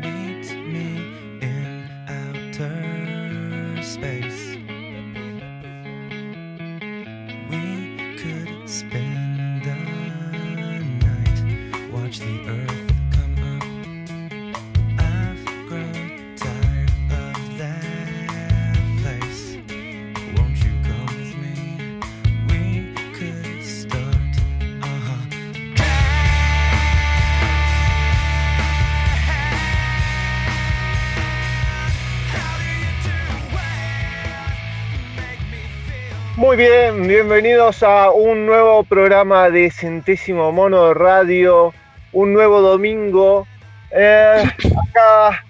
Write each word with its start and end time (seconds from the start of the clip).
Meet 0.00 0.52
me. 0.66 1.09
Muy 36.50 36.56
bien, 36.56 37.06
bienvenidos 37.06 37.84
a 37.84 38.10
un 38.10 38.44
nuevo 38.44 38.82
programa 38.82 39.50
de 39.50 39.70
Centésimo 39.70 40.50
Mono 40.50 40.92
Radio, 40.94 41.72
un 42.10 42.32
nuevo 42.32 42.60
domingo. 42.60 43.46
Eh, 43.92 44.42
acá 44.88 45.44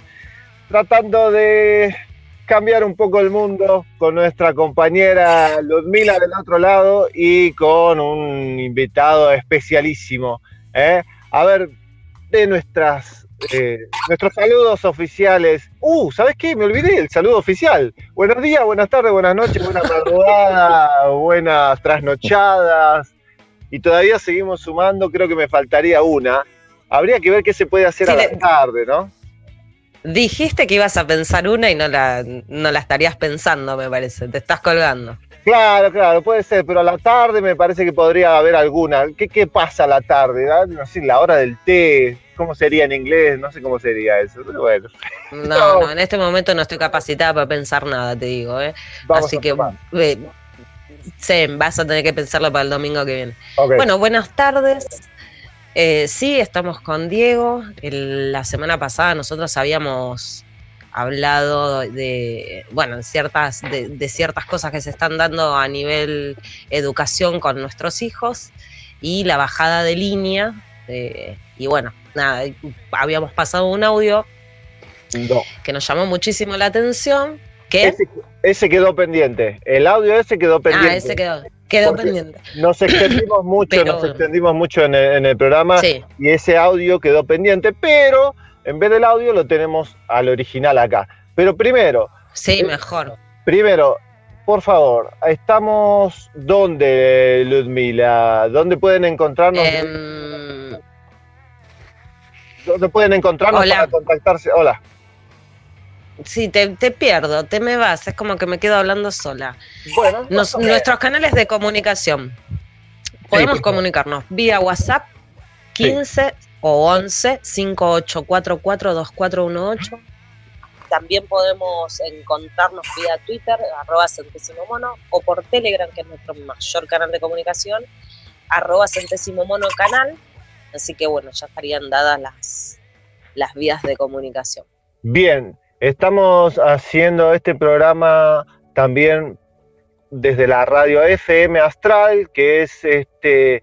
tratando 0.69 1.31
de 1.31 1.97
cambiar 2.45 2.85
un 2.85 2.97
poco 2.97 3.19
el 3.19 3.31
mundo 3.31 3.87
con 3.97 4.15
nuestra 4.15 4.53
compañera 4.53 5.63
Ludmila 5.63 6.19
del 6.19 6.33
otro 6.39 6.59
lado 6.59 7.09
y 7.15 7.55
con 7.55 7.99
un 7.99 8.61
invitado 8.61 9.33
especialísimo. 9.33 10.43
¿eh? 10.75 11.03
A 11.31 11.45
ver, 11.47 11.71
de 12.31 12.47
nuestras 12.47 13.27
eh, 13.53 13.79
nuestros 14.09 14.35
saludos 14.35 14.85
oficiales. 14.85 15.71
Uh, 15.81 16.11
¿sabes 16.13 16.37
qué? 16.37 16.55
Me 16.55 16.65
olvidé 16.65 16.99
el 16.99 17.09
saludo 17.09 17.39
oficial. 17.39 17.95
Buenos 18.15 18.43
días, 18.43 18.65
buenas 18.65 18.89
tardes, 18.89 19.13
buenas 19.13 19.35
noches, 19.35 19.65
buenas 19.65 19.89
madrugadas, 19.89 20.91
buenas 21.11 21.83
trasnochadas. 21.83 23.15
Y 23.71 23.81
todavía 23.81 24.19
seguimos 24.19 24.63
sumando, 24.63 25.11
creo 25.11 25.29
que 25.29 25.37
me 25.37 25.49
faltaría 25.49 26.03
una. 26.03 26.43
Habría 26.89 27.21
que 27.21 27.31
ver 27.31 27.43
qué 27.43 27.53
se 27.53 27.67
puede 27.67 27.87
hacer 27.87 28.11
a 28.11 28.17
la 28.17 28.31
tarde, 28.31 28.85
¿no? 28.85 29.11
Dijiste 30.03 30.67
que 30.67 30.75
ibas 30.75 30.97
a 30.97 31.07
pensar 31.07 31.47
una 31.47 31.71
y 31.71 31.75
no 31.75 31.87
la, 31.87 32.25
no 32.25 32.71
la 32.73 32.79
estarías 32.79 33.17
pensando, 33.17 33.77
me 33.77 33.89
parece. 33.89 34.29
Te 34.29 34.39
estás 34.39 34.61
colgando. 34.61 35.19
Claro, 35.45 35.91
claro, 35.91 36.23
puede 36.23 36.43
ser, 36.43 36.65
pero 36.65 36.81
a 36.81 36.83
la 36.83 36.99
tarde 36.99 37.41
me 37.41 37.57
parece 37.57 37.85
que 37.85 37.93
podría 37.93 38.37
haber 38.37 38.55
alguna. 38.55 39.07
¿Qué, 39.17 39.29
qué 39.29 39.47
pasa 39.47 39.85
a 39.85 39.87
la 39.87 40.01
tarde? 40.01 40.51
¿Ah? 40.51 40.67
No 40.67 40.85
sé, 40.87 41.01
la 41.03 41.19
hora 41.21 41.37
del 41.37 41.57
té, 41.65 42.19
¿cómo 42.37 42.55
sería 42.55 42.85
en 42.85 42.93
inglés? 42.93 43.39
No 43.39 43.51
sé 43.51 43.63
cómo 43.63 43.79
sería 43.79 44.21
eso, 44.21 44.43
pero 44.47 44.61
bueno. 44.61 44.89
No, 45.33 45.81
no, 45.81 45.91
en 45.91 45.99
este 45.99 46.19
momento 46.19 46.55
no 46.55 46.63
estoy 46.63 46.79
capacitada 46.79 47.33
para 47.35 47.47
pensar 47.47 47.87
nada, 47.87 48.15
te 48.17 48.27
digo, 48.27 48.61
¿eh? 48.61 48.75
Así 49.09 49.39
que 49.39 49.57
sí, 51.19 51.47
vas 51.57 51.79
a 51.79 51.87
tener 51.87 52.03
que 52.03 52.13
pensarlo 52.13 52.53
para 52.53 52.63
el 52.65 52.71
domingo 52.71 53.05
que 53.05 53.15
viene. 53.15 53.37
Bueno, 53.77 53.99
buenas 53.99 54.35
tardes. 54.37 54.87
Eh, 55.75 56.07
sí, 56.09 56.39
estamos 56.41 56.81
con 56.81 57.09
Diego. 57.09 57.63
la 57.81 58.45
semana 58.45 58.79
pasada 58.79 59.15
nosotros 59.15 59.57
habíamos 59.57 60.45
hablado 60.93 61.81
de, 61.81 62.65
bueno, 62.73 63.03
ciertas, 63.03 63.63
de, 63.63 64.09
ciertas 64.09 64.45
cosas 64.47 64.73
que 64.73 64.81
se 64.81 64.91
están 64.91 65.19
dando 65.19 65.55
a 65.55 65.69
nivel 65.69 66.37
educación 66.71 67.41
con 67.41 67.61
nuestros 67.61 68.03
hijos 68.03 68.51
y 69.01 69.25
la 69.25 69.37
bajada 69.37 69.83
de 69.83 69.97
línea. 69.97 70.55
Eh, 70.89 71.37
y 71.59 71.67
bueno, 71.67 71.93
nada, 72.15 72.45
habíamos 72.93 73.33
pasado 73.33 73.67
un 73.69 73.85
audio 73.85 74.27
que 75.63 75.73
nos 75.73 75.87
llamó 75.87 76.07
muchísimo 76.07 76.57
la 76.57 76.67
atención. 76.67 77.41
Que 77.69 77.95
ese, 78.43 78.69
quedó 78.69 78.97
pendiente. 78.97 79.61
El 79.65 79.87
audio 79.87 80.19
ese 80.19 80.39
quedó 80.39 80.57
ah, 80.57 80.61
pendiente. 80.61 80.89
Ah, 80.89 80.97
ese 80.97 81.15
quedó, 81.15 81.43
quedó 81.69 81.95
pendiente. 81.95 82.41
Nos 82.57 82.83
extendimos 82.83 83.45
mucho, 83.45 83.85
nos 83.87 84.03
extendimos 84.05 84.55
mucho 84.55 84.85
en 84.85 84.95
el, 84.95 85.37
programa 85.37 85.81
y 86.19 86.29
ese 86.29 86.57
audio 86.57 86.99
quedó 86.99 87.25
pendiente, 87.25 87.73
pero 87.73 88.35
en 88.71 88.79
vez 88.79 88.91
del 88.91 89.03
audio 89.05 89.33
lo 89.33 89.47
tenemos 89.47 89.97
al 90.07 90.29
original 90.29 90.79
acá. 90.79 91.09
Pero 91.35 91.57
primero. 91.57 92.09
Sí, 92.33 92.63
mejor. 92.63 93.17
Primero, 93.45 93.99
por 94.47 94.63
favor, 94.63 95.13
estamos 95.27 96.31
¿dónde, 96.35 97.43
Ludmila? 97.47 98.49
¿Dónde 98.49 98.77
pueden 98.77 99.05
encontrarnos? 99.05 99.67
Em, 99.67 100.79
¿Dónde 102.65 102.89
pueden 102.89 103.13
encontrarnos 103.13 103.69
para 103.69 103.87
contactarse? 103.89 104.51
Hola. 104.53 104.81
Sí, 106.25 106.49
te, 106.49 106.69
pierdo, 106.91 107.45
te 107.45 107.61
me 107.61 107.77
vas, 107.77 108.07
es 108.07 108.15
como 108.15 108.37
que 108.37 108.47
me 108.47 108.59
quedo 108.59 108.77
hablando 108.77 109.11
sola. 109.11 109.57
Bueno, 109.97 110.27
nuestros 110.29 110.99
canales 110.99 111.33
de 111.33 111.47
comunicación. 111.47 112.33
Podemos 113.29 113.61
comunicarnos 113.61 114.25
vía 114.29 114.61
WhatsApp 114.61 115.07
15 115.73 116.35
o 116.61 116.87
11 116.91 117.41
5844 117.43 118.95
2418. 118.95 120.01
También 120.89 121.27
podemos 121.29 122.01
encontrarnos 122.01 122.85
vía 122.97 123.17
Twitter, 123.25 123.57
arroba 123.81 124.09
centésimo 124.09 124.67
mono, 124.69 124.95
o 125.11 125.21
por 125.21 125.45
Telegram, 125.45 125.89
que 125.95 126.01
es 126.01 126.07
nuestro 126.07 126.35
mayor 126.35 126.87
canal 126.89 127.13
de 127.13 127.21
comunicación, 127.21 127.85
arroba 128.49 128.89
centésimo 128.89 129.45
mono 129.45 129.69
canal. 129.77 130.17
Así 130.75 130.95
que 130.95 131.07
bueno, 131.07 131.31
ya 131.33 131.47
estarían 131.47 131.89
dadas 131.91 132.21
las, 132.21 132.81
las 133.35 133.55
vías 133.55 133.83
de 133.83 133.97
comunicación. 133.97 134.67
Bien, 135.03 135.57
estamos 135.79 136.59
haciendo 136.59 137.33
este 137.35 137.55
programa 137.55 138.45
también 138.75 139.39
desde 140.11 140.49
la 140.49 140.65
radio 140.65 141.03
FM 141.03 141.61
Astral, 141.61 142.31
que 142.33 142.63
es 142.63 142.85
este 142.85 143.63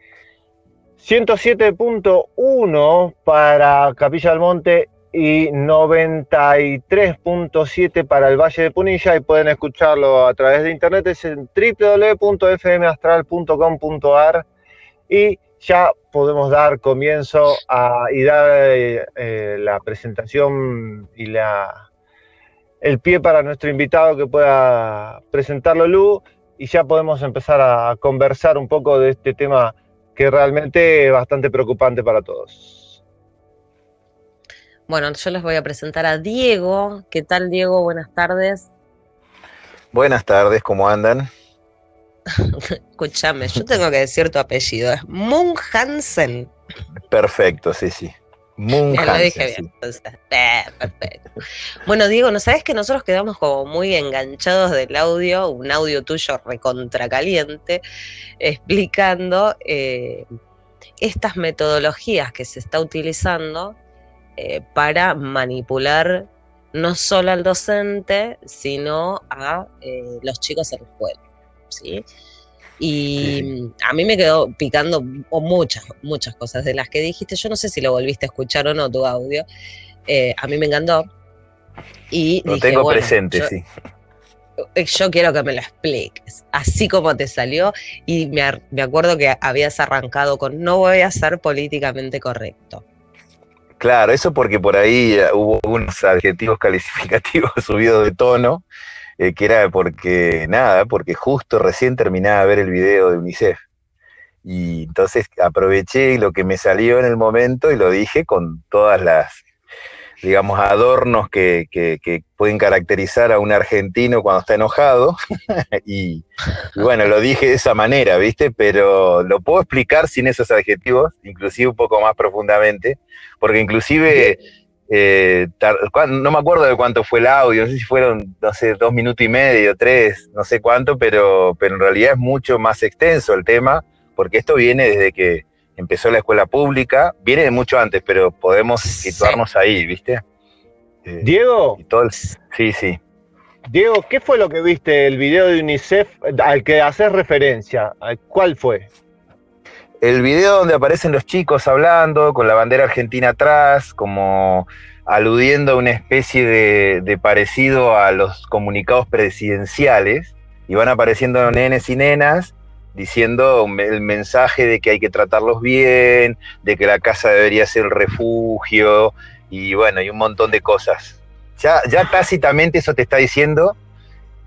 107.1 0.99 3.13
para 3.23 3.93
Capilla 3.95 4.31
del 4.31 4.39
Monte 4.39 4.89
y 5.13 5.47
93.7 5.47 8.05
para 8.05 8.27
el 8.29 8.35
Valle 8.37 8.63
de 8.63 8.71
Punilla. 8.71 9.15
Y 9.15 9.21
pueden 9.21 9.47
escucharlo 9.47 10.27
a 10.27 10.33
través 10.33 10.63
de 10.63 10.71
internet 10.71 11.07
es 11.07 11.23
en 11.25 11.49
www.fmastral.com.ar 11.55 14.45
y 15.09 15.39
ya 15.59 15.91
podemos 16.11 16.49
dar 16.49 16.79
comienzo 16.79 17.55
a, 17.67 18.05
y 18.11 18.23
dar 18.23 18.49
eh, 18.51 19.57
la 19.59 19.79
presentación 19.79 21.09
y 21.15 21.31
el 22.81 22.99
pie 22.99 23.19
para 23.19 23.43
nuestro 23.43 23.69
invitado 23.69 24.17
que 24.17 24.25
pueda 24.27 25.21
presentarlo 25.31 25.87
Lu. 25.87 26.23
Y 26.59 26.65
ya 26.65 26.83
podemos 26.83 27.21
empezar 27.21 27.61
a 27.61 27.95
conversar 27.99 28.57
un 28.57 28.67
poco 28.67 28.97
de 28.99 29.11
este 29.11 29.35
tema 29.35 29.75
que 30.17 30.31
realmente 30.31 31.05
es 31.05 31.11
bastante 31.13 31.51
preocupante 31.51 32.03
para 32.03 32.23
todos. 32.23 33.03
Bueno, 34.87 35.13
yo 35.13 35.29
les 35.29 35.43
voy 35.43 35.55
a 35.55 35.61
presentar 35.61 36.07
a 36.07 36.17
Diego. 36.17 37.03
¿Qué 37.11 37.21
tal, 37.21 37.51
Diego? 37.51 37.83
Buenas 37.83 38.11
tardes. 38.15 38.71
Buenas 39.91 40.25
tardes, 40.25 40.63
¿cómo 40.63 40.89
andan? 40.89 41.29
Escúchame, 42.91 43.47
yo 43.47 43.63
tengo 43.63 43.91
que 43.91 43.99
decir 43.99 44.29
tu 44.31 44.39
apellido, 44.39 44.91
es 44.91 45.07
Moon 45.07 45.53
Hansen. 45.71 46.49
Perfecto, 47.09 47.73
sí, 47.73 47.91
sí. 47.91 48.11
Moon 48.57 48.95
eh, 48.95 49.31
Bueno, 51.85 52.07
Diego, 52.07 52.31
¿no 52.31 52.39
sabes 52.39 52.63
que 52.63 52.73
nosotros 52.73 53.03
quedamos 53.03 53.37
como 53.37 53.65
muy 53.65 53.93
enganchados 53.95 54.71
del 54.71 54.95
audio, 54.95 55.49
un 55.49 55.71
audio 55.71 56.03
tuyo 56.03 56.41
recontracaliente, 56.43 57.81
explicando 58.39 59.55
eh, 59.63 60.25
estas 60.99 61.37
metodologías 61.37 62.31
que 62.31 62.45
se 62.45 62.59
está 62.59 62.79
utilizando 62.79 63.75
eh, 64.37 64.61
para 64.73 65.13
manipular 65.13 66.27
no 66.73 66.95
solo 66.95 67.31
al 67.31 67.43
docente, 67.43 68.39
sino 68.45 69.21
a 69.29 69.67
los 70.23 70.39
chicos 70.39 70.73
en 70.73 70.79
la 70.81 70.87
escuela. 70.87 71.21
¿sí? 71.69 72.03
Y 72.79 73.71
a 73.87 73.93
mí 73.93 74.05
me 74.05 74.17
quedó 74.17 74.51
picando 74.51 75.01
muchas, 75.01 75.83
muchas 76.03 76.35
cosas 76.35 76.63
de 76.63 76.73
las 76.73 76.89
que 76.89 77.01
dijiste. 77.01 77.35
Yo 77.35 77.49
no 77.49 77.55
sé 77.55 77.69
si 77.69 77.81
lo 77.81 77.91
volviste 77.91 78.25
a 78.25 78.27
escuchar 78.27 78.67
o 78.67 78.73
no 78.73 78.89
tu 78.89 79.05
audio. 79.05 79.45
Eh, 80.05 80.35
a 80.37 80.47
mí 80.47 80.57
me 80.57 80.67
encantó. 80.67 81.05
Y 82.11 82.41
lo 82.45 82.57
tengo 82.59 82.87
presente, 82.87 83.47
sí. 83.47 83.63
Eh, 84.75 84.85
yo 84.85 85.11
quiero 85.11 85.31
que 85.33 85.43
me 85.43 85.53
lo 85.53 85.59
expliques, 85.59 86.43
así 86.51 86.87
como 86.87 87.15
te 87.15 87.27
salió. 87.27 87.73
Y 88.05 88.27
me, 88.27 88.61
me 88.71 88.81
acuerdo 88.81 89.17
que 89.17 89.35
habías 89.41 89.79
arrancado 89.79 90.37
con 90.37 90.61
no 90.61 90.77
voy 90.77 91.01
a 91.01 91.11
ser 91.11 91.39
políticamente 91.39 92.19
correcto. 92.19 92.83
Claro, 93.77 94.11
eso 94.11 94.33
porque 94.33 94.59
por 94.59 94.75
ahí 94.75 95.13
eh, 95.13 95.27
hubo 95.33 95.59
unos 95.63 96.03
adjetivos 96.03 96.57
calificativos 96.59 97.51
subidos 97.63 98.05
de 98.05 98.11
tono 98.11 98.63
eh, 99.17 99.33
que 99.33 99.45
era 99.45 99.69
porque, 99.69 100.45
nada, 100.47 100.85
porque 100.85 101.13
justo 101.13 101.57
recién 101.59 101.95
terminaba 101.95 102.41
de 102.41 102.47
ver 102.47 102.59
el 102.59 102.69
video 102.69 103.09
de 103.09 103.17
UNICEF. 103.17 103.59
Y 104.43 104.83
entonces 104.83 105.25
aproveché 105.43 106.17
lo 106.17 106.31
que 106.31 106.43
me 106.43 106.57
salió 106.57 106.99
en 106.99 107.05
el 107.05 107.17
momento 107.17 107.71
y 107.71 107.75
lo 107.75 107.89
dije 107.89 108.25
con 108.25 108.63
todas 108.69 109.01
las, 109.01 109.43
digamos, 110.21 110.59
adornos 110.59 111.29
que, 111.29 111.67
pueden 112.37 112.59
caracterizar 112.59 113.31
a 113.31 113.39
un 113.39 113.51
argentino 113.51 114.21
cuando 114.21 114.41
está 114.41 114.53
enojado. 114.53 115.17
y, 115.85 116.23
bueno, 116.75 117.07
lo 117.07 117.19
dije 117.19 117.47
de 117.47 117.53
esa 117.55 117.73
manera, 117.73 118.17
¿viste? 118.17 118.51
Pero 118.51 119.23
lo 119.23 119.41
puedo 119.41 119.61
explicar 119.61 120.07
sin 120.07 120.27
esos 120.27 120.51
adjetivos, 120.51 121.11
inclusive 121.23 121.69
un 121.69 121.75
poco 121.75 121.99
más 121.99 122.15
profundamente, 122.15 122.99
porque 123.39 123.59
inclusive... 123.59 124.39
Eh, 124.89 125.47
no 126.07 126.31
me 126.31 126.37
acuerdo 126.37 126.63
de 126.63 126.75
cuánto 126.75 127.03
fue 127.03 127.19
el 127.19 127.27
audio, 127.27 127.63
no 127.63 127.67
sé 127.67 127.77
si 127.77 127.83
fueron, 127.83 128.35
no 128.41 128.53
sé, 128.53 128.75
dos 128.75 128.93
minutos 128.93 129.25
y 129.25 129.29
medio, 129.29 129.75
tres, 129.75 130.29
no 130.33 130.43
sé 130.43 130.61
cuánto, 130.61 130.97
pero, 130.97 131.55
pero 131.59 131.75
en 131.75 131.81
realidad 131.81 132.11
es 132.13 132.17
mucho 132.17 132.57
más 132.57 132.81
extenso 132.83 133.33
el 133.33 133.43
tema, 133.43 133.83
porque 134.15 134.37
esto 134.37 134.55
viene 134.55 134.89
desde 134.89 135.11
que 135.11 135.45
empezó 135.75 136.09
la 136.09 136.19
escuela 136.19 136.45
pública, 136.45 137.13
viene 137.21 137.43
de 137.43 137.51
mucho 137.51 137.77
antes, 137.77 138.01
pero 138.01 138.31
podemos 138.31 138.81
situarnos 138.81 139.55
ahí, 139.55 139.85
¿viste? 139.85 140.21
Eh, 141.03 141.21
Diego. 141.23 141.77
sí, 142.55 142.71
sí. 142.71 142.99
Diego, 143.69 144.01
¿qué 144.09 144.21
fue 144.21 144.37
lo 144.37 144.47
que 144.47 144.61
viste 144.61 145.07
el 145.07 145.17
video 145.17 145.47
de 145.47 145.59
UNICEF 145.59 146.07
al 146.41 146.63
que 146.63 146.79
haces 146.79 147.11
referencia? 147.11 147.93
¿Cuál 148.29 148.55
fue? 148.55 148.87
El 149.99 150.21
video 150.21 150.59
donde 150.59 150.75
aparecen 150.75 151.11
los 151.11 151.25
chicos 151.25 151.67
hablando 151.67 152.33
con 152.33 152.47
la 152.47 152.53
bandera 152.53 152.83
argentina 152.83 153.29
atrás, 153.29 153.95
como 153.95 154.67
aludiendo 155.05 155.71
a 155.71 155.75
una 155.75 155.89
especie 155.89 156.45
de, 156.45 157.17
parecido 157.17 157.97
a 157.97 158.11
los 158.11 158.45
comunicados 158.45 159.07
presidenciales, 159.07 160.35
y 160.67 160.75
van 160.75 160.89
apareciendo 160.89 161.49
nenes 161.49 161.89
y 161.89 161.95
nenas 161.95 162.53
diciendo 162.93 163.67
el 163.79 164.01
mensaje 164.01 164.65
de 164.65 164.79
que 164.79 164.91
hay 164.91 164.99
que 164.99 165.09
tratarlos 165.09 165.61
bien, 165.61 166.37
de 166.63 166.77
que 166.77 166.85
la 166.85 166.99
casa 166.99 167.29
debería 167.29 167.65
ser 167.65 167.85
el 167.85 167.91
refugio 167.91 169.13
y 169.49 169.75
bueno, 169.75 170.01
y 170.01 170.09
un 170.09 170.17
montón 170.17 170.51
de 170.51 170.61
cosas. 170.61 171.21
Ya, 171.59 171.81
ya 171.89 172.09
tácitamente 172.09 172.79
eso 172.79 172.93
te 172.93 173.03
está 173.03 173.17
diciendo 173.17 173.75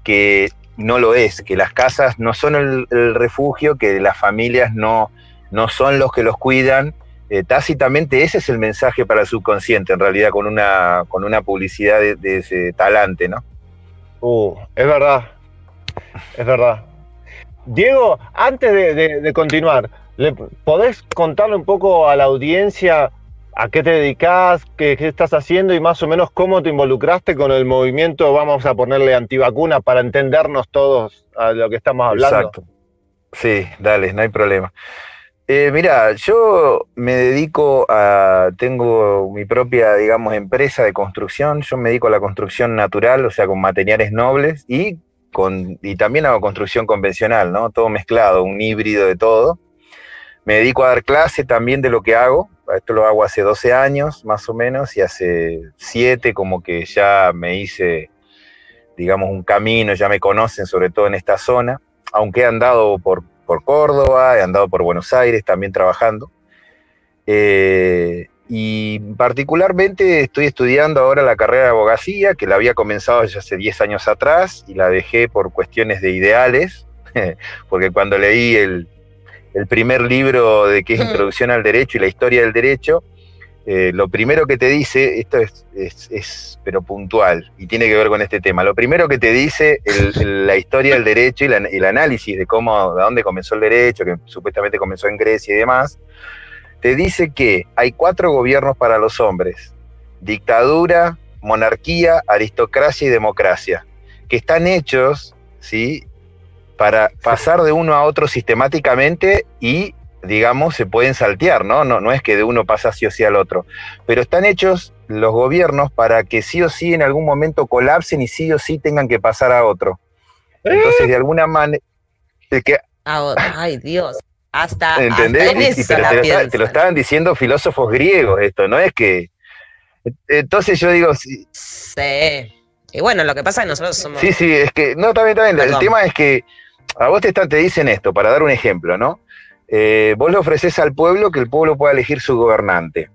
que 0.02 0.50
no 0.76 0.98
lo 0.98 1.14
es, 1.14 1.42
que 1.42 1.56
las 1.56 1.72
casas 1.72 2.18
no 2.18 2.34
son 2.34 2.54
el, 2.90 3.14
refugio, 3.14 3.76
que 3.76 4.00
las 4.00 4.16
familias 4.16 4.74
no, 4.74 5.10
no 5.50 5.68
son 5.68 5.98
los 5.98 6.12
que 6.12 6.22
los 6.22 6.36
cuidan. 6.36 6.94
Eh, 7.28 7.44
tácitamente 7.44 8.24
ese 8.24 8.38
es 8.38 8.48
el 8.48 8.58
mensaje 8.58 9.06
para 9.06 9.20
el 9.20 9.26
subconsciente, 9.26 9.92
en 9.92 10.00
realidad, 10.00 10.30
con 10.30 10.46
una, 10.46 11.04
con 11.08 11.24
una 11.24 11.42
publicidad 11.42 12.00
de, 12.00 12.38
ese 12.38 12.72
talante, 12.72 13.28
¿no? 13.28 13.44
Uh, 14.20 14.56
es 14.74 14.86
verdad, 14.86 15.30
es 16.36 16.44
verdad. 16.44 16.84
Diego, 17.66 18.18
antes 18.34 18.72
de, 18.72 19.32
continuar, 19.32 19.90
¿le 20.16 20.32
¿podés 20.32 21.02
contarle 21.14 21.56
un 21.56 21.64
poco 21.64 22.08
a 22.08 22.16
la 22.16 22.24
audiencia 22.24 23.12
a 23.54 23.68
qué 23.68 23.82
te 23.82 23.90
dedicas, 23.90 24.64
qué, 24.76 24.96
estás 24.98 25.32
haciendo 25.32 25.74
y 25.74 25.80
más 25.80 26.02
o 26.02 26.08
menos 26.08 26.30
cómo 26.30 26.62
te 26.62 26.70
involucraste 26.70 27.36
con 27.36 27.52
el 27.52 27.64
movimiento, 27.64 28.32
vamos 28.32 28.66
a 28.66 28.74
ponerle 28.74 29.14
antivacuna, 29.14 29.80
para 29.80 30.00
entendernos 30.00 30.68
todos 30.68 31.26
a 31.36 31.52
lo 31.52 31.70
que 31.70 31.76
estamos 31.76 32.08
hablando? 32.08 32.38
Exacto. 32.38 32.64
Sí, 33.32 33.66
dale, 33.78 34.12
no 34.12 34.22
hay 34.22 34.28
problema. 34.28 34.72
Eh, 35.52 35.72
mira, 35.72 36.12
yo 36.12 36.86
me 36.94 37.12
dedico 37.16 37.84
a, 37.88 38.50
tengo 38.56 39.32
mi 39.34 39.46
propia, 39.46 39.96
digamos, 39.96 40.34
empresa 40.34 40.84
de 40.84 40.92
construcción, 40.92 41.62
yo 41.62 41.76
me 41.76 41.88
dedico 41.88 42.06
a 42.06 42.10
la 42.10 42.20
construcción 42.20 42.76
natural, 42.76 43.26
o 43.26 43.32
sea, 43.32 43.48
con 43.48 43.60
materiales 43.60 44.12
nobles 44.12 44.64
y 44.68 45.00
y 45.82 45.96
también 45.96 46.26
hago 46.26 46.40
construcción 46.40 46.86
convencional, 46.86 47.50
¿no? 47.50 47.70
Todo 47.70 47.88
mezclado, 47.88 48.44
un 48.44 48.60
híbrido 48.60 49.08
de 49.08 49.16
todo. 49.16 49.58
Me 50.44 50.54
dedico 50.54 50.84
a 50.84 50.90
dar 50.90 51.02
clase 51.02 51.44
también 51.44 51.82
de 51.82 51.90
lo 51.90 52.02
que 52.02 52.14
hago. 52.14 52.48
Esto 52.72 52.92
lo 52.92 53.04
hago 53.04 53.24
hace 53.24 53.42
12 53.42 53.72
años, 53.72 54.24
más 54.24 54.48
o 54.48 54.54
menos, 54.54 54.96
y 54.96 55.00
hace 55.00 55.62
7 55.74 56.32
como 56.32 56.62
que 56.62 56.84
ya 56.84 57.32
me 57.34 57.56
hice, 57.56 58.08
digamos, 58.96 59.28
un 59.30 59.42
camino, 59.42 59.94
ya 59.94 60.08
me 60.08 60.20
conocen, 60.20 60.66
sobre 60.66 60.90
todo 60.90 61.08
en 61.08 61.14
esta 61.14 61.38
zona. 61.38 61.80
Aunque 62.12 62.42
he 62.42 62.44
andado 62.44 63.00
por, 63.00 63.24
por 63.50 63.64
Córdoba, 63.64 64.38
he 64.38 64.42
andado 64.42 64.68
por 64.68 64.84
Buenos 64.84 65.12
Aires 65.12 65.44
también 65.44 65.72
trabajando. 65.72 66.30
Eh, 67.26 68.28
y 68.48 69.00
particularmente 69.16 70.20
estoy 70.20 70.44
estudiando 70.46 71.00
ahora 71.00 71.24
la 71.24 71.34
carrera 71.34 71.64
de 71.64 71.70
abogacía, 71.70 72.36
que 72.36 72.46
la 72.46 72.54
había 72.54 72.74
comenzado 72.74 73.24
ya 73.24 73.40
hace 73.40 73.56
10 73.56 73.80
años 73.80 74.06
atrás 74.06 74.64
y 74.68 74.74
la 74.74 74.88
dejé 74.88 75.28
por 75.28 75.50
cuestiones 75.52 76.00
de 76.00 76.12
ideales, 76.12 76.86
porque 77.68 77.90
cuando 77.90 78.18
leí 78.18 78.54
el, 78.54 78.86
primer 79.68 80.02
libro 80.02 80.68
de 80.68 80.84
que 80.84 80.94
es 80.94 81.00
Introducción 81.00 81.50
al 81.50 81.64
Derecho 81.64 81.98
y 81.98 82.02
la 82.02 82.06
historia 82.06 82.42
del 82.42 82.52
derecho, 82.52 83.02
eh, 83.66 83.92
lo 83.94 84.08
primero 84.08 84.46
que 84.46 84.56
te 84.56 84.68
dice, 84.68 85.20
esto 85.20 85.38
es, 85.38 85.66
es, 86.10 86.58
pero 86.64 86.80
puntual 86.80 87.52
y 87.58 87.66
tiene 87.66 87.86
que 87.86 87.96
ver 87.96 88.08
con 88.08 88.22
este 88.22 88.40
tema, 88.40 88.64
lo 88.64 88.74
primero 88.74 89.06
que 89.06 89.18
te 89.18 89.32
dice 89.32 89.80
la 90.16 90.56
historia 90.56 90.94
del 90.94 91.04
derecho 91.04 91.44
y, 91.44 91.48
el 91.48 91.84
análisis 91.84 92.38
de 92.38 92.46
cómo, 92.46 92.94
de 92.94 93.02
dónde 93.02 93.22
comenzó 93.22 93.54
el 93.54 93.60
derecho, 93.60 94.04
que 94.04 94.16
supuestamente 94.24 94.78
comenzó 94.78 95.08
en 95.08 95.16
Grecia 95.16 95.54
y 95.54 95.58
demás, 95.58 95.98
te 96.80 96.96
dice 96.96 97.30
que 97.30 97.66
hay 97.76 97.92
cuatro 97.92 98.32
gobiernos 98.32 98.76
para 98.76 98.98
los 98.98 99.20
hombres, 99.20 99.74
dictadura, 100.20 101.18
monarquía, 101.42 102.22
aristocracia 102.26 103.08
y 103.08 103.10
democracia, 103.10 103.86
que 104.28 104.36
están 104.36 104.66
hechos, 104.66 105.34
¿sí? 105.58 106.06
Para 106.78 107.10
pasar 107.22 107.60
de 107.60 107.72
uno 107.72 107.94
a 107.94 108.04
otro 108.04 108.26
sistemáticamente 108.26 109.44
y, 109.60 109.94
digamos, 110.22 110.74
se 110.74 110.86
pueden 110.86 111.14
saltear, 111.14 111.64
¿no? 111.64 111.84
No, 111.84 112.00
no 112.00 112.12
es 112.12 112.22
que 112.22 112.36
de 112.36 112.44
uno 112.44 112.64
pasa 112.64 112.92
sí 112.92 113.06
o 113.06 113.10
sí 113.10 113.24
al 113.24 113.36
otro, 113.36 113.66
pero 114.06 114.20
están 114.20 114.44
hechos 114.44 114.92
los 115.08 115.32
gobiernos 115.32 115.90
para 115.90 116.24
que 116.24 116.42
sí 116.42 116.62
o 116.62 116.68
sí 116.68 116.94
en 116.94 117.02
algún 117.02 117.24
momento 117.24 117.66
colapsen 117.66 118.22
y 118.22 118.28
sí 118.28 118.52
o 118.52 118.58
sí 118.58 118.78
tengan 118.78 119.08
que 119.08 119.18
pasar 119.18 119.52
a 119.52 119.64
otro. 119.64 119.98
Entonces, 120.62 121.08
de 121.08 121.16
alguna 121.16 121.46
manera... 121.46 121.82
Que, 122.50 122.78
Ay, 123.04 123.78
Dios. 123.78 124.18
Hasta, 124.52 125.02
¿Entendés? 125.04 125.86
te, 125.86 126.58
lo, 126.58 126.64
estaban 126.64 126.94
diciendo 126.94 127.34
filósofos 127.34 127.90
griegos 127.90 128.40
esto, 128.42 128.68
¿no? 128.68 128.78
Es 128.78 128.92
que... 128.92 129.30
Entonces 130.28 130.78
yo 130.80 130.90
digo... 130.90 131.14
Sí. 131.14 131.46
sí. 131.52 132.52
Y 132.92 133.00
bueno, 133.00 133.22
lo 133.24 133.34
que 133.34 133.44
pasa 133.44 133.62
es 133.62 133.64
que 133.64 133.68
nosotros 133.70 133.96
somos... 133.96 134.20
Sí, 134.20 134.32
sí, 134.32 134.52
es 134.52 134.72
que... 134.72 134.96
No, 134.96 135.14
también, 135.14 135.36
también. 135.36 135.60
El 135.60 135.78
tema 135.78 136.02
es 136.02 136.12
que 136.12 136.44
a 136.96 137.08
vos 137.08 137.20
te, 137.20 137.32
te 137.32 137.56
dicen 137.56 137.88
esto, 137.88 138.12
para 138.12 138.30
dar 138.30 138.42
un 138.42 138.50
ejemplo, 138.50 138.98
¿no? 138.98 139.20
Eh, 139.72 140.16
vos 140.18 140.32
le 140.32 140.36
ofreces 140.36 140.80
al 140.80 140.92
pueblo 140.94 141.30
que 141.30 141.38
el 141.38 141.48
pueblo 141.48 141.76
pueda 141.76 141.92
elegir 141.92 142.20
su 142.20 142.36
gobernante. 142.36 143.08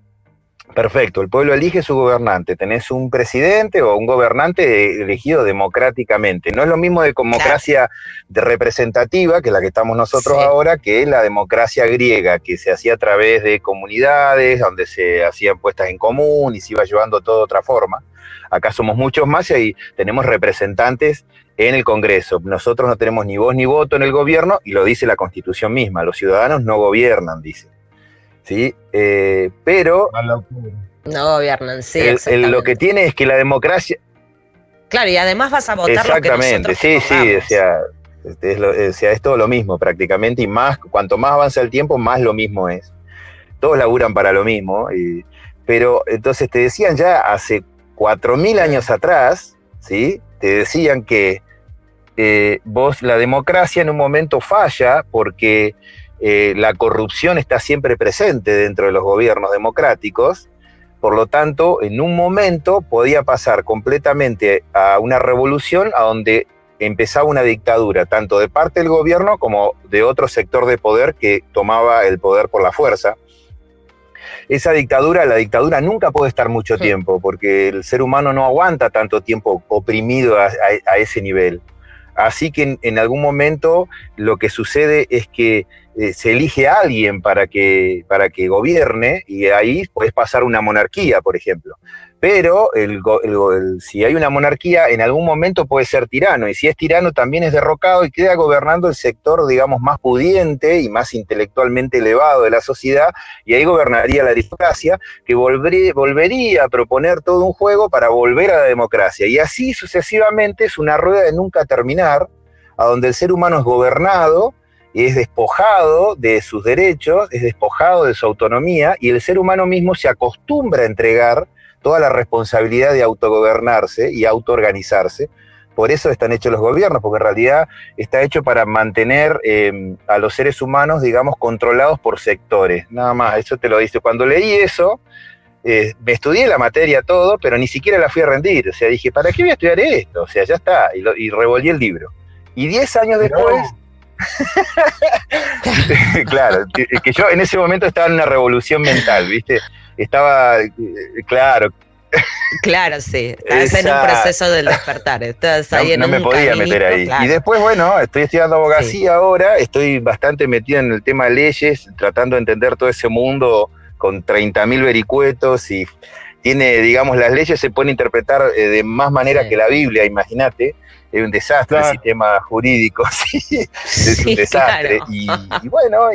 Perfecto, 0.74 1.22
el 1.22 1.30
pueblo 1.30 1.54
elige 1.54 1.82
su 1.82 1.96
gobernante. 1.96 2.56
Tenés 2.56 2.92
un 2.92 3.10
presidente 3.10 3.82
o 3.82 3.96
un 3.96 4.06
gobernante 4.06 5.02
elegido 5.02 5.44
democráticamente. 5.44 6.52
No 6.52 6.64
es 6.64 6.70
lo 6.70 6.78
mismo 6.78 7.02
de 7.02 7.14
democracia 7.16 7.90
de 8.30 8.42
representativa, 8.42 9.42
que 9.42 9.52
la 9.52 9.62
que 9.62 9.68
estamos 9.68 9.96
nosotros 9.96 10.38
ahora, 10.38 10.78
que 10.78 11.02
es 11.02 11.08
la 11.08 11.22
democracia 11.22 11.86
griega, 11.86 12.40
que 12.40 12.58
se 12.58 12.72
hacía 12.72 12.96
a 12.96 12.98
través 12.98 13.44
de 13.44 13.60
comunidades, 13.60 14.60
donde 14.60 14.86
se 14.86 15.24
hacían 15.24 15.60
puestas 15.60 15.90
en 15.90 15.98
común 15.98 16.56
y 16.56 16.62
se 16.62 16.74
iba 16.74 16.84
llevando 16.84 17.22
todo 17.22 17.38
de 17.38 17.44
otra 17.44 17.62
forma. 17.62 18.04
Acá 18.50 18.72
somos 18.72 18.96
muchos 18.98 19.28
más 19.28 19.50
y 19.52 19.54
ahí 19.54 19.76
tenemos 19.96 20.26
representantes 20.26 21.26
en 21.58 21.76
el 21.76 21.84
Congreso. 21.84 22.40
Nosotros 22.44 22.90
no 22.90 22.96
tenemos 22.96 23.26
ni 23.26 23.38
voz 23.38 23.56
ni 23.56 23.66
voto 23.66 23.96
en 23.96 24.04
el 24.04 24.12
gobierno 24.12 24.60
y 24.64 24.72
lo 24.72 24.84
dice 24.84 25.06
la 25.06 25.16
Constitución 25.16 25.74
misma. 25.74 26.04
Los 26.04 26.18
ciudadanos 26.18 26.64
no 26.64 26.78
gobiernan, 26.78 27.42
dice. 27.42 27.68
¿sí? 28.46 28.74
Eh, 28.94 29.50
pero... 29.64 30.10
No 31.06 31.26
gobiernan, 31.36 31.84
sí. 31.84 32.02
lo 32.28 32.64
que 32.64 32.76
tiene 32.76 33.06
es 33.06 33.16
que 33.16 33.26
la 33.26 33.36
democracia... 33.36 33.98
Claro, 34.88 35.10
y 35.10 35.18
además 35.18 35.52
vas 35.52 35.68
a 35.70 35.76
votar 35.76 36.06
Exactamente, 36.06 36.60
lo 36.60 36.68
que 36.68 36.76
sí, 36.76 37.00
sí, 37.02 37.36
o 37.36 37.42
sea, 37.42 37.80
es, 38.42 39.04
es 39.04 39.22
todo 39.22 39.36
lo 39.36 39.48
mismo 39.48 39.78
prácticamente, 39.78 40.44
y 40.44 40.48
más, 40.48 40.78
cuanto 40.78 41.18
más 41.18 41.32
avanza 41.32 41.62
el 41.62 41.70
tiempo, 41.70 41.98
más 41.98 42.22
lo 42.22 42.34
mismo 42.34 42.70
es. 42.70 42.94
Todos 43.60 43.78
laburan 43.78 44.14
para 44.14 44.32
lo 44.32 44.44
mismo, 44.44 44.88
pero 45.66 46.04
entonces 46.06 46.50
te 46.50 46.60
decían 46.60 46.96
ya 46.96 47.20
hace 47.20 47.64
4.000 47.96 48.60
años 48.60 48.90
atrás, 48.90 49.58
¿sí? 49.80 50.22
Te 50.40 50.48
decían 50.58 51.04
que 51.04 51.42
eh, 52.18 52.60
vos, 52.64 53.02
la 53.02 53.18
democracia 53.18 53.82
en 53.82 53.90
un 53.90 53.98
momento 53.98 54.40
falla 54.40 55.04
porque 55.10 55.76
eh, 56.20 56.54
la 56.56 56.74
corrupción 56.74 57.38
está 57.38 57.60
siempre 57.60 57.98
presente 57.98 58.52
dentro 58.52 58.86
de 58.86 58.94
los 58.94 59.04
gobiernos 59.04 59.52
democráticos, 59.52 60.50
por 61.02 61.16
lo 61.16 61.28
tanto, 61.28 61.84
en 61.84 62.02
un 62.02 62.16
momento 62.16 62.82
podía 62.82 63.24
pasar 63.24 63.64
completamente 63.64 64.64
a 64.74 64.98
una 65.00 65.20
revolución 65.20 65.92
a 65.96 66.02
donde 66.02 66.48
empezaba 66.80 67.30
una 67.30 67.44
dictadura, 67.44 68.06
tanto 68.06 68.40
de 68.40 68.50
parte 68.50 68.80
del 68.80 68.90
gobierno 68.90 69.38
como 69.38 69.74
de 69.84 70.04
otro 70.04 70.28
sector 70.28 70.66
de 70.66 70.78
poder 70.78 71.16
que 71.16 71.44
tomaba 71.54 72.06
el 72.06 72.18
poder 72.18 72.50
por 72.50 72.64
la 72.64 72.72
fuerza. 72.72 73.18
Esa 74.50 74.72
dictadura, 74.72 75.26
la 75.26 75.36
dictadura 75.36 75.80
nunca 75.82 76.12
puede 76.12 76.30
estar 76.30 76.50
mucho 76.50 76.78
tiempo, 76.78 77.20
porque 77.20 77.68
el 77.70 77.84
ser 77.84 78.02
humano 78.02 78.34
no 78.34 78.46
aguanta 78.46 78.90
tanto 78.90 79.22
tiempo 79.22 79.64
oprimido 79.68 80.38
a 80.40 80.98
ese 80.98 81.22
nivel. 81.22 81.62
Así 82.16 82.52
que 82.52 82.78
en, 82.82 83.00
algún 83.00 83.22
momento 83.22 83.88
lo 84.16 84.38
que 84.38 84.50
sucede 84.50 85.06
es 85.10 85.28
que 85.28 85.68
eh, 85.98 86.14
se 86.14 86.32
elige 86.32 86.68
a 86.68 86.76
alguien 86.82 87.22
para 87.22 87.48
que, 87.48 88.06
para 88.08 88.30
que 88.30 88.48
gobierne 88.48 89.24
y 89.28 89.48
ahí 89.48 89.84
puedes 89.94 90.14
pasar 90.14 90.44
una 90.44 90.62
monarquía, 90.62 91.22
por 91.22 91.36
ejemplo. 91.36 91.76
Pero 92.28 92.74
el, 92.74 93.04
si 93.82 94.04
hay 94.04 94.16
una 94.16 94.32
monarquía, 94.32 94.90
en 94.90 95.00
algún 95.00 95.24
momento 95.24 95.68
puede 95.68 95.86
ser 95.86 96.08
tirano, 96.08 96.50
y 96.50 96.56
si 96.56 96.68
es 96.68 96.76
tirano 96.76 97.12
también 97.12 97.44
es 97.44 97.54
derrocado 97.54 98.04
y 98.04 98.10
queda 98.10 98.34
gobernando 98.34 98.88
el 98.88 98.96
sector, 98.96 99.46
digamos, 99.46 99.80
más 99.80 100.00
pudiente 100.00 100.80
y 100.82 100.90
más 100.90 101.14
intelectualmente 101.14 102.00
elevado 102.00 102.42
de 102.42 102.50
la 102.50 102.62
sociedad, 102.62 103.14
y 103.46 103.54
ahí 103.54 103.64
gobernaría 103.64 104.24
la 104.24 104.32
aristocracia, 104.32 105.00
que 105.24 105.36
volvería 105.36 106.64
a 106.64 106.68
proponer 106.68 107.22
todo 107.22 107.46
un 107.46 107.54
juego 107.54 107.92
para 107.92 108.10
volver 108.10 108.50
a 108.50 108.62
la 108.62 108.64
democracia. 108.64 109.28
Y 109.28 109.38
así 109.38 109.76
sucesivamente 109.76 110.66
es 110.66 110.80
una 110.80 110.98
rueda 110.98 111.26
de 111.26 111.32
nunca 111.32 111.64
terminar, 111.66 112.28
a 112.76 112.86
donde 112.86 113.10
el 113.10 113.14
ser 113.14 113.32
humano 113.32 113.60
es 113.60 113.64
gobernado, 113.64 114.56
es 114.96 115.14
despojado 115.14 116.16
de 116.16 116.42
sus 116.42 116.64
derechos, 116.64 117.28
es 117.30 117.44
despojado 117.44 118.06
de 118.06 118.16
su 118.16 118.26
autonomía, 118.26 118.96
y 119.00 119.12
el 119.12 119.22
ser 119.22 119.38
humano 119.38 119.68
mismo 119.68 119.94
se 119.94 120.10
acostumbra 120.10 120.82
a 120.82 120.86
entregar 120.88 121.48
toda 121.86 122.00
la 122.00 122.10
responsabilidad 122.10 122.94
de 122.94 123.04
autogobernarse 123.04 124.12
y 124.12 124.26
autoorganizarse. 124.26 125.30
Por 125.76 125.92
eso 125.92 126.10
están 126.10 126.32
hechos 126.32 126.52
los 126.52 126.60
gobiernos, 126.60 127.00
porque 127.00 127.18
en 127.18 127.26
realidad 127.26 127.68
está 127.96 128.24
hecho 128.24 128.42
para 128.42 128.66
mantener 128.66 129.40
em, 129.44 129.96
a 130.08 130.18
los 130.18 130.34
seres 130.34 130.64
humanos, 130.64 131.04
digamos, 131.04 131.36
controlados 131.38 132.00
por 132.00 132.20
sectores. 132.20 132.88
Nada 132.90 133.14
más, 133.14 133.38
eso 133.38 133.58
te 133.58 133.70
lo 133.70 133.78
dice. 133.78 134.00
Cuando 134.00 134.26
leí 134.26 134.54
eso, 134.54 135.00
eh, 135.64 135.94
me 136.04 136.14
estudié 136.14 136.48
la 136.48 136.58
materia 136.58 137.04
todo, 137.04 137.38
pero 137.38 137.56
ni 137.56 137.68
siquiera 137.68 138.00
la 138.00 138.10
fui 138.10 138.24
a 138.24 138.26
rendir. 138.26 138.68
O 138.68 138.74
sea, 138.74 138.90
dije, 138.90 139.12
¿para 139.12 139.32
qué 139.32 139.44
voy 139.44 139.52
a 139.52 139.54
estudiar 139.54 139.80
esto? 139.80 140.24
O 140.24 140.28
sea, 140.28 140.44
ya 140.44 140.56
está. 140.56 140.90
Y, 140.96 141.30
revolví 141.30 141.70
el 141.70 141.78
libro. 141.78 142.10
Y 142.56 142.66
diez 142.66 142.96
años 142.96 143.20
después, 143.20 143.64
claro, 146.32 146.66
que, 146.74 147.12
yo 147.12 147.30
en 147.30 147.42
ese 147.42 147.60
momento 147.60 147.86
estaba 147.86 148.08
en 148.08 148.14
una 148.14 148.26
revolución 148.26 148.82
mental, 148.82 149.28
¿viste? 149.28 149.60
Estaba, 149.98 150.62
eh, 150.62 150.72
claro. 151.26 151.74
Claro, 152.62 153.02
sí, 153.02 153.36
estabas 153.46 153.74
en 153.74 153.88
un 153.88 154.02
proceso 154.02 154.50
del 154.50 154.66
despertar, 154.68 155.24
estás 155.24 155.74
ahí 155.74 155.88
no, 155.90 155.94
en 155.94 156.00
no 156.00 156.08
me 156.08 156.22
podía 156.22 156.56
meter 156.56 156.86
ahí. 156.86 157.10
Y 157.24 157.28
después, 157.28 157.60
bueno, 157.60 158.00
estoy 158.00 158.24
estudiando 158.24 158.56
abogacía 158.56 159.16
ahora, 159.16 159.58
estoy 159.58 160.00
bastante 160.00 160.48
metido 160.48 160.80
en 160.80 160.94
el 160.94 161.04
tema 161.04 161.26
de 161.26 161.32
leyes, 161.32 161.90
tratando 161.98 162.36
de 162.36 162.42
entender 162.42 162.78
todo 162.78 162.88
ese 162.88 163.10
mundo 163.10 163.70
con 163.98 164.26
30.000 164.26 164.84
vericuetos 164.84 165.70
y 165.72 165.86
tiene, 166.42 166.78
digamos, 166.78 167.18
las 167.18 167.32
leyes 167.32 167.60
se 167.60 167.70
pueden 167.70 167.90
interpretar 167.90 168.44
eh, 168.56 168.68
de 168.68 168.84
más 168.84 169.12
manera 169.12 169.50
que 169.50 169.58
la 169.58 169.68
Biblia, 169.68 170.06
imagínate 170.06 170.76
es 171.16 171.24
un 171.24 171.32
desastre 171.32 171.78
el 171.78 171.86
sistema 171.86 172.42
jurídico, 172.42 173.06
sí, 173.12 173.40
es 173.60 174.26
un 174.26 174.36
desastre. 174.36 175.00
Y, 175.10 175.28
bueno, 175.70 176.10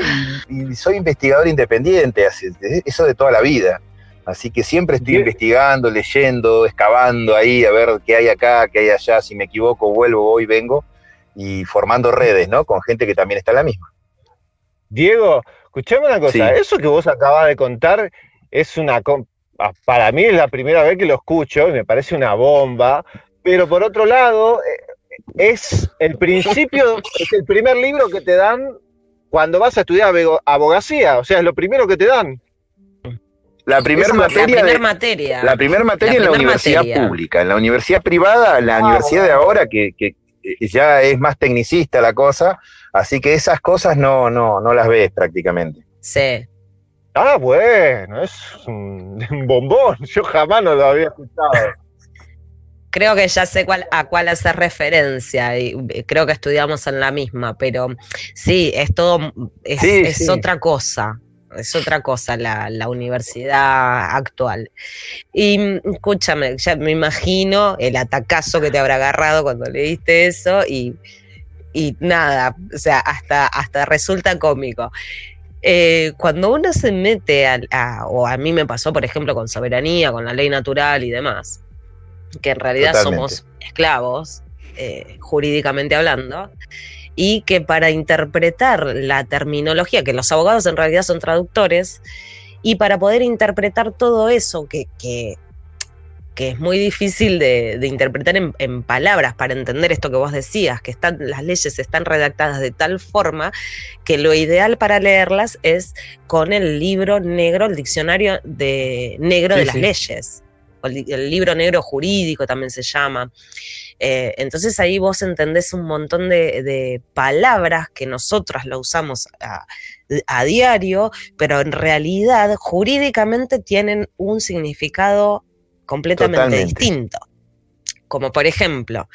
y, 0.49 0.75
soy 0.75 0.97
investigador 0.97 1.49
independiente, 1.49 2.27
eso 2.85 3.05
de 3.07 3.15
toda 3.15 3.31
la 3.31 3.41
vida. 3.41 3.81
Así 4.27 4.51
que 4.51 4.63
siempre 4.63 4.97
estoy 4.97 5.17
investigando, 5.17 5.91
leyendo, 5.91 6.67
excavando 6.67 7.35
ahí, 7.35 7.65
a 7.65 7.71
ver 7.73 8.01
qué 8.05 8.17
hay 8.17 8.29
acá, 8.29 8.69
qué 8.69 8.81
hay 8.81 8.91
allá, 8.91 9.23
si 9.23 9.35
me 9.35 9.45
equivoco, 9.45 9.91
vuelvo, 9.91 10.23
voy, 10.23 10.45
vengo, 10.45 10.85
y 11.35 11.65
formando 11.65 12.13
redes, 12.13 12.49
¿no? 12.49 12.67
Con 12.67 12.83
gente 12.83 13.07
que 13.07 13.15
también 13.15 13.39
está 13.39 13.53
en 13.53 13.57
la 13.57 13.65
misma. 13.65 13.91
Diego, 14.91 15.41
escuchame 15.65 16.09
una 16.09 16.21
cosa, 16.21 16.53
eso 16.53 16.77
que 16.77 16.87
vos 16.87 17.07
acabas 17.07 17.47
de 17.47 17.57
contar 17.57 18.13
es 18.51 18.77
una... 18.77 19.01
Para 19.87 20.13
mí 20.13 20.25
es 20.25 20.35
la 20.35 20.49
primera 20.49 20.83
vez 20.83 20.99
que 20.99 21.07
lo 21.07 21.15
escucho 21.15 21.69
y 21.69 21.73
me 21.73 21.85
parece 21.85 22.15
una 22.15 22.35
bomba, 22.35 23.05
pero 23.43 23.69
por 23.69 23.83
otro 23.83 24.07
lado, 24.07 24.61
eh, 24.63 24.90
es 25.35 25.91
el 25.99 26.17
principio, 26.17 26.99
es 27.19 27.33
el 27.33 27.45
primer 27.45 27.77
libro 27.77 28.09
que 28.09 28.21
te 28.21 28.35
dan 28.37 28.77
cuando 29.29 29.59
vas 29.59 29.77
a 29.79 29.81
estudiar 29.81 30.15
abogacía, 30.45 31.19
o 31.19 31.25
sea, 31.25 31.39
es 31.39 31.45
lo 31.45 31.55
primero 31.55 31.87
que 31.87 31.97
te 31.97 32.07
dan. 32.07 32.41
La 33.67 33.83
primera 33.83 34.13
materia, 34.13 34.65
la 34.65 34.79
materia. 34.79 35.45
La 35.45 35.57
primera 35.57 35.85
materia 35.85 36.17
en 36.17 36.25
la 36.25 36.33
universidad 36.33 36.83
pública. 36.83 37.43
En 37.43 37.49
la 37.49 37.57
universidad 37.57 38.03
privada, 38.03 38.59
en 38.59 38.67
la 38.67 38.79
ah, 38.79 38.81
universidad 38.81 39.25
de 39.25 39.31
ahora, 39.31 39.67
que, 39.67 39.93
que, 39.97 40.17
ya 40.61 41.03
es 41.03 41.19
más 41.19 41.39
tecnicista 41.39 42.01
la 42.01 42.13
cosa, 42.13 42.59
así 42.93 43.21
que 43.21 43.35
esas 43.35 43.61
cosas 43.61 43.97
no, 43.97 44.31
no, 44.31 44.61
no 44.61 44.75
las 44.75 44.89
ves 44.89 45.13
prácticamente. 45.13 45.85
Sí. 46.01 46.45
Ah, 47.15 47.37
bueno, 47.37 48.23
es 48.23 48.33
un 48.67 49.19
bombón. 49.47 49.97
Yo 50.01 50.25
jamás 50.25 50.63
no 50.63 50.75
lo 50.75 50.87
había 50.87 51.05
escuchado 51.05 51.51
creo 52.91 53.15
que 53.15 53.27
ya 53.27 53.47
sé 53.47 53.65
cuál, 53.65 53.87
a 53.91 54.05
cuál 54.05 54.29
hacer 54.29 54.57
referencia 54.57 55.59
y 55.59 55.77
eh, 55.91 56.05
creo 56.05 56.27
que 56.27 56.33
estudiamos 56.33 56.87
en 56.87 57.01
la 57.01 57.11
misma, 57.11 57.57
pero 57.57 57.89
sí, 58.35 58.73
es 58.75 58.95
todo, 58.95 59.33
es, 59.65 60.29
otra 60.29 60.59
cosa, 60.59 61.21
es 61.57 61.75
otra 61.75 62.01
cosa 62.01 62.37
la, 62.37 62.89
universidad 62.89 64.17
actual. 64.17 64.71
Y 65.33 65.59
mm, 65.59 65.81
escúchame, 65.95 66.57
ya 66.59 66.77
me 66.77 66.91
imagino 66.91 67.77
el 67.79 67.97
atacazo 67.97 68.61
que 68.61 68.71
te 68.71 68.79
habrá 68.79 68.97
agarrado 68.97 69.45
cuando 69.45 69.71
leíste 69.71 70.27
eso 70.27 70.63
y, 70.67 70.97
nada, 72.01 72.57
o 72.75 72.79
sea, 72.79 72.99
hasta, 72.99 73.47
hasta 73.47 73.85
resulta 73.87 74.39
cómico. 74.39 74.91
Eh, 75.63 76.15
cuando 76.17 76.53
uno 76.53 76.73
se 76.73 76.91
mete 76.91 77.47
a, 77.47 78.07
o 78.07 78.27
a 78.27 78.37
mí 78.39 78.53
me 78.53 78.67
pasó, 78.67 78.93
por 78.93 79.05
ejemplo, 79.05 79.35
con 79.35 79.47
soberanía, 79.47 80.11
con 80.11 80.25
la 80.25 80.33
ley 80.33 80.49
natural 80.49 81.05
y 81.05 81.11
demás, 81.11 81.61
que 82.39 82.51
en 82.51 82.61
realidad 82.61 82.95
somos 83.03 83.45
esclavos, 83.61 84.43
eh, 84.77 85.17
jurídicamente 85.21 85.95
hablando, 85.95 86.51
y 87.17 87.43
que 87.43 87.61
para 87.61 87.91
interpretar 87.91 88.95
la 88.95 89.25
terminología, 89.25 90.05
que 90.05 90.13
los 90.13 90.31
abogados 90.33 90.67
en 90.67 90.77
realidad 90.77 91.03
son 91.03 91.19
traductores, 91.19 92.03
y 92.63 92.77
para 92.77 92.99
poder 92.99 93.23
interpretar 93.23 93.93
todo 93.93 94.29
eso 94.29 94.67
que, 94.67 94.87
que, 94.99 95.37
es 96.37 96.59
muy 96.59 96.79
difícil 96.79 97.39
de, 97.39 97.79
interpretar 97.83 98.35
en, 98.35 98.83
palabras 98.83 99.35
para 99.35 99.53
entender 99.53 99.93
esto 99.93 100.11
que 100.11 100.17
vos 100.17 100.33
decías, 100.33 100.81
que 100.81 100.91
están, 100.91 101.19
las 101.21 101.43
leyes 101.43 101.79
están 101.79 102.07
redactadas 102.07 102.61
de 102.61 102.71
tal 102.71 102.99
forma 102.99 103.53
que 104.07 104.17
lo 104.17 104.33
ideal 104.33 104.79
para 104.79 105.01
leerlas 105.01 105.59
es 105.63 105.93
con 106.27 106.55
el 106.55 106.79
libro 106.81 107.21
negro, 107.21 107.67
el 107.67 107.77
diccionario 107.77 108.41
de 108.45 109.19
negro 109.19 109.55
de 109.55 109.67
las 109.67 109.75
leyes 109.75 110.43
el, 110.83 111.31
libro 111.31 111.55
negro 111.55 111.83
jurídico 111.83 112.47
también 112.47 112.71
se 112.71 112.83
llama. 112.83 113.31
Eh, 113.99 114.35
entonces 114.39 114.79
ahí 114.81 114.99
vos 114.99 115.23
entendés 115.23 115.73
un 115.73 115.83
montón 115.83 116.29
de, 116.29 117.03
palabras 117.15 117.89
que 117.95 118.07
nosotras 118.07 118.65
lo 118.65 118.79
usamos 118.79 119.29
a, 119.41 120.45
diario, 120.45 121.11
pero 121.37 121.61
en 121.61 121.73
realidad 121.73 122.55
jurídicamente 122.59 123.59
tienen 123.59 124.09
un 124.17 124.41
significado 124.41 125.45
completamente 125.87 126.65
distinto. 126.65 127.19
Como 128.09 128.33
por 128.33 128.47
ejemplo, 128.47 129.09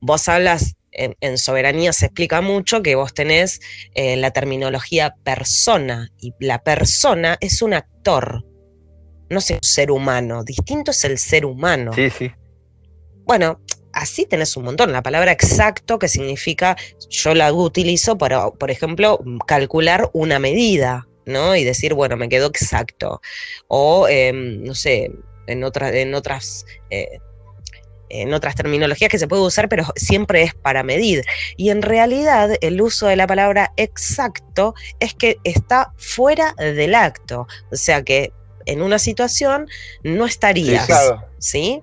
vos 0.00 0.28
hablas 0.28 0.74
en, 0.92 1.38
soberanía 1.38 1.92
se 1.92 2.06
explica 2.06 2.40
mucho 2.40 2.82
que 2.82 2.94
vos 2.94 3.14
tenés 3.14 3.60
eh, 3.94 4.16
la 4.16 4.30
terminología 4.30 5.14
persona 5.24 6.10
y 6.18 6.34
la 6.38 6.62
persona 6.62 7.38
es 7.40 7.62
un 7.62 7.74
actor, 7.74 8.44
no 9.32 9.40
sé, 9.40 9.54
un 9.54 9.62
ser 9.62 9.90
humano. 9.90 10.44
Distinto 10.44 10.90
es 10.90 11.04
el 11.04 11.18
ser 11.18 11.44
humano. 11.44 11.92
Sí, 11.92 12.10
sí. 12.10 12.30
Bueno, 13.24 13.60
así 13.92 14.26
tenés 14.26 14.56
un 14.56 14.64
montón. 14.64 14.92
La 14.92 15.02
palabra 15.02 15.32
exacto, 15.32 15.98
que 15.98 16.08
significa, 16.08 16.76
yo 17.08 17.34
la 17.34 17.52
utilizo 17.52 18.18
para, 18.18 18.50
por 18.50 18.70
ejemplo, 18.70 19.20
calcular 19.46 20.10
una 20.12 20.38
medida, 20.38 21.06
¿no? 21.26 21.56
Y 21.56 21.64
decir, 21.64 21.94
bueno, 21.94 22.16
me 22.16 22.28
quedó 22.28 22.48
exacto. 22.48 23.20
O, 23.68 24.08
em, 24.08 24.62
no 24.62 24.74
sé, 24.74 25.10
en, 25.46 25.64
en 25.64 26.14
otras... 26.14 26.66
Eh, 26.90 27.18
en 28.14 28.34
otras 28.34 28.54
terminologías 28.54 29.10
que 29.10 29.18
se 29.18 29.26
puede 29.26 29.42
usar, 29.42 29.70
pero 29.70 29.86
siempre 29.96 30.42
es 30.42 30.54
para 30.54 30.82
medir. 30.82 31.24
Y 31.56 31.70
en 31.70 31.80
realidad 31.80 32.50
el 32.60 32.80
uso 32.80 33.06
de 33.06 33.16
la 33.16 33.26
palabra 33.26 33.72
exacto 33.76 34.74
es 35.00 35.14
que 35.14 35.38
está 35.44 35.92
fuera 35.96 36.54
del 36.58 36.94
acto. 36.94 37.46
O 37.70 37.76
sea 37.76 38.02
que 38.02 38.30
en 38.66 38.82
una 38.82 38.98
situación 38.98 39.68
no 40.02 40.26
estarías. 40.26 40.88
Sí, 41.38 41.82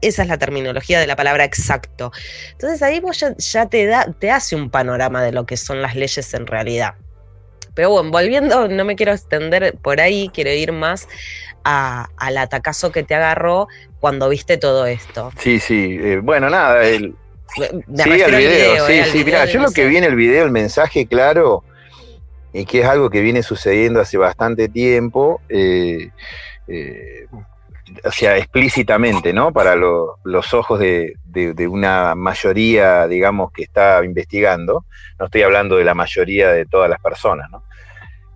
Esa 0.00 0.22
es 0.22 0.28
la 0.28 0.38
terminología 0.38 1.00
de 1.00 1.06
la 1.06 1.16
palabra 1.16 1.44
exacto. 1.44 2.12
Entonces 2.52 2.82
ahí 2.82 3.00
vos 3.00 3.24
ya, 3.38 3.66
te, 3.66 3.86
da, 3.86 4.06
te 4.18 4.30
hace 4.30 4.56
un 4.56 4.70
panorama 4.70 5.22
de 5.22 5.32
lo 5.32 5.46
que 5.46 5.56
son 5.56 5.80
las 5.82 5.94
leyes 5.94 6.34
en 6.34 6.46
realidad. 6.46 6.94
Pero 7.74 7.90
bueno, 7.90 8.10
volviendo, 8.10 8.68
no 8.68 8.84
me 8.84 8.96
quiero 8.96 9.12
extender 9.12 9.76
por 9.82 10.00
ahí, 10.00 10.30
quiero 10.32 10.50
ir 10.50 10.72
más 10.72 11.08
al 11.62 12.38
atacazo 12.38 12.90
que 12.90 13.02
te 13.02 13.14
agarró 13.14 13.68
cuando 14.00 14.28
viste 14.28 14.56
todo 14.56 14.86
esto. 14.86 15.30
Sí, 15.38 15.58
sí, 15.58 15.98
eh, 16.00 16.20
bueno, 16.22 16.48
nada, 16.48 16.84
el, 16.84 17.14
sí, 17.54 17.62
video, 18.02 18.86
sí, 18.86 19.02
sí, 19.12 19.24
mira, 19.24 19.44
yo 19.46 19.60
lo 19.60 19.70
que 19.72 19.86
vi 19.86 19.96
en 19.96 20.04
el 20.04 20.14
video, 20.14 20.44
el 20.44 20.52
mensaje 20.52 21.06
claro, 21.06 21.64
y 22.56 22.64
que 22.64 22.80
es 22.80 22.86
algo 22.86 23.10
que 23.10 23.20
viene 23.20 23.42
sucediendo 23.42 24.00
hace 24.00 24.16
bastante 24.16 24.68
tiempo. 24.68 25.42
Eh, 25.48 26.10
eh, 26.66 27.26
o 28.02 28.10
sea, 28.10 28.36
explícitamente, 28.38 29.32
¿no? 29.32 29.52
Para 29.52 29.76
los 29.76 30.54
ojos 30.54 30.80
de, 30.80 31.14
de, 31.24 31.68
una 31.68 32.14
mayoría, 32.14 33.06
digamos, 33.06 33.52
que 33.52 33.62
está 33.62 34.02
investigando. 34.04 34.86
No 35.18 35.26
estoy 35.26 35.42
hablando 35.42 35.76
de 35.76 35.84
la 35.84 35.94
mayoría 35.94 36.50
de 36.50 36.64
todas 36.64 36.88
las 36.88 37.00
personas, 37.00 37.50
¿no? 37.50 37.62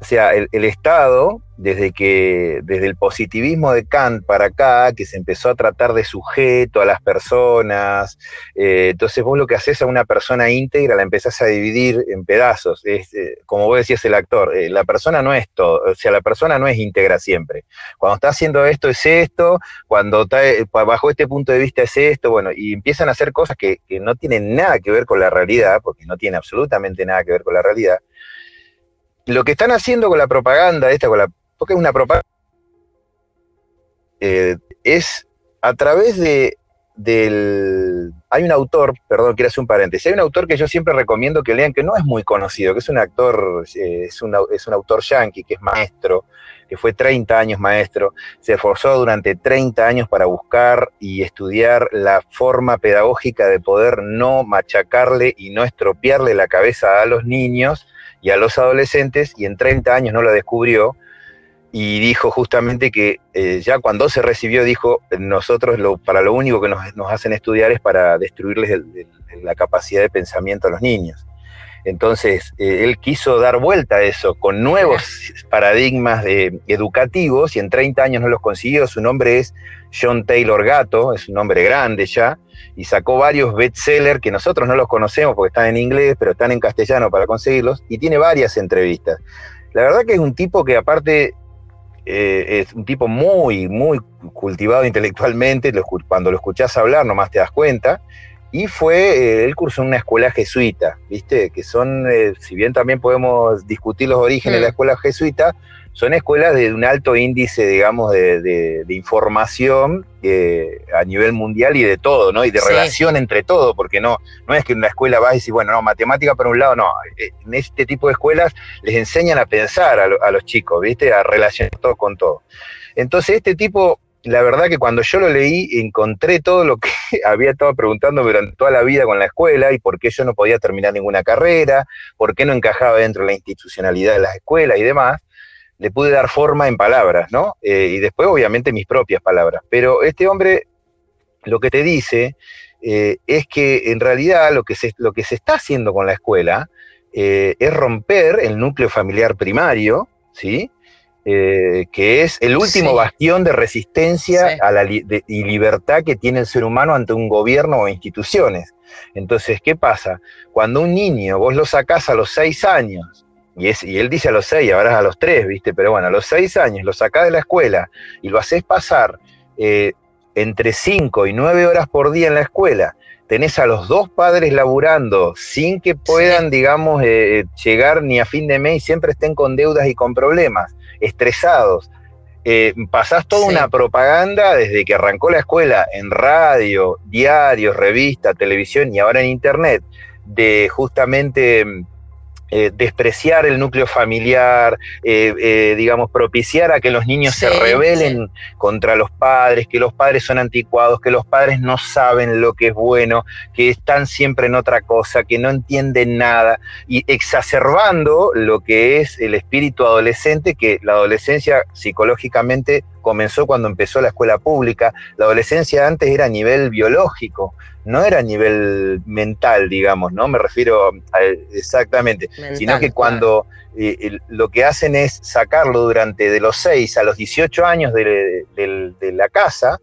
O 0.00 0.04
sea, 0.04 0.32
el, 0.32 0.64
Estado, 0.64 1.42
desde 1.58 1.92
que, 1.92 2.60
desde 2.62 2.86
el 2.86 2.96
positivismo 2.96 3.70
de 3.74 3.84
Kant 3.84 4.24
para 4.24 4.46
acá, 4.46 4.94
que 4.94 5.04
se 5.04 5.18
empezó 5.18 5.50
a 5.50 5.54
tratar 5.54 5.92
de 5.92 6.04
sujeto 6.04 6.80
a 6.80 6.86
las 6.86 7.02
personas, 7.02 8.18
eh, 8.54 8.88
entonces 8.92 9.22
vos 9.22 9.36
lo 9.36 9.46
que 9.46 9.56
haces 9.56 9.82
a 9.82 9.86
una 9.86 10.06
persona 10.06 10.50
íntegra 10.50 10.96
la 10.96 11.02
empezás 11.02 11.42
a 11.42 11.46
dividir 11.46 12.02
en 12.08 12.24
pedazos. 12.24 12.80
Es, 12.86 13.12
eh, 13.12 13.36
como 13.44 13.66
vos 13.66 13.76
decías 13.76 14.02
el 14.06 14.14
actor, 14.14 14.56
eh, 14.56 14.70
la 14.70 14.84
persona 14.84 15.20
no 15.20 15.34
es 15.34 15.50
todo, 15.50 15.82
o 15.84 15.94
sea, 15.94 16.10
la 16.10 16.22
persona 16.22 16.58
no 16.58 16.66
es 16.66 16.78
íntegra 16.78 17.18
siempre. 17.18 17.64
Cuando 17.98 18.14
está 18.14 18.28
haciendo 18.30 18.64
esto 18.64 18.88
es 18.88 19.04
esto, 19.04 19.58
cuando 19.86 20.22
está 20.22 20.40
bajo 20.72 21.10
este 21.10 21.28
punto 21.28 21.52
de 21.52 21.58
vista 21.58 21.82
es 21.82 21.94
esto, 21.98 22.30
bueno, 22.30 22.52
y 22.56 22.72
empiezan 22.72 23.10
a 23.10 23.12
hacer 23.12 23.32
cosas 23.32 23.58
que, 23.58 23.82
que 23.86 24.00
no 24.00 24.14
tienen 24.14 24.54
nada 24.54 24.78
que 24.78 24.90
ver 24.90 25.04
con 25.04 25.20
la 25.20 25.28
realidad, 25.28 25.80
porque 25.82 26.06
no 26.06 26.16
tiene 26.16 26.38
absolutamente 26.38 27.04
nada 27.04 27.22
que 27.22 27.32
ver 27.32 27.42
con 27.42 27.52
la 27.52 27.60
realidad 27.60 27.98
lo 29.26 29.44
que 29.44 29.52
están 29.52 29.70
haciendo 29.70 30.08
con 30.08 30.18
la 30.18 30.26
propaganda, 30.26 30.90
esta, 30.90 31.08
con 31.08 31.18
la, 31.18 31.28
porque 31.58 31.74
es 31.74 31.78
una 31.78 31.92
propaganda, 31.92 32.26
eh, 34.20 34.56
es 34.82 35.26
a 35.62 35.74
través 35.74 36.18
de 36.18 36.56
del 36.96 38.12
hay 38.28 38.44
un 38.44 38.52
autor, 38.52 38.94
perdón, 39.08 39.34
quiero 39.34 39.48
hacer 39.48 39.60
un 39.60 39.66
paréntesis, 39.66 40.06
hay 40.06 40.12
un 40.12 40.20
autor 40.20 40.46
que 40.46 40.56
yo 40.56 40.68
siempre 40.68 40.94
recomiendo 40.94 41.42
que 41.42 41.54
lean, 41.54 41.72
que 41.72 41.82
no 41.82 41.96
es 41.96 42.04
muy 42.04 42.22
conocido, 42.22 42.74
que 42.74 42.80
es 42.80 42.88
un 42.88 42.98
actor, 42.98 43.64
eh, 43.74 44.04
es, 44.04 44.20
un, 44.22 44.36
es 44.52 44.66
un 44.66 44.74
autor 44.74 45.00
yankee, 45.02 45.42
que 45.42 45.54
es 45.54 45.62
maestro, 45.62 46.26
que 46.68 46.76
fue 46.76 46.92
30 46.92 47.38
años 47.38 47.58
maestro, 47.58 48.14
se 48.38 48.52
esforzó 48.52 48.96
durante 48.98 49.34
30 49.34 49.84
años 49.84 50.08
para 50.08 50.26
buscar 50.26 50.90
y 51.00 51.22
estudiar 51.22 51.88
la 51.90 52.22
forma 52.30 52.78
pedagógica 52.78 53.48
de 53.48 53.58
poder 53.58 54.02
no 54.02 54.44
machacarle 54.44 55.34
y 55.36 55.50
no 55.50 55.64
estropearle 55.64 56.34
la 56.34 56.46
cabeza 56.46 57.02
a 57.02 57.06
los 57.06 57.24
niños 57.24 57.88
y 58.20 58.30
a 58.30 58.36
los 58.36 58.58
adolescentes 58.58 59.32
y 59.36 59.44
en 59.44 59.56
30 59.56 59.94
años 59.94 60.14
no 60.14 60.22
lo 60.22 60.32
descubrió 60.32 60.96
y 61.72 62.00
dijo 62.00 62.30
justamente 62.30 62.90
que 62.90 63.20
eh, 63.32 63.60
ya 63.62 63.78
cuando 63.78 64.08
se 64.08 64.22
recibió 64.22 64.64
dijo, 64.64 65.02
nosotros 65.18 65.78
lo, 65.78 65.98
para 65.98 66.20
lo 66.20 66.32
único 66.32 66.60
que 66.60 66.68
nos, 66.68 67.12
hacen 67.12 67.32
estudiar 67.32 67.70
es 67.70 67.80
para 67.80 68.18
destruirles 68.18 68.82
la 69.42 69.54
capacidad 69.54 70.02
de 70.02 70.10
pensamiento 70.10 70.66
a 70.66 70.70
los 70.70 70.82
niños. 70.82 71.26
Entonces, 71.84 72.52
eh, 72.58 72.84
él 72.84 72.98
quiso 72.98 73.38
dar 73.38 73.58
vuelta 73.58 73.96
a 73.96 74.02
eso 74.02 74.34
con 74.34 74.62
nuevos 74.62 75.32
paradigmas 75.48 76.24
educativos 76.66 77.56
y 77.56 77.58
en 77.58 77.70
30 77.70 78.02
años 78.02 78.22
no 78.22 78.28
los 78.28 78.40
consiguió. 78.40 78.86
Su 78.86 79.00
nombre 79.00 79.38
es 79.38 79.54
John 79.92 80.24
Taylor 80.24 80.64
Gato, 80.64 81.14
es 81.14 81.28
un 81.28 81.34
nombre 81.34 81.62
grande 81.64 82.06
ya, 82.06 82.38
y 82.76 82.84
sacó 82.84 83.18
varios 83.18 83.54
bestsellers 83.54 84.20
que 84.20 84.30
nosotros 84.30 84.68
no 84.68 84.76
los 84.76 84.88
conocemos 84.88 85.34
porque 85.34 85.48
están 85.48 85.66
en 85.66 85.76
inglés, 85.76 86.16
pero 86.18 86.32
están 86.32 86.52
en 86.52 86.60
castellano 86.60 87.10
para 87.10 87.26
conseguirlos, 87.26 87.82
y 87.88 87.98
tiene 87.98 88.18
varias 88.18 88.56
entrevistas. 88.56 89.18
La 89.72 89.82
verdad 89.82 90.02
que 90.06 90.14
es 90.14 90.18
un 90.18 90.34
tipo 90.34 90.64
que 90.64 90.76
aparte 90.76 91.34
eh, 92.06 92.60
es 92.60 92.72
un 92.72 92.84
tipo 92.84 93.08
muy, 93.08 93.68
muy 93.68 94.00
cultivado 94.32 94.84
intelectualmente, 94.84 95.72
cuando 96.08 96.30
lo 96.30 96.36
escuchás 96.36 96.76
hablar 96.76 97.06
nomás 97.06 97.30
te 97.30 97.38
das 97.38 97.50
cuenta, 97.50 98.00
y 98.52 98.66
fue, 98.66 99.44
el 99.44 99.50
eh, 99.50 99.54
curso 99.54 99.82
en 99.82 99.88
una 99.88 99.98
escuela 99.98 100.30
jesuita, 100.30 100.98
¿viste? 101.08 101.50
Que 101.50 101.62
son, 101.62 102.10
eh, 102.10 102.34
si 102.40 102.56
bien 102.56 102.72
también 102.72 103.00
podemos 103.00 103.66
discutir 103.66 104.08
los 104.08 104.18
orígenes 104.18 104.58
de 104.58 104.62
la 104.62 104.68
mm. 104.68 104.70
escuela 104.70 104.96
jesuita, 104.96 105.54
son 105.92 106.14
escuelas 106.14 106.54
de 106.54 106.72
un 106.72 106.84
alto 106.84 107.16
índice, 107.16 107.66
digamos, 107.66 108.12
de, 108.12 108.84
información 108.88 110.06
eh, 110.22 110.84
a 110.94 111.04
nivel 111.04 111.32
mundial 111.32 111.76
y 111.76 111.82
de 111.82 111.98
todo, 111.98 112.32
¿no? 112.32 112.44
Y 112.44 112.50
de 112.50 112.60
relación 112.60 113.16
entre 113.16 113.42
todo, 113.42 113.74
porque 113.74 114.00
no, 114.00 114.18
no 114.48 114.54
es 114.54 114.64
que 114.64 114.72
en 114.72 114.78
una 114.78 114.88
escuela 114.88 115.20
vas 115.20 115.32
y 115.32 115.36
dices, 115.36 115.52
bueno, 115.52 115.72
no, 115.72 115.82
matemática 115.82 116.34
por 116.34 116.46
un 116.46 116.58
lado, 116.58 116.76
no. 116.76 116.90
En 117.18 117.54
este 117.54 117.86
tipo 117.86 118.08
de 118.08 118.12
escuelas 118.12 118.54
les 118.82 118.96
enseñan 118.96 119.38
a 119.38 119.46
pensar 119.46 119.98
a, 120.00 120.08
a 120.26 120.30
los 120.30 120.44
chicos, 120.44 120.80
¿viste? 120.80 121.12
A 121.12 121.22
relacionar 121.22 121.72
todo 121.80 121.96
con 121.96 122.16
todo. 122.16 122.42
Entonces, 122.96 123.36
este 123.36 123.54
tipo 123.54 124.00
la 124.22 124.42
verdad 124.42 124.68
que 124.68 124.78
cuando 124.78 125.02
yo 125.02 125.18
lo 125.18 125.28
leí 125.28 125.80
encontré 125.80 126.40
todo 126.40 126.64
lo 126.64 126.76
que 126.76 126.90
había 127.24 127.50
estado 127.50 127.74
preguntando 127.74 128.22
durante 128.22 128.56
toda 128.56 128.70
la 128.70 128.82
vida 128.82 129.04
con 129.04 129.18
la 129.18 129.26
escuela 129.26 129.72
y 129.72 129.78
por 129.78 129.98
qué 129.98 130.10
yo 130.10 130.24
no 130.24 130.34
podía 130.34 130.58
terminar 130.58 130.92
ninguna 130.92 131.22
carrera, 131.22 131.86
por 132.16 132.34
qué 132.34 132.44
no 132.44 132.52
encajaba 132.52 132.98
dentro 132.98 133.22
de 133.22 133.28
la 133.28 133.34
institucionalidad 133.34 134.14
de 134.14 134.20
las 134.20 134.36
escuelas 134.36 134.78
y 134.78 134.82
demás. 134.82 135.20
Le 135.78 135.90
pude 135.90 136.10
dar 136.10 136.28
forma 136.28 136.68
en 136.68 136.76
palabras, 136.76 137.32
¿no? 137.32 137.54
Eh, 137.62 137.92
y 137.92 138.00
después, 138.00 138.28
obviamente, 138.28 138.70
mis 138.70 138.84
propias 138.84 139.22
palabras. 139.22 139.62
Pero 139.70 140.02
este 140.02 140.28
hombre 140.28 140.64
lo 141.44 141.58
que 141.58 141.70
te 141.70 141.82
dice 141.82 142.36
eh, 142.82 143.16
es 143.26 143.46
que 143.46 143.90
en 143.90 144.00
realidad 144.00 144.52
lo 144.52 144.62
que, 144.62 144.74
se, 144.74 144.92
lo 144.98 145.12
que 145.12 145.24
se 145.24 145.36
está 145.36 145.54
haciendo 145.54 145.94
con 145.94 146.04
la 146.04 146.12
escuela 146.12 146.68
eh, 147.14 147.56
es 147.58 147.72
romper 147.72 148.40
el 148.40 148.58
núcleo 148.58 148.90
familiar 148.90 149.36
primario, 149.36 150.08
¿sí? 150.32 150.70
Eh, 151.26 151.84
que 151.92 152.22
es 152.22 152.38
el 152.40 152.56
último 152.56 152.94
bastión 152.94 153.44
de 153.44 153.52
resistencia 153.52 154.56
a 154.62 154.72
la 154.72 154.84
y 154.84 155.44
libertad 155.44 156.02
que 156.02 156.16
tiene 156.16 156.40
el 156.40 156.46
ser 156.46 156.64
humano 156.64 156.94
ante 156.94 157.12
un 157.12 157.28
gobierno 157.28 157.80
o 157.80 157.88
instituciones. 157.88 158.74
Entonces, 159.14 159.60
¿qué 159.62 159.76
pasa? 159.76 160.20
Cuando 160.50 160.80
un 160.80 160.94
niño 160.94 161.38
vos 161.38 161.54
lo 161.54 161.66
sacás 161.66 162.08
a 162.08 162.14
los 162.14 162.30
seis 162.30 162.64
años, 162.64 163.26
y, 163.54 163.68
es, 163.68 163.82
y 163.82 163.98
él 163.98 164.08
dice 164.08 164.30
a 164.30 164.32
los 164.32 164.46
seis, 164.46 164.72
ahora 164.72 164.92
es 164.92 164.96
a 164.96 165.02
los 165.02 165.18
tres, 165.18 165.46
¿viste? 165.46 165.74
Pero 165.74 165.90
bueno, 165.90 166.06
a 166.06 166.10
los 166.10 166.24
seis 166.24 166.56
años 166.56 166.84
lo 166.84 166.94
sacás 166.94 167.24
de 167.24 167.32
la 167.32 167.40
escuela 167.40 167.90
y 168.22 168.30
lo 168.30 168.38
haces 168.38 168.62
pasar 168.62 169.18
eh, 169.58 169.92
entre 170.34 170.72
cinco 170.72 171.26
y 171.26 171.34
nueve 171.34 171.66
horas 171.66 171.86
por 171.86 172.12
día 172.12 172.28
en 172.28 172.34
la 172.34 172.40
escuela, 172.40 172.96
tenés 173.26 173.58
a 173.58 173.66
los 173.66 173.88
dos 173.88 174.08
padres 174.08 174.54
laburando 174.54 175.34
sin 175.36 175.82
que 175.82 175.94
puedan, 175.94 176.48
digamos, 176.48 177.02
eh, 177.04 177.44
llegar 177.62 178.02
ni 178.02 178.20
a 178.20 178.24
fin 178.24 178.46
de 178.46 178.58
mes 178.58 178.76
y 178.76 178.80
siempre 178.80 179.12
estén 179.12 179.34
con 179.34 179.54
deudas 179.54 179.86
y 179.86 179.94
con 179.94 180.14
problemas 180.14 180.74
estresados. 181.00 181.90
Eh, 182.44 182.74
pasás 182.90 183.26
toda 183.26 183.46
una 183.46 183.68
propaganda 183.68 184.54
desde 184.54 184.84
que 184.84 184.94
arrancó 184.94 185.30
la 185.30 185.40
escuela 185.40 185.86
en 185.92 186.10
radio, 186.10 186.98
diarios, 187.04 187.76
revista, 187.76 188.32
televisión 188.32 188.94
y 188.94 188.98
ahora 188.98 189.20
en 189.20 189.26
internet, 189.26 189.82
de 190.24 190.68
justamente 190.70 191.64
eh, 192.50 192.70
despreciar 192.74 193.46
el 193.46 193.58
núcleo 193.58 193.86
familiar, 193.86 194.78
eh, 195.02 195.34
eh, 195.40 195.74
digamos, 195.76 196.10
propiciar 196.10 196.72
a 196.72 196.80
que 196.80 196.90
los 196.90 197.06
niños 197.06 197.34
se 197.34 197.48
rebelen 197.48 198.30
contra 198.58 198.96
los 198.96 199.10
padres, 199.10 199.68
que 199.68 199.78
los 199.78 199.92
padres 199.92 200.24
son 200.24 200.38
anticuados, 200.38 201.00
que 201.00 201.10
los 201.10 201.24
padres 201.24 201.60
no 201.60 201.78
saben 201.78 202.40
lo 202.40 202.54
que 202.54 202.68
es 202.68 202.74
bueno, 202.74 203.24
que 203.54 203.68
están 203.68 204.06
siempre 204.06 204.46
en 204.46 204.54
otra 204.54 204.80
cosa, 204.80 205.22
que 205.22 205.38
no 205.38 205.50
entienden 205.50 206.18
nada, 206.18 206.60
y 206.88 207.04
exacerbando 207.06 208.32
lo 208.34 208.60
que 208.60 209.00
es 209.00 209.20
el 209.20 209.34
espíritu 209.34 209.84
adolescente, 209.84 210.54
que 210.54 210.78
la 210.82 210.92
adolescencia 210.92 211.64
psicológicamente 211.72 212.84
comenzó 213.10 213.44
cuando 213.44 213.66
empezó 213.66 214.00
la 214.00 214.08
escuela 214.08 214.38
pública. 214.38 214.94
La 215.16 215.24
adolescencia 215.24 215.84
antes 215.84 216.08
era 216.08 216.26
a 216.26 216.28
nivel 216.28 216.70
biológico, 216.70 217.56
no 217.84 218.04
era 218.04 218.20
a 218.20 218.22
nivel 218.22 219.02
mental, 219.04 219.68
digamos, 219.68 220.12
¿no? 220.12 220.28
Me 220.28 220.38
refiero 220.38 220.92
a, 221.12 221.20
exactamente, 221.52 222.30
sino 222.54 222.78
que 222.78 222.92
cuando 222.92 223.46
eh, 223.76 224.18
lo 224.28 224.48
que 224.48 224.64
hacen 224.64 224.94
es 224.94 225.18
sacarlo 225.24 225.80
durante 225.80 226.30
de 226.30 226.38
los 226.38 226.56
6 226.58 226.98
a 226.98 227.02
los 227.02 227.16
18 227.16 227.66
años 227.66 227.92
de, 227.92 228.46
la 229.12 229.28
casa 229.28 229.80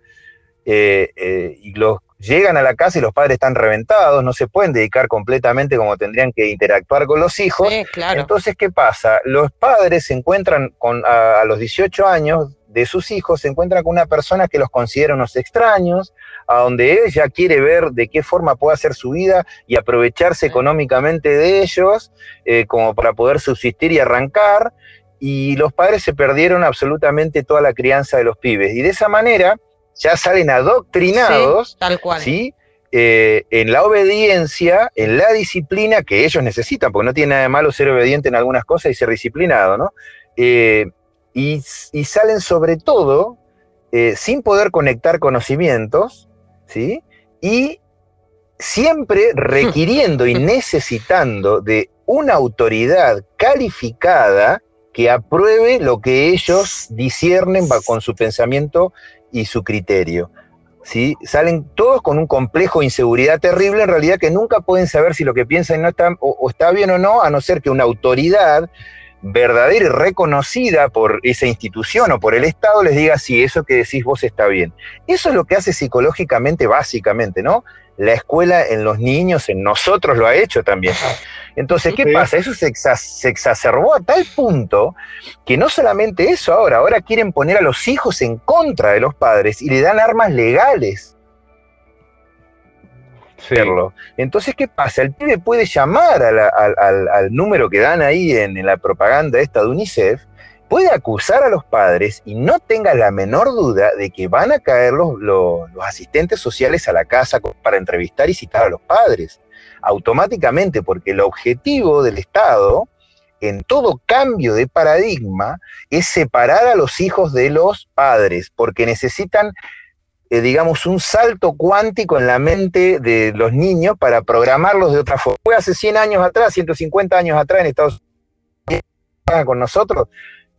eh, 0.63 1.10
eh, 1.18 1.58
y 1.62 1.74
los 1.74 2.00
llegan 2.18 2.56
a 2.56 2.62
la 2.62 2.76
casa 2.76 2.98
y 2.98 3.02
los 3.02 3.13
padres 3.13 3.34
están 3.34 3.56
reventados, 3.56 4.24
no 4.24 4.32
se 4.32 4.48
pueden 4.48 4.72
dedicar 4.72 5.10
completamente 5.10 5.76
como 5.76 5.98
tendrían 5.98 6.32
que 6.32 6.50
interactuar 6.50 7.06
con 7.08 7.20
los 7.20 7.38
hijos. 7.40 7.68
Entonces, 8.16 8.56
¿qué 8.58 8.72
pasa? 8.72 9.20
Los 9.26 9.52
padres 9.52 10.06
se 10.06 10.13
encuentran 10.13 10.74
con, 10.78 11.06
a, 11.06 11.42
a 11.42 11.46
los 11.46 11.60
18 11.60 12.08
años 12.08 12.58
de 12.78 12.86
sus 12.86 13.10
hijos 13.10 13.42
se 13.42 13.48
encuentra 13.48 13.82
con 13.82 13.94
una 13.94 14.06
persona 14.06 14.48
que 14.48 14.60
los 14.60 14.70
considera 14.70 15.16
unos 15.16 15.36
extraños, 15.36 16.13
a 16.46 16.60
donde 16.60 17.06
ella 17.08 17.28
quiere 17.28 17.60
ver 17.60 17.90
de 17.90 18.08
qué 18.08 18.22
forma 18.22 18.56
puede 18.56 18.76
hacer 18.76 18.94
su 18.94 19.12
vida 19.12 19.48
y 19.66 19.78
aprovecharse 19.78 20.46
económicamente 20.46 21.30
de 21.30 21.63
ellos, 21.63 22.12
eh, 22.46 22.66
como 22.68 22.94
para 22.94 23.13
poder 23.13 23.40
subsistir 23.40 23.92
y 23.92 24.00
arrancar, 24.00 24.74
y 25.20 25.56
los 25.56 25.74
padres 25.74 26.04
se 26.04 26.13
perdieron 26.13 26.63
absolutamente 26.63 27.42
toda 27.42 27.62
la 27.62 27.74
crianza 27.74 28.18
de 28.18 28.26
los 28.26 28.38
pibes. 28.38 28.76
Y 28.76 28.84
de 28.84 28.90
esa 28.90 29.08
manera 29.08 29.56
ya 29.96 30.16
salen 30.16 30.52
adoctrinados, 30.52 31.78
tal 31.80 32.00
cual. 32.00 32.22
¿sí? 32.22 32.54
Eh, 32.92 33.46
en 33.50 33.72
la 33.72 33.84
obediencia, 33.84 34.92
en 34.94 35.18
la 35.18 35.34
disciplina 35.34 36.04
que 36.04 36.26
ellos 36.26 36.44
necesitan, 36.44 36.92
porque 36.92 37.08
no 37.08 37.13
tiene 37.16 37.32
nada 37.32 37.42
de 37.42 37.50
malo 37.50 37.72
ser 37.72 37.90
obediente 37.90 38.30
en 38.30 38.36
algunas 38.36 38.66
cosas 38.66 38.92
y 38.92 38.94
ser 38.94 39.10
disciplinado, 39.10 39.80
¿no? 39.80 39.94
Eh, 40.36 40.86
y, 41.38 42.04
salen 42.04 42.41
sobre 42.41 42.78
todo 42.78 43.38
eh, 43.91 44.15
sin 44.17 44.41
poder 44.41 44.71
conectar 44.71 45.19
conocimientos, 45.19 46.30
¿sí? 46.65 47.04
Y 47.41 47.80
siempre 48.58 49.32
requiriendo 49.36 50.26
y 50.26 50.34
necesitando 50.34 51.62
de 51.62 51.91
una 52.08 52.34
autoridad 52.34 53.23
calificada 53.38 54.63
que 54.93 55.12
apruebe 55.12 55.80
lo 55.80 56.02
que 56.02 56.30
ellos 56.30 56.88
disciernen 56.89 57.67
con 57.86 58.02
su 58.02 58.15
pensamiento 58.15 58.93
y 59.32 59.45
su 59.45 59.63
criterio. 59.63 60.32
¿sí? 60.82 61.15
Salen 61.23 61.69
todos 61.76 62.02
con 62.02 62.17
un 62.17 62.26
complejo 62.26 62.80
de 62.80 62.86
inseguridad 62.86 63.39
terrible, 63.39 63.84
en 63.84 63.89
realidad 63.89 64.17
que 64.17 64.32
nunca 64.32 64.62
pueden 64.62 64.88
saber 64.88 65.13
si 65.13 65.23
lo 65.23 65.36
que 65.36 65.45
piensan 65.45 65.84
no 65.84 65.89
está, 65.89 66.15
o 66.19 66.50
está 66.50 66.71
bien 66.71 66.89
o 66.89 66.97
no, 66.97 67.21
a 67.21 67.30
no 67.30 67.41
ser 67.41 67.62
que 67.62 67.69
una 67.69 67.84
autoridad 67.84 68.71
verdadera 69.22 69.86
y 69.86 69.90
reconocida 69.90 70.90
por 70.90 71.20
esa 71.24 71.48
institución 71.48 72.12
o 72.12 72.20
por 72.20 72.36
el 72.36 72.44
Estado 72.44 72.84
les 72.84 72.96
diga 72.96 73.18
si 73.18 73.44
eso 73.44 73.64
que 73.64 73.76
decís 73.76 74.04
vos 74.04 74.24
está 74.24 74.48
bien. 74.48 74.74
Eso 75.08 75.30
es 75.30 75.36
lo 75.36 75.46
que 75.46 75.56
hace 75.56 75.74
psicológicamente, 75.74 76.68
básicamente, 76.68 77.42
¿no? 77.42 77.64
La 77.98 78.14
escuela 78.14 78.66
en 78.68 78.84
los 78.84 79.00
niños, 79.00 79.50
en 79.50 79.64
nosotros 79.64 80.18
lo 80.18 80.28
ha 80.28 80.36
hecho 80.36 80.64
también. 80.64 80.94
Entonces, 81.56 81.96
¿qué 81.96 82.06
pasa? 82.14 82.38
Eso 82.38 82.54
se, 82.54 82.72
se, 82.76 83.28
exacerbó 83.28 83.96
a 83.96 84.00
tal 84.00 84.24
punto 84.36 84.96
que 85.46 85.58
no 85.58 85.68
solamente 85.68 86.30
eso 86.30 86.54
ahora, 86.54 86.78
ahora 86.78 87.02
quieren 87.02 87.34
poner 87.34 87.58
a 87.58 87.62
los 87.62 87.88
hijos 87.88 88.22
en 88.22 88.38
contra 88.38 88.92
de 88.92 89.00
los 89.00 89.16
padres 89.16 89.64
y 89.64 89.70
le 89.70 89.82
dan 89.82 90.00
armas 90.00 90.32
legales 90.32 91.17
entonces, 94.17 94.56
¿qué 94.56 94.67
pasa? 94.67 95.02
El 95.02 95.13
pibe 95.13 95.38
puede 95.38 95.65
llamar 95.65 96.23
al, 96.23 97.32
número 97.32 97.69
que 97.69 97.80
dan 97.80 98.02
ahí 98.02 98.32
en, 98.32 98.65
la 98.65 98.78
propaganda 98.78 99.39
esta 99.39 99.62
de 99.62 99.67
UNICEF, 99.67 100.21
puede 100.67 100.89
acusar 100.89 101.43
a 101.43 101.50
los 101.50 101.63
padres 101.63 102.21
y 102.26 102.36
no 102.36 102.60
tenga 102.60 102.93
la 102.93 103.12
menor 103.12 103.47
duda 103.47 103.91
de 103.97 104.10
que 104.10 104.28
van 104.28 104.52
a 104.52 104.60
caer 104.60 104.93
los, 104.93 105.69
asistentes 105.82 106.39
sociales 106.39 106.88
a 106.88 106.93
la 106.93 107.06
casa 107.06 107.39
para 107.39 107.78
entrevistar 107.78 108.30
y 108.30 108.34
citar 108.34 108.65
a 108.65 108.69
los 108.69 108.82
padres, 108.82 109.39
automáticamente, 109.82 110.84
porque 110.84 111.12
el 111.12 111.21
objetivo 111.21 112.04
del 112.04 112.17
Estado 112.17 112.89
en 113.39 113.62
todo 113.62 114.02
cambio 114.08 114.56
de 114.56 114.67
paradigma 114.67 115.60
es 115.91 116.08
separar 116.08 116.65
a 116.65 116.76
los 116.76 117.00
hijos 117.00 117.34
de 117.34 117.52
los 117.52 117.88
padres, 117.93 118.52
porque 118.54 118.88
necesitan 118.88 119.54
eh, 120.30 120.42
digamos, 120.42 120.86
un 120.86 121.00
salto 121.00 121.54
cuántico 121.54 122.18
en 122.18 122.28
la 122.28 122.40
mente 122.40 123.00
de 123.00 123.32
los 123.34 123.54
niños 123.54 123.96
para 123.98 124.22
programarlos 124.22 124.94
de 124.94 125.00
otra 125.00 125.18
forma. 125.18 125.38
Fue 125.44 125.56
hace 125.56 125.74
100 125.74 125.98
años 125.98 126.24
atrás, 126.24 126.54
150 126.54 127.18
años 127.18 127.38
atrás 127.38 127.62
en 127.62 127.68
Estados 127.68 128.02
Unidos 128.68 129.46
con 129.46 129.60
nosotros. 129.60 130.08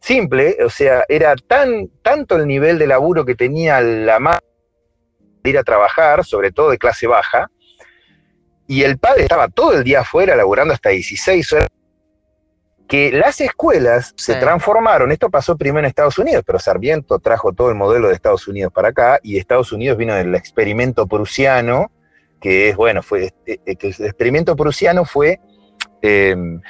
Simple, 0.01 0.57
o 0.65 0.71
sea, 0.71 1.05
era 1.09 1.35
tan, 1.37 1.89
tanto 2.03 2.37
el 2.37 2.47
nivel 2.47 2.79
de 2.79 2.87
laburo 2.87 3.25
que 3.25 3.35
tenía 3.35 3.81
la 3.81 4.19
madre 4.19 4.45
de 5.43 5.51
ir 5.51 5.59
a 5.59 5.65
trabajar, 5.65 6.25
sobre 6.25 6.53
todo 6.53 6.71
de 6.71 6.79
clase 6.79 7.07
baja, 7.07 7.51
y 8.67 8.83
el 8.83 8.99
padre 8.99 9.23
estaba 9.23 9.49
todo 9.49 9.73
el 9.73 9.85
día 9.85 10.01
afuera 10.01 10.37
laburando 10.37 10.75
hasta 10.75 10.91
16 10.91 11.53
horas 11.55 11.69
que 12.89 13.13
las 13.13 13.41
escuelas 13.43 14.15
se 14.17 14.37
transformaron, 14.37 15.13
esto 15.13 15.29
pasó 15.29 15.57
primero 15.57 15.81
en 15.81 15.85
Estados 15.85 16.19
Unidos, 16.19 16.43
pero 16.47 16.59
Sarmiento 16.59 17.19
trajo 17.19 17.53
todo 17.53 17.69
el 17.69 17.75
modelo 17.75 18.09
de 18.09 18.15
Estados 18.15 18.49
Unidos 18.49 18.73
para 18.73 18.89
acá 18.89 19.21
y 19.23 19.37
Estados 19.37 19.73
Unidos 19.73 19.99
vino 19.99 20.15
del 20.15 20.35
experimento 20.35 21.07
prusiano, 21.07 21.93
que 22.41 22.71
es, 22.71 22.77
bueno, 22.77 23.03
fue, 23.03 23.35
eh, 23.47 23.59
eh, 23.67 23.77
que 23.77 23.89
el 23.89 24.07
experimento 24.07 24.57
prusiano 24.57 25.05
fue 25.05 25.39
em, 26.01 26.63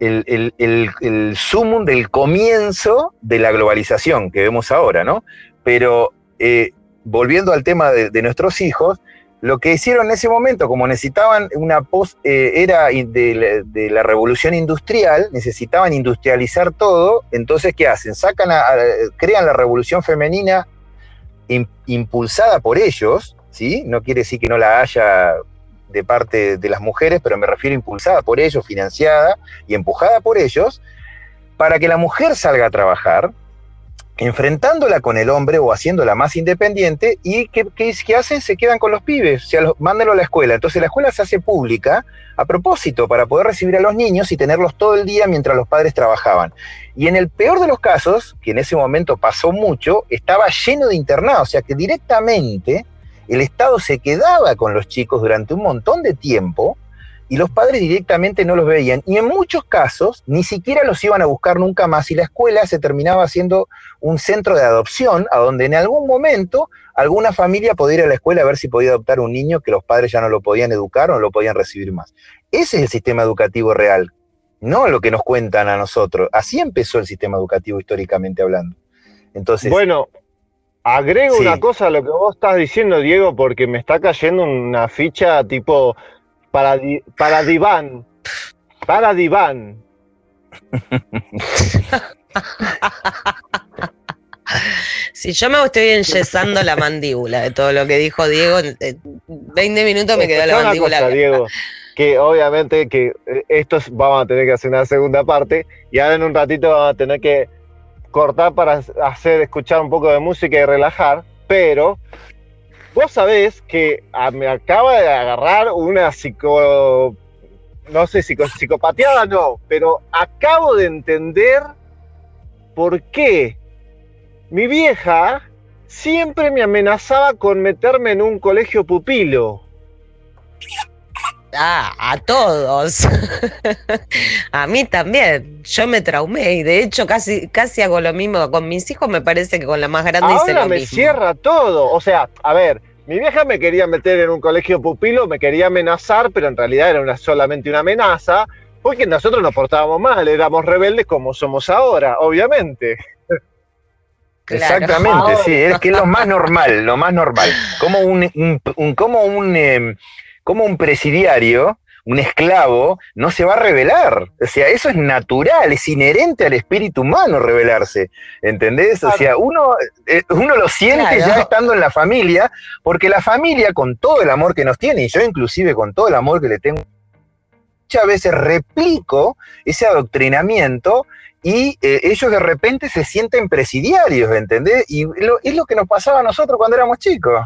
el, 0.00 0.52
el, 0.58 1.36
sumum 1.36 1.84
del 1.84 2.10
comienzo 2.10 3.14
de 3.22 3.38
la 3.38 3.52
globalización 3.52 4.32
que 4.32 4.42
vemos 4.42 4.72
ahora, 4.72 5.04
¿no? 5.04 5.24
Pero 5.62 6.12
eh, 6.40 6.72
volviendo 7.04 7.52
al 7.52 7.62
tema 7.62 7.92
de 7.92 8.22
nuestros 8.22 8.60
hijos, 8.60 8.98
lo 9.44 9.58
que 9.58 9.74
hicieron 9.74 10.06
en 10.06 10.12
ese 10.12 10.26
momento, 10.26 10.68
como 10.68 10.86
necesitaban 10.86 11.50
una 11.54 11.82
post 11.82 12.16
eh, 12.24 12.62
era 12.62 12.86
de, 12.86 13.90
la 13.92 14.02
revolución 14.02 14.54
industrial, 14.54 15.28
necesitaban 15.32 15.92
industrializar 15.92 16.72
todo, 16.72 17.24
entonces 17.30 17.74
¿qué 17.76 17.86
hacen? 17.86 18.14
Sacan 18.14 18.48
crean 19.18 19.44
la 19.44 19.52
revolución 19.52 20.02
femenina 20.02 20.66
impulsada 21.84 22.58
por 22.60 22.78
ellos, 22.78 23.36
¿sí? 23.50 23.82
No 23.84 24.02
quiere 24.02 24.22
decir 24.22 24.40
que 24.40 24.48
no 24.48 24.56
la 24.56 24.80
haya 24.80 25.34
de 25.90 26.04
parte 26.04 26.56
de 26.56 26.68
las 26.70 26.80
mujeres, 26.80 27.20
pero 27.22 27.36
me 27.36 27.46
refiero 27.46 27.74
impulsada 27.74 28.22
por 28.22 28.40
ellos, 28.40 28.66
financiada 28.66 29.36
y 29.66 29.74
empujada 29.74 30.22
por 30.22 30.38
ellos, 30.38 30.80
para 31.58 31.78
que 31.78 31.86
la 31.86 31.98
mujer 31.98 32.34
salga 32.34 32.64
a 32.64 32.70
trabajar, 32.70 33.30
enfrentándola 34.16 35.00
con 35.00 35.18
el 35.18 35.28
hombre 35.28 35.58
o 35.58 35.72
haciéndola 35.72 36.14
más 36.14 36.36
independiente 36.36 37.18
y 37.22 37.48
¿qué, 37.48 37.66
qué, 37.74 38.16
hacen? 38.16 38.40
Se 38.40 38.56
quedan 38.56 38.78
con 38.78 38.92
los 38.92 39.02
pibes, 39.02 39.44
o 39.44 39.48
sea, 39.48 39.60
los, 39.60 39.80
mándenlo 39.80 40.12
a 40.12 40.16
la 40.16 40.22
escuela. 40.22 40.54
Entonces 40.54 40.80
la 40.80 40.86
escuela 40.86 41.10
se 41.10 41.22
hace 41.22 41.40
pública 41.40 42.04
a 42.36 42.44
propósito 42.44 43.08
para 43.08 43.26
poder 43.26 43.48
recibir 43.48 43.76
a 43.76 43.80
los 43.80 43.94
niños 43.94 44.30
y 44.30 44.36
tenerlos 44.36 44.74
todo 44.76 44.94
el 44.94 45.04
día 45.04 45.26
mientras 45.26 45.56
los 45.56 45.66
padres 45.66 45.94
trabajaban. 45.94 46.52
Y 46.94 47.08
en 47.08 47.16
el 47.16 47.28
peor 47.28 47.60
de 47.60 47.66
los 47.66 47.80
casos, 47.80 48.36
que 48.40 48.52
en 48.52 48.58
ese 48.58 48.76
momento 48.76 49.16
pasó 49.16 49.50
mucho, 49.50 50.04
estaba 50.08 50.46
lleno 50.48 50.86
de 50.86 50.94
internados, 50.94 51.42
o 51.42 51.46
sea 51.46 51.62
que 51.62 51.74
directamente 51.74 52.86
el 53.26 53.40
Estado 53.40 53.80
se 53.80 53.98
quedaba 53.98 54.54
con 54.54 54.74
los 54.74 54.86
chicos 54.86 55.20
durante 55.20 55.54
un 55.54 55.62
montón 55.62 56.02
de 56.02 56.14
tiempo 56.14 56.76
y 57.34 57.36
los 57.36 57.50
padres 57.50 57.80
directamente 57.80 58.44
no 58.44 58.54
los 58.54 58.64
veían. 58.64 59.02
Y 59.06 59.16
en 59.16 59.24
muchos 59.24 59.64
casos 59.64 60.22
ni 60.24 60.44
siquiera 60.44 60.84
los 60.84 61.02
iban 61.02 61.20
a 61.20 61.26
buscar 61.26 61.58
nunca 61.58 61.88
más 61.88 62.08
y 62.12 62.14
la 62.14 62.22
escuela 62.22 62.64
se 62.64 62.78
terminaba 62.78 63.26
siendo 63.26 63.68
un 64.00 64.20
centro 64.20 64.54
de 64.54 64.62
adopción 64.62 65.26
a 65.32 65.38
donde 65.38 65.64
en 65.64 65.74
algún 65.74 66.06
momento 66.06 66.70
alguna 66.94 67.32
familia 67.32 67.74
podía 67.74 67.98
ir 67.98 68.04
a 68.04 68.06
la 68.06 68.14
escuela 68.14 68.42
a 68.42 68.44
ver 68.44 68.56
si 68.56 68.68
podía 68.68 68.90
adoptar 68.90 69.18
un 69.18 69.32
niño 69.32 69.58
que 69.58 69.72
los 69.72 69.82
padres 69.82 70.12
ya 70.12 70.20
no 70.20 70.28
lo 70.28 70.42
podían 70.42 70.70
educar 70.70 71.10
o 71.10 71.14
no 71.14 71.18
lo 71.18 71.32
podían 71.32 71.56
recibir 71.56 71.90
más. 71.90 72.14
Ese 72.52 72.76
es 72.76 72.82
el 72.84 72.88
sistema 72.88 73.24
educativo 73.24 73.74
real, 73.74 74.12
no 74.60 74.86
lo 74.86 75.00
que 75.00 75.10
nos 75.10 75.24
cuentan 75.24 75.66
a 75.66 75.76
nosotros. 75.76 76.28
Así 76.30 76.60
empezó 76.60 77.00
el 77.00 77.06
sistema 77.06 77.36
educativo 77.36 77.80
históricamente 77.80 78.42
hablando. 78.42 78.76
Entonces, 79.34 79.72
bueno, 79.72 80.06
agrego 80.84 81.36
una 81.38 81.58
cosa 81.58 81.88
a 81.88 81.90
lo 81.90 82.00
que 82.04 82.10
vos 82.10 82.36
estás 82.36 82.54
diciendo, 82.54 83.00
Diego, 83.00 83.34
porque 83.34 83.66
me 83.66 83.78
está 83.78 83.98
cayendo 83.98 84.44
una 84.44 84.86
ficha 84.86 85.42
tipo 85.42 85.96
para, 86.54 86.80
para 87.18 87.42
diván. 87.42 88.06
Para 88.86 89.12
diván. 89.12 89.82
Si 95.14 95.32
yo 95.32 95.48
me 95.48 95.64
estoy 95.64 95.88
enyesando 95.88 96.62
la 96.62 96.76
mandíbula 96.76 97.40
de 97.40 97.50
todo 97.50 97.72
lo 97.72 97.86
que 97.86 97.96
dijo 97.96 98.28
Diego, 98.28 98.58
en 98.58 98.76
20 99.26 99.84
minutos 99.84 100.18
me 100.18 100.28
quedó 100.28 100.44
la 100.44 100.62
mandíbula. 100.62 101.08
Diego, 101.08 101.46
que 101.96 102.18
obviamente 102.18 102.88
que 102.88 103.12
eh, 103.26 103.42
estos 103.48 103.88
vamos 103.90 104.22
a 104.22 104.26
tener 104.26 104.44
que 104.44 104.52
hacer 104.52 104.70
una 104.70 104.84
segunda 104.84 105.24
parte 105.24 105.66
y 105.90 105.98
ahora 105.98 106.16
en 106.16 106.24
un 106.24 106.34
ratito 106.34 106.68
vamos 106.68 106.90
a 106.90 106.94
tener 106.94 107.20
que 107.20 107.48
cortar 108.10 108.54
para 108.54 108.82
hacer 109.02 109.40
escuchar 109.40 109.80
un 109.80 109.88
poco 109.88 110.12
de 110.12 110.20
música 110.20 110.58
y 110.58 110.64
relajar, 110.66 111.24
pero 111.48 111.98
Vos 112.94 113.10
sabés 113.10 113.60
que 113.62 114.04
ah, 114.12 114.30
me 114.30 114.46
acaba 114.46 115.00
de 115.00 115.08
agarrar 115.08 115.72
una 115.72 116.12
psico. 116.12 117.16
No 117.90 118.06
sé, 118.06 118.22
psico, 118.22 118.48
psicopateada 118.48 119.26
no, 119.26 119.60
pero 119.68 120.00
acabo 120.12 120.74
de 120.76 120.86
entender 120.86 121.62
por 122.74 123.02
qué 123.02 123.58
mi 124.48 124.66
vieja 124.68 125.42
siempre 125.86 126.50
me 126.50 126.62
amenazaba 126.62 127.34
con 127.34 127.60
meterme 127.60 128.12
en 128.12 128.22
un 128.22 128.38
colegio 128.38 128.84
pupilo. 128.84 129.63
Ah, 131.56 131.92
a 131.98 132.18
todos. 132.18 133.06
a 134.52 134.66
mí 134.66 134.84
también. 134.84 135.62
Yo 135.64 135.86
me 135.86 136.02
traumé 136.02 136.54
y 136.54 136.62
de 136.62 136.82
hecho 136.82 137.06
casi, 137.06 137.48
casi 137.48 137.82
hago 137.82 138.00
lo 138.00 138.12
mismo 138.12 138.50
con 138.50 138.68
mis 138.68 138.90
hijos. 138.90 139.08
Me 139.08 139.20
parece 139.20 139.60
que 139.60 139.66
con 139.66 139.80
la 139.80 139.88
más 139.88 140.04
grande 140.04 140.32
Ahora 140.32 140.62
lo 140.64 140.68
me 140.68 140.80
cierra 140.86 141.34
todo. 141.34 141.90
O 141.90 142.00
sea, 142.00 142.28
a 142.42 142.54
ver, 142.54 142.80
mi 143.06 143.18
vieja 143.18 143.44
me 143.44 143.58
quería 143.58 143.86
meter 143.86 144.18
en 144.20 144.30
un 144.30 144.40
colegio 144.40 144.80
pupilo, 144.80 145.26
me 145.26 145.38
quería 145.38 145.66
amenazar, 145.66 146.30
pero 146.30 146.48
en 146.48 146.56
realidad 146.56 146.90
era 146.90 147.00
una, 147.02 147.16
solamente 147.16 147.68
una 147.68 147.80
amenaza, 147.80 148.46
porque 148.80 149.06
nosotros 149.06 149.42
nos 149.42 149.54
portábamos 149.54 150.00
mal, 150.00 150.26
éramos 150.26 150.64
rebeldes 150.64 151.04
como 151.04 151.34
somos 151.34 151.68
ahora, 151.68 152.18
obviamente. 152.20 152.96
Exactamente, 154.48 155.36
sí, 155.44 155.54
es 155.54 155.78
que 155.78 155.88
es 155.88 155.96
lo 155.96 156.06
más 156.06 156.26
normal, 156.28 156.84
lo 156.84 156.96
más 156.96 157.12
normal. 157.12 157.50
Como 157.78 158.00
un, 158.00 158.30
como 158.94 159.24
un, 159.24 159.54
em, 159.54 159.96
como 160.44 160.64
un 160.64 160.76
presidiario, 160.76 161.78
un 162.04 162.18
esclavo, 162.18 162.98
no 163.14 163.30
se 163.30 163.44
va 163.44 163.54
a 163.54 163.58
rebelar. 163.58 164.28
O 164.40 164.46
sea, 164.46 164.68
eso 164.68 164.90
es 164.90 164.96
natural, 164.96 165.72
es 165.72 165.88
inherente 165.88 166.44
al 166.44 166.52
espíritu 166.52 167.00
humano 167.00 167.40
rebelarse. 167.40 168.10
¿Entendés? 168.42 169.02
O 169.02 169.10
sea, 169.12 169.38
uno, 169.38 169.74
eh, 170.06 170.22
uno 170.28 170.56
lo 170.56 170.68
siente 170.68 171.18
ya 171.18 171.40
estando 171.40 171.72
en 171.72 171.80
la 171.80 171.90
familia, 171.90 172.52
porque 172.82 173.08
la 173.08 173.22
familia, 173.22 173.72
con 173.72 173.96
todo 173.96 174.20
el 174.22 174.28
amor 174.28 174.54
que 174.54 174.66
nos 174.66 174.78
tiene, 174.78 175.04
y 175.04 175.08
yo 175.08 175.22
inclusive 175.22 175.74
con 175.74 175.94
todo 175.94 176.08
el 176.08 176.14
amor 176.14 176.42
que 176.42 176.48
le 176.48 176.58
tengo, 176.58 176.82
muchas 177.84 178.06
veces 178.06 178.34
replico 178.34 179.38
ese 179.64 179.86
adoctrinamiento 179.86 181.06
y 181.42 181.78
eh, 181.82 182.00
ellos 182.02 182.30
de 182.30 182.38
repente 182.38 182.88
se 182.88 183.04
sienten 183.04 183.48
presidiarios, 183.48 184.30
¿entendés? 184.32 184.84
Y 184.88 185.04
es 185.42 185.54
lo 185.54 185.64
que 185.64 185.74
nos 185.74 185.86
pasaba 185.86 186.20
a 186.20 186.22
nosotros 186.22 186.56
cuando 186.58 186.76
éramos 186.76 186.98
chicos. 186.98 187.40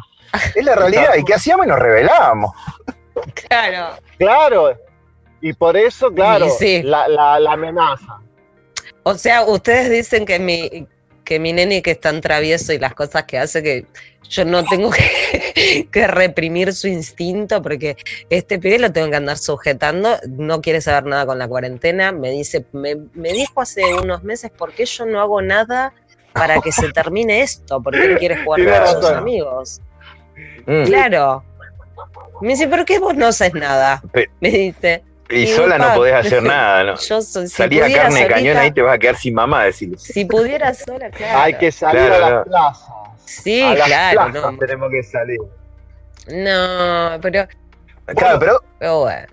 Es 0.54 0.64
la 0.64 0.74
realidad. 0.74 1.14
¿Y 1.16 1.24
qué 1.24 1.34
hacíamos? 1.34 1.66
Y 1.66 1.68
nos 1.68 1.78
rebelábamos. 1.78 2.52
Claro. 3.48 3.96
Claro. 4.18 4.78
Y 5.40 5.52
por 5.52 5.76
eso, 5.76 6.12
claro, 6.12 6.46
la, 6.82 7.34
amenaza. 7.52 8.20
O 9.04 9.14
sea, 9.14 9.44
ustedes 9.44 9.88
dicen 9.90 10.26
que 10.26 10.38
mi, 10.38 10.86
que 11.24 11.38
mi 11.38 11.52
nene 11.52 11.82
que 11.82 11.92
es 11.92 12.00
tan 12.00 12.20
travieso 12.20 12.72
y 12.72 12.78
las 12.78 12.94
cosas 12.94 13.24
que 13.24 13.38
hace 13.38 13.62
que 13.62 13.86
yo 14.28 14.44
no 14.44 14.64
tengo 14.64 14.90
que, 14.90 16.06
reprimir 16.08 16.72
su 16.74 16.88
instinto 16.88 17.62
porque 17.62 17.96
este 18.30 18.58
pibe 18.58 18.78
lo 18.78 18.92
tengo 18.92 19.10
que 19.10 19.16
andar 19.16 19.38
sujetando, 19.38 20.16
no 20.26 20.60
quiere 20.60 20.80
saber 20.80 21.04
nada 21.04 21.26
con 21.26 21.38
la 21.38 21.48
cuarentena, 21.48 22.12
me 22.12 22.30
dice, 22.30 22.66
me, 22.72 22.96
dijo 23.14 23.60
hace 23.60 23.94
unos 23.94 24.22
meses, 24.24 24.50
¿por 24.50 24.72
qué 24.72 24.84
yo 24.84 25.06
no 25.06 25.20
hago 25.20 25.40
nada 25.40 25.94
para 26.32 26.60
que 26.60 26.72
se 26.72 26.92
termine 26.92 27.42
esto? 27.42 27.80
¿Por 27.82 27.94
qué 27.94 28.04
él 28.04 28.18
quiere 28.18 28.42
jugar 28.44 28.84
con 28.84 29.02
sus 29.02 29.10
amigos? 29.10 29.80
Mm. 30.68 30.84
Claro. 30.84 31.42
Me 32.40 32.50
dice, 32.50 32.68
¿por 32.68 32.84
qué 32.84 32.98
vos 33.00 33.16
no 33.16 33.26
haces 33.26 33.52
nada? 33.54 34.02
Me 34.40 34.50
dice. 34.50 35.02
Y, 35.30 35.46
sola 35.46 35.76
no 35.76 35.94
podés 35.94 36.14
hacer 36.14 36.42
nada, 36.42 36.84
¿no? 36.84 36.96
Yo 36.96 37.20
soy, 37.20 37.48
Salía 37.48 37.92
carne 37.92 38.22
de 38.22 38.28
cañón 38.28 38.56
ahí 38.56 38.70
te 38.70 38.80
vas 38.80 38.94
a 38.94 38.98
quedar 38.98 39.16
sin 39.16 39.34
mamá, 39.34 39.64
decirle. 39.64 39.98
Si 39.98 40.24
pudiera 40.24 40.72
sola, 40.72 41.10
claro. 41.16 41.40
Hay 41.40 41.54
que 41.54 41.72
salir 41.72 42.00
a 42.00 42.18
las 42.18 42.44
plazas. 42.46 42.88
Sí, 43.24 43.62
claro. 43.84 44.28
no. 44.28 44.58
tenemos 44.58 44.90
que 44.90 45.02
salir. 45.02 45.38
No, 46.28 47.18
pero. 47.20 47.46
Claro, 48.16 48.38
pero. 48.38 49.00
bueno. 49.00 49.26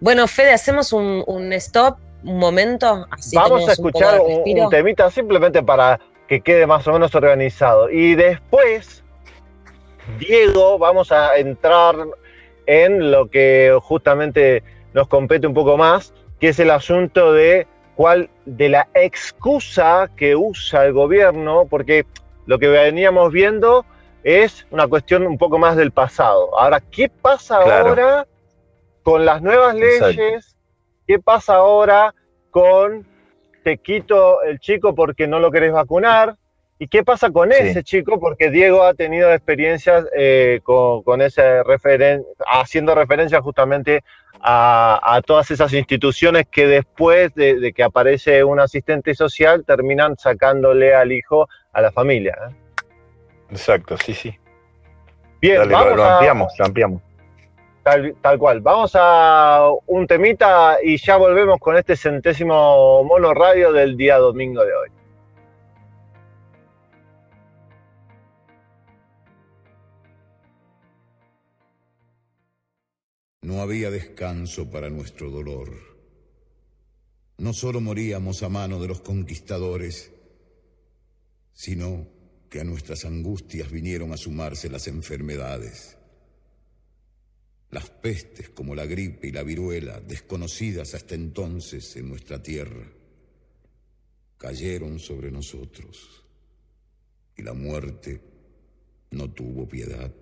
bueno. 0.00 0.26
Fede, 0.26 0.52
hacemos 0.52 0.92
un, 0.92 1.22
un 1.26 1.52
stop, 1.54 1.98
un 2.24 2.38
momento. 2.38 3.06
Así 3.10 3.36
Vamos 3.36 3.68
a 3.68 3.72
escuchar 3.72 4.20
un, 4.20 4.58
un 4.58 4.70
temita 4.70 5.10
simplemente 5.10 5.62
para 5.62 6.00
que 6.28 6.40
quede 6.40 6.66
más 6.66 6.86
o 6.86 6.92
menos 6.92 7.14
organizado. 7.14 7.90
Y 7.90 8.14
después, 8.14 9.01
Diego, 10.18 10.78
vamos 10.78 11.12
a 11.12 11.36
entrar 11.36 11.94
en 12.66 13.10
lo 13.10 13.30
que 13.30 13.76
justamente 13.82 14.62
nos 14.92 15.08
compete 15.08 15.46
un 15.46 15.54
poco 15.54 15.76
más, 15.76 16.12
que 16.40 16.48
es 16.48 16.58
el 16.58 16.70
asunto 16.70 17.32
de 17.32 17.66
cuál 17.94 18.30
de 18.44 18.68
la 18.68 18.88
excusa 18.94 20.10
que 20.16 20.36
usa 20.36 20.86
el 20.86 20.92
gobierno, 20.92 21.66
porque 21.68 22.04
lo 22.46 22.58
que 22.58 22.68
veníamos 22.68 23.32
viendo 23.32 23.84
es 24.24 24.66
una 24.70 24.86
cuestión 24.86 25.26
un 25.26 25.38
poco 25.38 25.58
más 25.58 25.76
del 25.76 25.90
pasado. 25.90 26.58
Ahora, 26.58 26.80
¿qué 26.80 27.08
pasa 27.08 27.56
ahora 27.56 28.26
con 29.02 29.24
las 29.24 29.42
nuevas 29.42 29.74
leyes? 29.74 30.56
¿Qué 31.06 31.18
pasa 31.18 31.56
ahora 31.56 32.14
con 32.50 33.06
te 33.64 33.78
quito 33.78 34.42
el 34.42 34.58
chico 34.58 34.94
porque 34.94 35.26
no 35.26 35.38
lo 35.38 35.50
querés 35.50 35.72
vacunar? 35.72 36.36
¿Y 36.82 36.88
qué 36.88 37.04
pasa 37.04 37.30
con 37.30 37.52
ese 37.52 37.84
chico? 37.84 38.18
Porque 38.18 38.50
Diego 38.50 38.82
ha 38.82 38.92
tenido 38.92 39.32
experiencias 39.32 40.04
eh, 40.16 40.58
con, 40.64 41.22
ese 41.22 41.62
referen 41.62 42.24
haciendo 42.44 42.96
referencia 42.96 43.40
justamente 43.40 44.02
a, 44.40 45.20
todas 45.24 45.48
esas 45.52 45.72
instituciones 45.74 46.44
que 46.50 46.66
después 46.66 47.32
de, 47.36 47.72
que 47.72 47.84
aparece 47.84 48.42
un 48.42 48.58
asistente 48.58 49.14
social 49.14 49.64
terminan 49.64 50.16
sacándole 50.18 50.92
al 50.92 51.12
hijo 51.12 51.48
a 51.72 51.82
la 51.82 51.92
familia. 51.92 52.36
¿eh? 52.48 52.54
Exacto, 53.52 53.96
sí, 53.96 54.12
sí. 54.12 54.36
Bien, 55.40 55.68
lo, 55.68 55.78
ampliamos, 55.78 56.52
lo 56.58 56.64
ampliamos. 56.64 57.00
Tal, 57.84 58.16
tal, 58.20 58.38
cual. 58.38 58.60
Vamos 58.60 58.90
a 58.96 59.68
un 59.86 60.08
temita 60.08 60.78
y 60.82 60.96
ya 60.96 61.16
volvemos 61.16 61.60
con 61.60 61.76
este 61.76 61.94
centésimo 61.94 63.04
mono 63.04 63.34
radio 63.34 63.72
del 63.72 63.96
día 63.96 64.18
domingo 64.18 64.64
de 64.64 64.74
hoy. 64.74 65.01
No 73.42 73.60
había 73.60 73.90
descanso 73.90 74.70
para 74.70 74.88
nuestro 74.88 75.30
dolor. 75.30 75.72
No 77.38 77.52
solo 77.52 77.80
moríamos 77.80 78.42
a 78.44 78.48
mano 78.48 78.80
de 78.80 78.86
los 78.86 79.00
conquistadores, 79.00 80.12
sino 81.52 82.06
que 82.48 82.60
a 82.60 82.64
nuestras 82.64 83.04
angustias 83.04 83.70
vinieron 83.70 84.12
a 84.12 84.16
sumarse 84.16 84.68
las 84.68 84.86
enfermedades. 84.86 85.96
Las 87.70 87.90
pestes 87.90 88.50
como 88.50 88.74
la 88.76 88.86
gripe 88.86 89.28
y 89.28 89.32
la 89.32 89.42
viruela, 89.42 89.98
desconocidas 90.00 90.94
hasta 90.94 91.14
entonces 91.14 91.96
en 91.96 92.10
nuestra 92.10 92.42
tierra, 92.42 92.86
cayeron 94.38 94.98
sobre 94.98 95.32
nosotros 95.32 96.22
y 97.36 97.42
la 97.42 97.54
muerte 97.54 98.20
no 99.10 99.30
tuvo 99.30 99.68
piedad. 99.68 100.12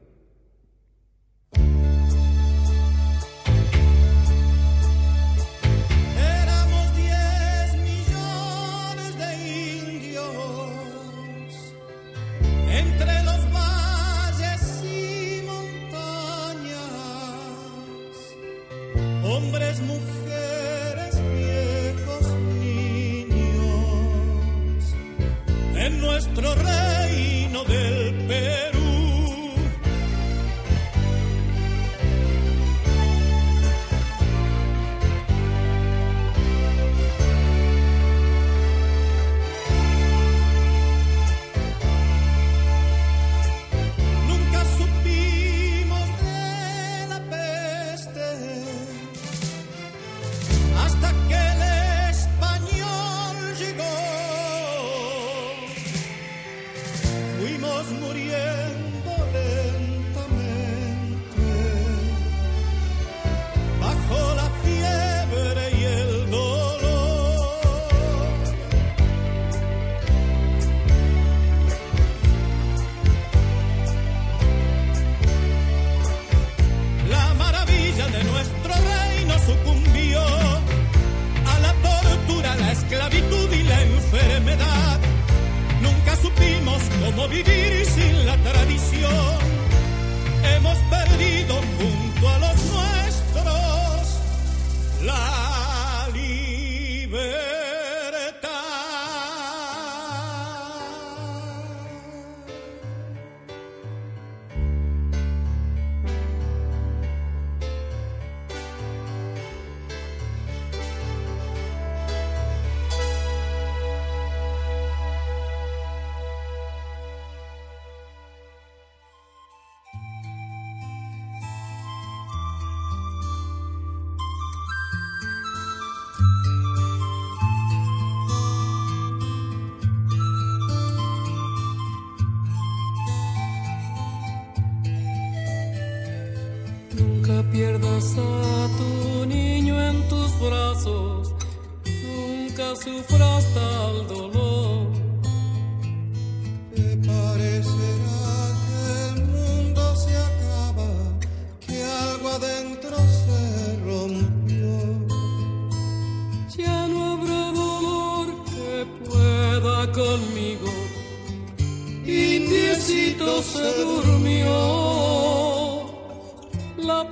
Pierdas 137.53 138.17
a 138.17 138.69
tu 138.79 139.27
niño 139.27 139.81
en 139.89 140.09
tus 140.09 140.31
brazos, 140.41 141.35
nunca 142.05 142.77
sufras 142.77 143.45
tal 143.55 144.07
dolor. 144.09 144.87
Te 146.75 146.97
parecerá 147.09 148.31
que 148.65 148.79
el 149.09 149.27
mundo 149.27 149.97
se 149.97 150.17
acaba, 150.17 150.91
que 151.67 151.83
algo 151.83 152.29
adentro 152.29 152.97
se 153.25 153.41
rompió. 153.85 154.73
Ya 156.57 156.87
no 156.89 157.13
habrá 157.13 157.53
dolor 157.53 158.27
que 158.45 158.87
conmigo 159.93 160.71
y 162.05 162.41
se 163.43 163.85
durmió. 163.85 164.80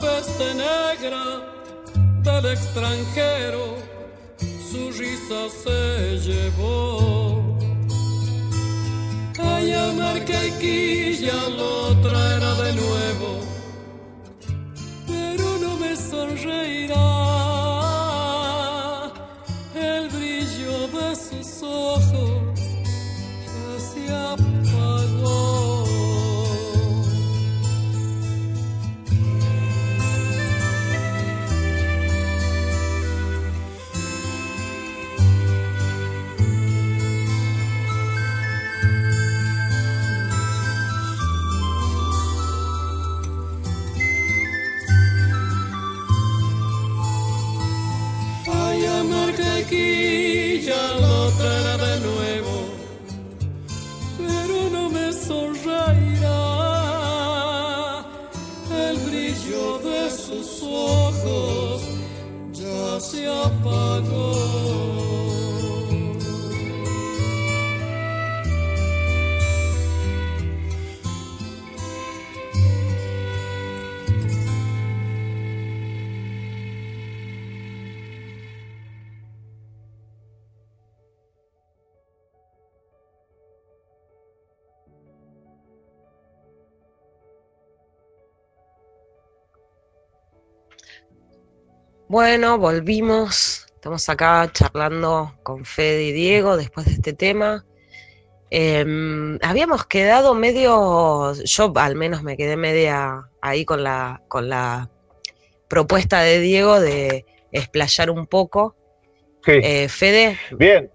Peste 0.01 0.55
negra 0.55 1.25
del 2.23 2.47
extranjero 2.53 3.77
su 4.71 4.91
risa 4.93 5.49
se 5.63 6.19
llevó. 6.19 7.59
Calla 9.33 9.93
ya 11.21 11.49
lo 11.49 11.97
traerá 12.01 12.55
de 12.63 12.73
nuevo, 12.75 13.41
pero 15.07 15.59
no 15.59 15.77
me 15.79 15.97
sonreirá 15.97 17.18
Bueno, 92.09 92.57
volvimos. 92.57 93.66
Estamos 93.75 94.09
acá 94.09 94.51
charlando 94.51 95.35
con 95.42 95.66
Fede 95.66 96.05
y 96.05 96.12
Diego 96.12 96.57
después 96.57 96.87
de 96.87 96.92
este 96.92 97.12
tema. 97.12 97.66
Em, 98.49 99.38
habíamos 99.42 99.85
quedado 99.85 100.35
medio, 100.35 101.35
yo 101.35 101.73
al 101.77 101.97
menos 101.97 102.23
me 102.23 102.38
quedé 102.38 102.57
media 102.57 103.29
ahí 103.42 103.66
con 103.66 103.85
la, 103.85 104.23
con 104.29 104.49
la 104.49 104.88
propuesta 105.68 106.23
de 106.23 106.40
Diego 106.40 106.81
de 106.81 107.27
explayar 107.53 108.11
un 108.11 108.27
poco. 108.27 108.75
Sí. 109.44 109.61
Eh, 109.62 109.88
Fede, 109.90 110.38
Bien. 110.53 110.90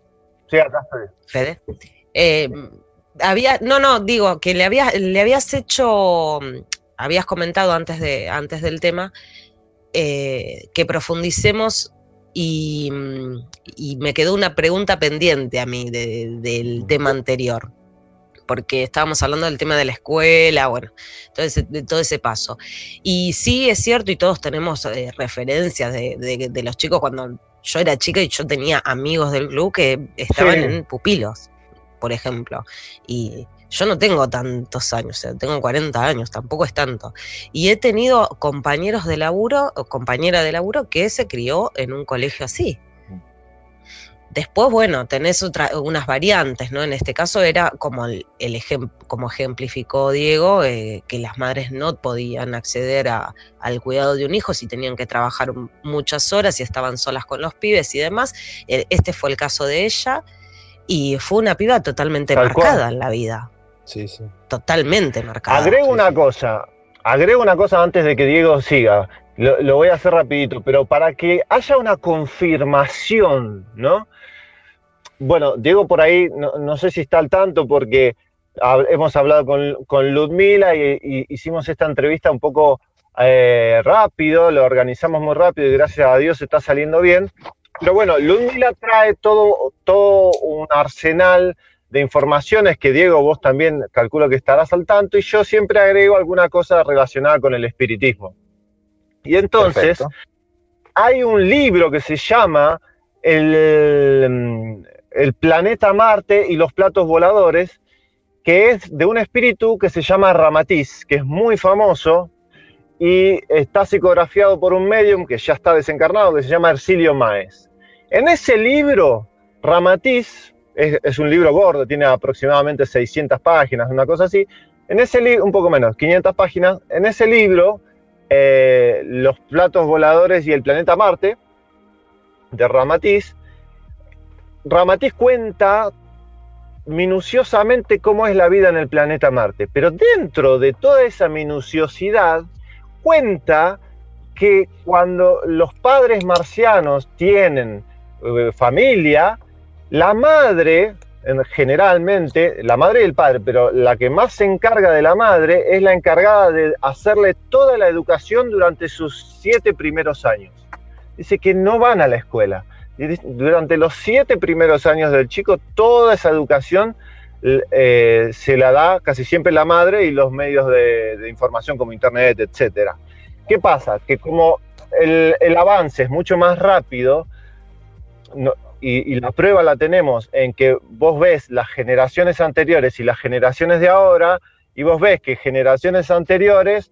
Sí, 0.49 0.57
acá 0.57 0.79
estoy. 0.83 1.15
Fede. 1.27 1.61
Eh, 2.15 2.49
había, 3.19 3.59
no, 3.61 3.79
no, 3.79 3.99
digo 3.99 4.39
que 4.39 4.55
le 4.55 4.63
habías, 4.63 4.95
le 4.99 5.21
habías 5.21 5.53
hecho, 5.53 6.39
habías 6.97 7.25
comentado 7.27 7.71
antes 7.71 7.99
de, 7.99 8.29
antes 8.29 8.63
del 8.63 8.79
tema, 8.79 9.13
eh, 9.93 10.69
que 10.73 10.85
profundicemos 10.85 11.93
y, 12.33 12.91
y 13.75 13.95
me 13.97 14.13
quedó 14.13 14.33
una 14.33 14.55
pregunta 14.55 14.99
pendiente 14.99 15.59
a 15.59 15.65
mí 15.65 15.89
de- 15.91 16.37
del 16.41 16.85
tema 16.87 17.09
anterior. 17.11 17.71
Porque 18.45 18.83
estábamos 18.83 19.23
hablando 19.23 19.45
del 19.45 19.57
tema 19.57 19.77
de 19.77 19.85
la 19.85 19.93
escuela, 19.93 20.67
bueno, 20.67 20.91
todo 21.33 21.45
ese, 21.45 21.63
de 21.63 21.81
todo 21.83 22.01
ese 22.01 22.19
paso. 22.19 22.57
Y 23.01 23.31
sí 23.33 23.69
es 23.69 23.79
cierto, 23.79 24.11
y 24.11 24.17
todos 24.17 24.41
tenemos 24.41 24.83
eh, 24.85 25.11
referencias 25.17 25.93
de, 25.93 26.17
de- 26.19 26.49
de 26.49 26.63
los 26.63 26.75
chicos 26.75 26.99
cuando 26.99 27.39
yo 27.63 27.79
era 27.79 27.95
chica 27.97 28.21
y 28.21 28.27
yo 28.27 28.45
tenía 28.45 28.81
amigos 28.83 29.31
del 29.31 29.47
club 29.47 29.71
que 29.73 30.09
estaban 30.17 30.55
Sí. 30.55 30.63
en 30.63 30.83
pupilos, 30.83 31.49
por 32.01 32.11
ejemplo. 32.11 32.65
Y 33.07 33.47
yo 33.75 33.85
no 33.87 33.97
tengo 33.97 34.29
tantos 34.29 34.93
años, 34.93 35.17
o 35.17 35.19
sea, 35.21 35.33
tengo 35.35 35.59
40 35.59 36.05
años, 36.05 36.29
tampoco 36.29 36.63
es 36.63 36.73
tanto. 36.75 37.13
Y 37.51 37.69
he 37.69 37.75
tenido 37.75 38.27
compañeros 38.39 39.05
de 39.05 39.17
laburo 39.17 39.71
o 39.75 39.85
compañera 39.85 40.43
de 40.43 40.51
laburo 40.51 40.89
que 40.89 41.09
se 41.09 41.25
crió 41.27 41.71
en 41.75 41.91
un 41.91 42.05
colegio 42.05 42.45
así. 42.45 42.77
Después, 44.29 44.71
bueno, 44.71 45.05
tenés 45.07 45.43
otra- 45.43 45.71
unas 45.79 46.07
variantes, 46.07 46.71
¿no? 46.71 46.81
En 46.81 46.91
este 46.91 47.13
caso 47.13 47.41
era 47.43 47.71
como 47.77 48.05
el, 48.07 48.25
el 48.39 48.55
ejem- 48.55 48.89
como 49.07 49.29
ejemplificó 49.29 50.09
Diego, 50.11 50.63
eh, 50.63 51.03
que 51.07 51.19
las 51.19 51.37
madres 51.37 51.71
no 51.71 52.01
podían 52.01 52.55
acceder 52.55 53.09
a- 53.09 53.35
al 53.59 53.79
cuidado 53.81 54.15
de 54.15 54.25
un 54.25 54.33
hijo 54.33 54.55
si 54.55 54.65
tenían 54.67 54.95
que 54.95 55.05
trabajar 55.05 55.51
muchas 55.83 56.33
horas 56.33 56.59
y 56.59 56.63
estaban 56.63 56.97
solas 56.97 57.25
con 57.25 57.41
los 57.41 57.53
pibes 57.53 57.93
y 57.93 57.99
demás. 57.99 58.33
Eh, 58.67 58.85
Este 58.89 59.13
fue 59.13 59.29
el 59.29 59.37
caso 59.37 59.65
de 59.65 59.85
ella 59.85 60.23
y 60.87 61.17
fue 61.19 61.37
una 61.37 61.55
piba 61.55 61.81
totalmente 61.83 62.33
Tal 62.33 62.51
cual. 62.53 62.65
marcada 62.67 62.89
en 62.89 62.97
la 62.99 63.09
vida, 63.09 63.51
Sí, 63.85 64.07
sí. 64.07 64.23
totalmente 64.47 65.21
marcada. 65.23 65.57
Agrego 65.57 65.85
sí, 65.85 65.91
una 65.91 66.09
sí. 66.09 66.13
cosa, 66.15 66.65
agrego 67.03 67.41
una 67.41 67.55
cosa 67.55 67.83
antes 67.83 68.05
de 68.05 68.15
que 68.15 68.25
Diego 68.25 68.61
siga. 68.61 69.09
Lo, 69.35 69.59
lo 69.61 69.75
voy 69.77 69.87
a 69.89 69.95
hacer 69.95 70.13
rapidito, 70.13 70.61
pero 70.61 70.85
para 70.85 71.13
que 71.13 71.41
haya 71.49 71.77
una 71.77 71.97
confirmación, 71.97 73.65
¿no? 73.75 74.07
Bueno, 75.19 75.55
Diego 75.57 75.87
por 75.87 76.01
ahí, 76.01 76.29
no, 76.35 76.57
no 76.59 76.77
sé 76.77 76.91
si 76.91 77.01
está 77.01 77.19
al 77.19 77.29
tanto 77.29 77.67
porque 77.67 78.15
hab- 78.57 78.85
hemos 78.89 79.15
hablado 79.15 79.45
con, 79.45 79.83
con 79.85 80.13
Ludmila 80.13 80.75
y, 80.75 80.99
y 81.01 81.25
hicimos 81.29 81.67
esta 81.69 81.85
entrevista 81.85 82.31
un 82.31 82.39
poco 82.39 82.81
eh, 83.17 83.81
rápido, 83.83 84.51
lo 84.51 84.63
organizamos 84.65 85.21
muy 85.21 85.33
rápido 85.35 85.67
y 85.67 85.73
gracias 85.73 86.07
a 86.07 86.17
Dios 86.17 86.41
está 86.41 86.59
saliendo 86.61 86.99
bien. 87.01 87.29
Pero 87.79 87.93
bueno, 87.93 88.17
Ludmila 88.19 88.73
trae 88.79 89.15
todo, 89.15 89.73
todo 89.83 90.31
un 90.41 90.67
arsenal 90.69 91.55
de 91.93 91.99
informaciones 91.99 92.79
que 92.79 92.91
Diego 92.91 93.21
vos 93.21 93.39
también 93.39 93.85
calculo 93.91 94.27
que 94.27 94.35
estarás 94.35 94.73
al 94.73 94.83
tanto 94.83 95.15
y 95.19 95.21
yo 95.21 95.43
siempre 95.43 95.79
agrego 95.79 96.17
alguna 96.17 96.49
cosa 96.49 96.83
relacionada 96.83 97.39
con 97.39 97.53
el 97.53 97.63
espiritismo. 97.65 98.35
Y 99.23 99.35
entonces 99.35 99.99
Perfecto. 99.99 100.09
hay 100.95 101.21
un 101.21 101.47
libro 101.47 101.91
que 101.91 102.01
se 102.01 102.15
llama 102.15 102.81
el, 103.21 104.83
el 105.11 105.33
planeta 105.33 105.93
Marte 105.93 106.47
y 106.49 106.55
los 106.55 106.73
platos 106.73 107.07
voladores, 107.07 107.79
que 108.43 108.71
es 108.71 108.89
de 108.91 109.05
un 109.05 109.19
espíritu 109.19 109.77
que 109.77 109.91
se 109.91 110.01
llama 110.01 110.33
Ramatiz, 110.33 111.05
que 111.05 111.17
es 111.17 111.23
muy 111.23 111.57
famoso 111.57 112.31
y 112.97 113.39
está 113.49 113.85
psicografiado 113.85 114.59
por 114.59 114.73
un 114.73 114.89
medium 114.89 115.27
que 115.27 115.37
ya 115.37 115.53
está 115.53 115.75
desencarnado, 115.75 116.33
que 116.33 116.41
se 116.41 116.49
llama 116.49 116.71
Ercilio 116.71 117.13
Maes. 117.13 117.69
En 118.09 118.27
ese 118.27 118.57
libro, 118.57 119.29
Ramatiz, 119.61 120.52
es, 120.75 121.19
un 121.19 121.29
libro 121.29 121.51
gordo, 121.51 121.85
tiene 121.85 122.05
aproximadamente 122.05 122.85
600 122.85 123.39
páginas, 123.39 123.89
una 123.89 124.05
cosa 124.05 124.25
así, 124.25 124.47
en 124.87 124.99
ese 124.99 125.21
libro, 125.21 125.45
un 125.45 125.51
poco 125.51 125.69
menos, 125.69 125.95
500 125.95 126.35
páginas, 126.35 126.79
en 126.89 127.05
ese 127.05 127.27
libro, 127.27 127.79
eh, 128.29 129.03
Los 129.05 129.39
platos 129.39 129.85
voladores 129.85 130.47
y 130.47 130.51
el 130.51 130.63
planeta 130.63 130.95
Marte, 130.95 131.37
de 132.51 132.67
Ramatiz, 132.67 133.35
Ramatiz 134.65 135.13
cuenta 135.13 135.91
minuciosamente 136.85 137.99
cómo 137.99 138.27
es 138.27 138.35
la 138.35 138.49
vida 138.49 138.69
en 138.69 138.77
el 138.77 138.87
planeta 138.87 139.31
Marte, 139.31 139.67
pero 139.71 139.91
dentro 139.91 140.59
de 140.59 140.73
toda 140.73 141.03
esa 141.03 141.29
minuciosidad 141.29 142.43
cuenta 143.01 143.79
que 144.35 144.67
cuando 144.83 145.41
los 145.45 145.73
padres 145.75 146.25
marcianos 146.25 147.07
tienen 147.15 147.83
eh, 148.23 148.51
familia, 148.53 149.37
la 149.93 150.15
madre, 150.15 150.95
en- 151.23 151.43
generalmente, 151.45 152.63
la 152.63 152.77
madre 152.77 153.01
y 153.01 153.03
el 153.03 153.13
padre, 153.13 153.39
pero 153.39 153.71
la 153.71 153.95
que 153.95 154.09
más 154.09 154.33
se 154.33 154.43
encarga 154.43 154.89
de 154.89 155.03
la 155.03 155.13
madre 155.13 155.65
es 155.69 155.83
la 155.83 155.93
encargada 155.93 156.49
de 156.49 156.73
hacerle 156.81 157.35
toda 157.49 157.77
la 157.77 157.87
educación 157.87 158.49
durante 158.49 158.89
sus 158.89 159.37
siete 159.39 159.71
primeros 159.75 160.25
años. 160.25 160.51
Dice 161.15 161.37
que 161.37 161.53
no 161.53 161.77
van 161.77 162.01
a 162.01 162.07
la 162.07 162.15
escuela. 162.15 162.65
Durante 163.23 163.77
los 163.77 163.93
siete 163.93 164.37
primeros 164.37 164.87
años 164.87 165.11
del 165.11 165.27
chico, 165.27 165.59
toda 165.75 166.15
esa 166.15 166.31
educación 166.31 166.95
eh, 167.43 168.31
se 168.33 168.57
la 168.57 168.71
da 168.71 168.99
casi 168.99 169.23
siempre 169.23 169.51
la 169.51 169.63
madre 169.63 170.05
y 170.05 170.11
los 170.11 170.31
medios 170.31 170.65
de, 170.69 171.29
información 171.29 171.77
como 171.77 171.93
internet, 171.93 172.39
etcétera. 172.39 172.95
¿Qué 173.47 173.59
pasa? 173.59 173.99
Que 174.07 174.17
como 174.17 174.59
el, 174.99 175.55
avance 175.55 176.01
es 176.01 176.09
mucho 176.09 176.35
más 176.35 176.57
rápido 176.57 177.27
y, 178.83 179.13
y 179.13 179.19
la 179.19 179.31
prueba 179.31 179.63
la 179.63 179.75
tenemos 179.77 180.29
en 180.33 180.53
que 180.53 180.77
vos 180.81 181.19
ves 181.19 181.49
las 181.49 181.69
generaciones 181.69 182.41
anteriores 182.41 182.99
y 182.99 183.03
las 183.03 183.17
generaciones 183.17 183.79
de 183.79 183.87
ahora, 183.87 184.39
y 184.75 184.83
vos 184.83 184.99
ves 184.99 185.21
que 185.21 185.35
generaciones 185.35 186.11
anteriores 186.11 186.91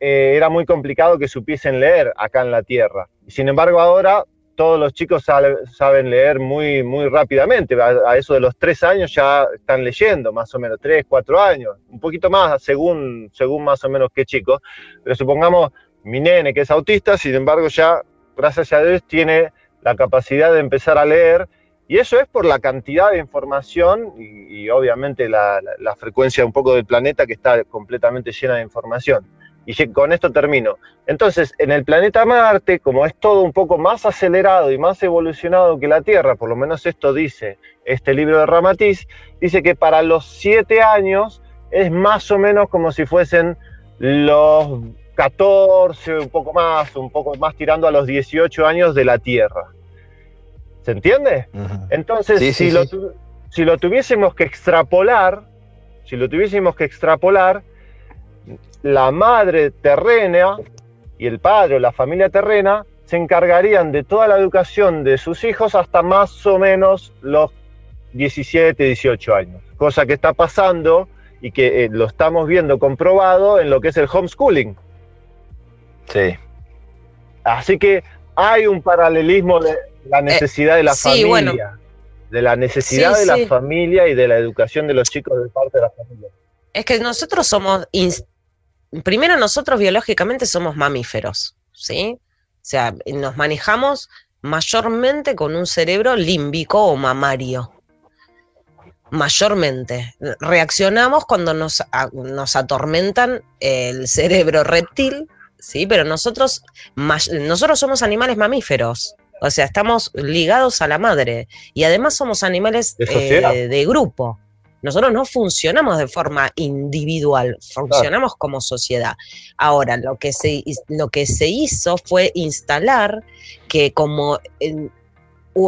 eh, 0.00 0.34
era 0.36 0.48
muy 0.48 0.64
complicado 0.66 1.18
que 1.18 1.28
supiesen 1.28 1.80
leer 1.80 2.12
acá 2.16 2.42
en 2.42 2.50
la 2.50 2.62
Tierra. 2.62 3.08
Sin 3.26 3.48
embargo, 3.48 3.80
ahora 3.80 4.24
todos 4.54 4.78
los 4.78 4.92
chicos 4.92 5.24
saben 5.24 6.10
leer 6.10 6.38
muy, 6.38 6.82
muy 6.82 7.08
rápidamente. 7.08 7.74
A, 7.80 8.10
a 8.10 8.16
eso 8.18 8.34
de 8.34 8.40
los 8.40 8.54
tres 8.56 8.82
años 8.82 9.14
ya 9.14 9.46
están 9.54 9.82
leyendo, 9.82 10.32
más 10.32 10.54
o 10.54 10.58
menos, 10.58 10.78
tres, 10.80 11.06
cuatro 11.08 11.40
años, 11.40 11.76
un 11.88 11.98
poquito 11.98 12.28
más 12.28 12.62
según, 12.62 13.30
según 13.32 13.64
más 13.64 13.82
o 13.84 13.88
menos 13.88 14.10
qué 14.14 14.24
chicos. 14.24 14.60
Pero 15.02 15.16
supongamos 15.16 15.72
mi 16.04 16.20
nene 16.20 16.52
que 16.52 16.60
es 16.60 16.70
autista, 16.70 17.16
sin 17.16 17.34
embargo, 17.34 17.68
ya, 17.68 18.02
gracias 18.36 18.72
a 18.72 18.82
Dios, 18.82 19.02
tiene 19.06 19.52
la 19.82 19.94
capacidad 19.94 20.52
de 20.52 20.60
empezar 20.60 20.98
a 20.98 21.04
leer. 21.04 21.48
Y 21.88 21.98
eso 21.98 22.18
es 22.18 22.26
por 22.26 22.46
la 22.46 22.58
cantidad 22.58 23.10
de 23.10 23.18
información 23.18 24.14
y, 24.18 24.70
obviamente 24.70 25.28
la, 25.28 25.60
la- 25.78 25.96
frecuencia 25.96 26.44
un 26.46 26.52
poco 26.52 26.74
del 26.74 26.86
planeta 26.86 27.26
que 27.26 27.34
está 27.34 27.64
completamente 27.64 28.32
llena 28.32 28.56
de 28.56 28.62
información. 28.62 29.26
Y 29.66 29.74
con 29.92 30.12
esto 30.12 30.32
termino. 30.32 30.78
Entonces, 31.06 31.52
en 31.58 31.70
el 31.70 31.84
planeta 31.84 32.24
Marte, 32.24 32.80
como 32.80 33.04
es 33.06 33.14
todo 33.14 33.42
un 33.42 33.52
poco 33.52 33.78
más 33.78 34.06
acelerado 34.06 34.72
y 34.72 34.78
más 34.78 35.02
evolucionado 35.02 35.78
que 35.78 35.86
la 35.86 36.00
Tierra, 36.02 36.34
por 36.34 36.48
lo 36.48 36.56
menos 36.56 36.86
esto 36.86 37.12
dice 37.12 37.58
este 37.84 38.14
libro 38.14 38.38
de 38.38 38.46
Ramatiz, 38.46 39.06
dice 39.40 39.62
que 39.62 39.74
para 39.76 40.02
los 40.02 40.24
siete 40.26 40.82
años 40.82 41.42
es 41.70 41.90
más 41.90 42.30
o 42.30 42.38
menos 42.38 42.68
como 42.70 42.90
si 42.90 43.06
fuesen 43.06 43.56
los 43.98 44.80
14, 45.14 46.18
un 46.18 46.28
poco 46.28 46.52
más, 46.52 46.94
un 46.96 47.10
poco 47.10 47.34
más 47.36 47.54
tirando 47.54 47.86
a 47.86 47.90
los 47.90 48.06
18 48.06 48.66
años 48.66 48.94
de 48.94 49.04
la 49.04 49.18
Tierra. 49.18 49.66
¿Se 50.82 50.92
entiende? 50.92 51.46
Entonces, 51.90 52.38
Sí, 52.38 52.52
si, 52.52 52.64
sí, 52.66 52.70
lo 52.72 52.84
sí. 52.84 52.98
si 53.50 53.64
lo 53.64 53.78
tuviésemos 53.78 54.34
que 54.34 54.44
extrapolar, 54.44 55.42
si 56.04 56.16
lo 56.16 56.28
tuviésemos 56.28 56.74
que 56.74 56.84
extrapolar, 56.84 57.62
la 58.82 59.10
madre 59.12 59.70
terrena 59.70 60.56
y 61.18 61.26
el 61.26 61.38
padre 61.38 61.76
o 61.76 61.78
la 61.78 61.92
familia 61.92 62.28
terrena 62.30 62.84
se 63.04 63.16
encargarían 63.16 63.92
de 63.92 64.02
toda 64.02 64.26
la 64.26 64.38
educación 64.38 65.04
de 65.04 65.18
sus 65.18 65.44
hijos 65.44 65.74
hasta 65.74 66.02
más 66.02 66.44
o 66.46 66.58
menos 66.58 67.12
los 67.20 67.50
17, 68.14 68.82
18 68.82 69.34
años. 69.34 69.62
Cosa 69.76 70.06
que 70.06 70.14
está 70.14 70.32
pasando 70.32 71.08
y 71.40 71.52
que 71.52 71.84
eh, 71.84 71.88
lo 71.92 72.06
estamos 72.06 72.48
viendo 72.48 72.78
comprobado 72.78 73.60
en 73.60 73.70
lo 73.70 73.80
que 73.80 73.88
es 73.88 73.96
el 73.96 74.08
homeschooling. 74.12 74.76
Sí. 76.12 76.36
Así 77.44 77.78
que 77.78 78.04
hay 78.34 78.66
un 78.66 78.82
paralelismo 78.82 79.60
de 79.60 79.76
la 80.06 80.20
necesidad 80.20 80.76
de 80.76 80.82
la 80.82 80.92
Eh, 80.92 80.96
sí, 80.96 81.02
familia, 81.08 81.26
bueno. 81.28 81.52
de 82.30 82.42
la 82.42 82.56
necesidad 82.56 83.14
Sí, 83.14 83.20
de 83.20 83.26
la 83.26 83.46
familia 83.48 84.08
y 84.08 84.14
de 84.14 84.28
la 84.28 84.36
educación 84.36 84.86
de 84.86 84.94
los 84.94 85.08
chicos 85.10 85.42
de 85.42 85.48
parte 85.48 85.78
de 85.78 85.82
la 85.82 85.90
familia. 85.90 86.28
Es 86.72 86.84
que 86.84 86.98
nosotros 86.98 87.46
somos, 87.46 87.86
primero 89.04 89.36
nosotros 89.36 89.78
biológicamente 89.78 90.46
somos 90.46 90.76
mamíferos, 90.76 91.54
¿sí? 91.72 92.18
O 92.18 92.64
sea, 92.64 92.94
nos 93.06 93.36
manejamos 93.36 94.08
mayormente 94.40 95.34
con 95.34 95.54
un 95.56 95.66
cerebro 95.66 96.16
límbico 96.16 96.84
o 96.84 96.96
mamario. 96.96 97.72
Mayormente. 99.10 100.14
Reaccionamos 100.40 101.26
cuando 101.26 101.52
nos, 101.52 101.82
nos 102.12 102.56
atormentan 102.56 103.42
el 103.60 104.08
cerebro 104.08 104.64
reptil, 104.64 105.28
¿sí? 105.62 105.86
Pero 105.86 106.04
nosotros, 106.04 106.62
nosotros 106.96 107.78
somos 107.78 108.02
animales 108.02 108.36
mamíferos. 108.36 109.14
O 109.40 109.50
sea, 109.50 109.64
estamos 109.64 110.10
ligados 110.14 110.82
a 110.82 110.88
la 110.88 110.98
madre. 110.98 111.48
Y 111.74 111.84
además 111.84 112.14
somos 112.14 112.42
animales 112.42 112.96
De 112.96 113.38
eh, 113.38 113.68
de 113.68 113.86
grupo. 113.86 114.38
Nosotros 114.82 115.12
no 115.12 115.24
funcionamos 115.24 115.96
de 115.98 116.08
forma 116.08 116.50
individual, 116.56 117.56
funcionamos 117.72 118.34
como 118.34 118.60
sociedad. 118.60 119.14
Ahora, 119.56 119.96
lo 119.96 120.16
que 120.16 120.32
se, 120.32 120.64
lo 120.88 121.08
que 121.08 121.24
se 121.24 121.46
hizo 121.46 121.96
fue 122.04 122.32
instalar 122.34 123.22
que 123.68 123.92
como 123.92 124.40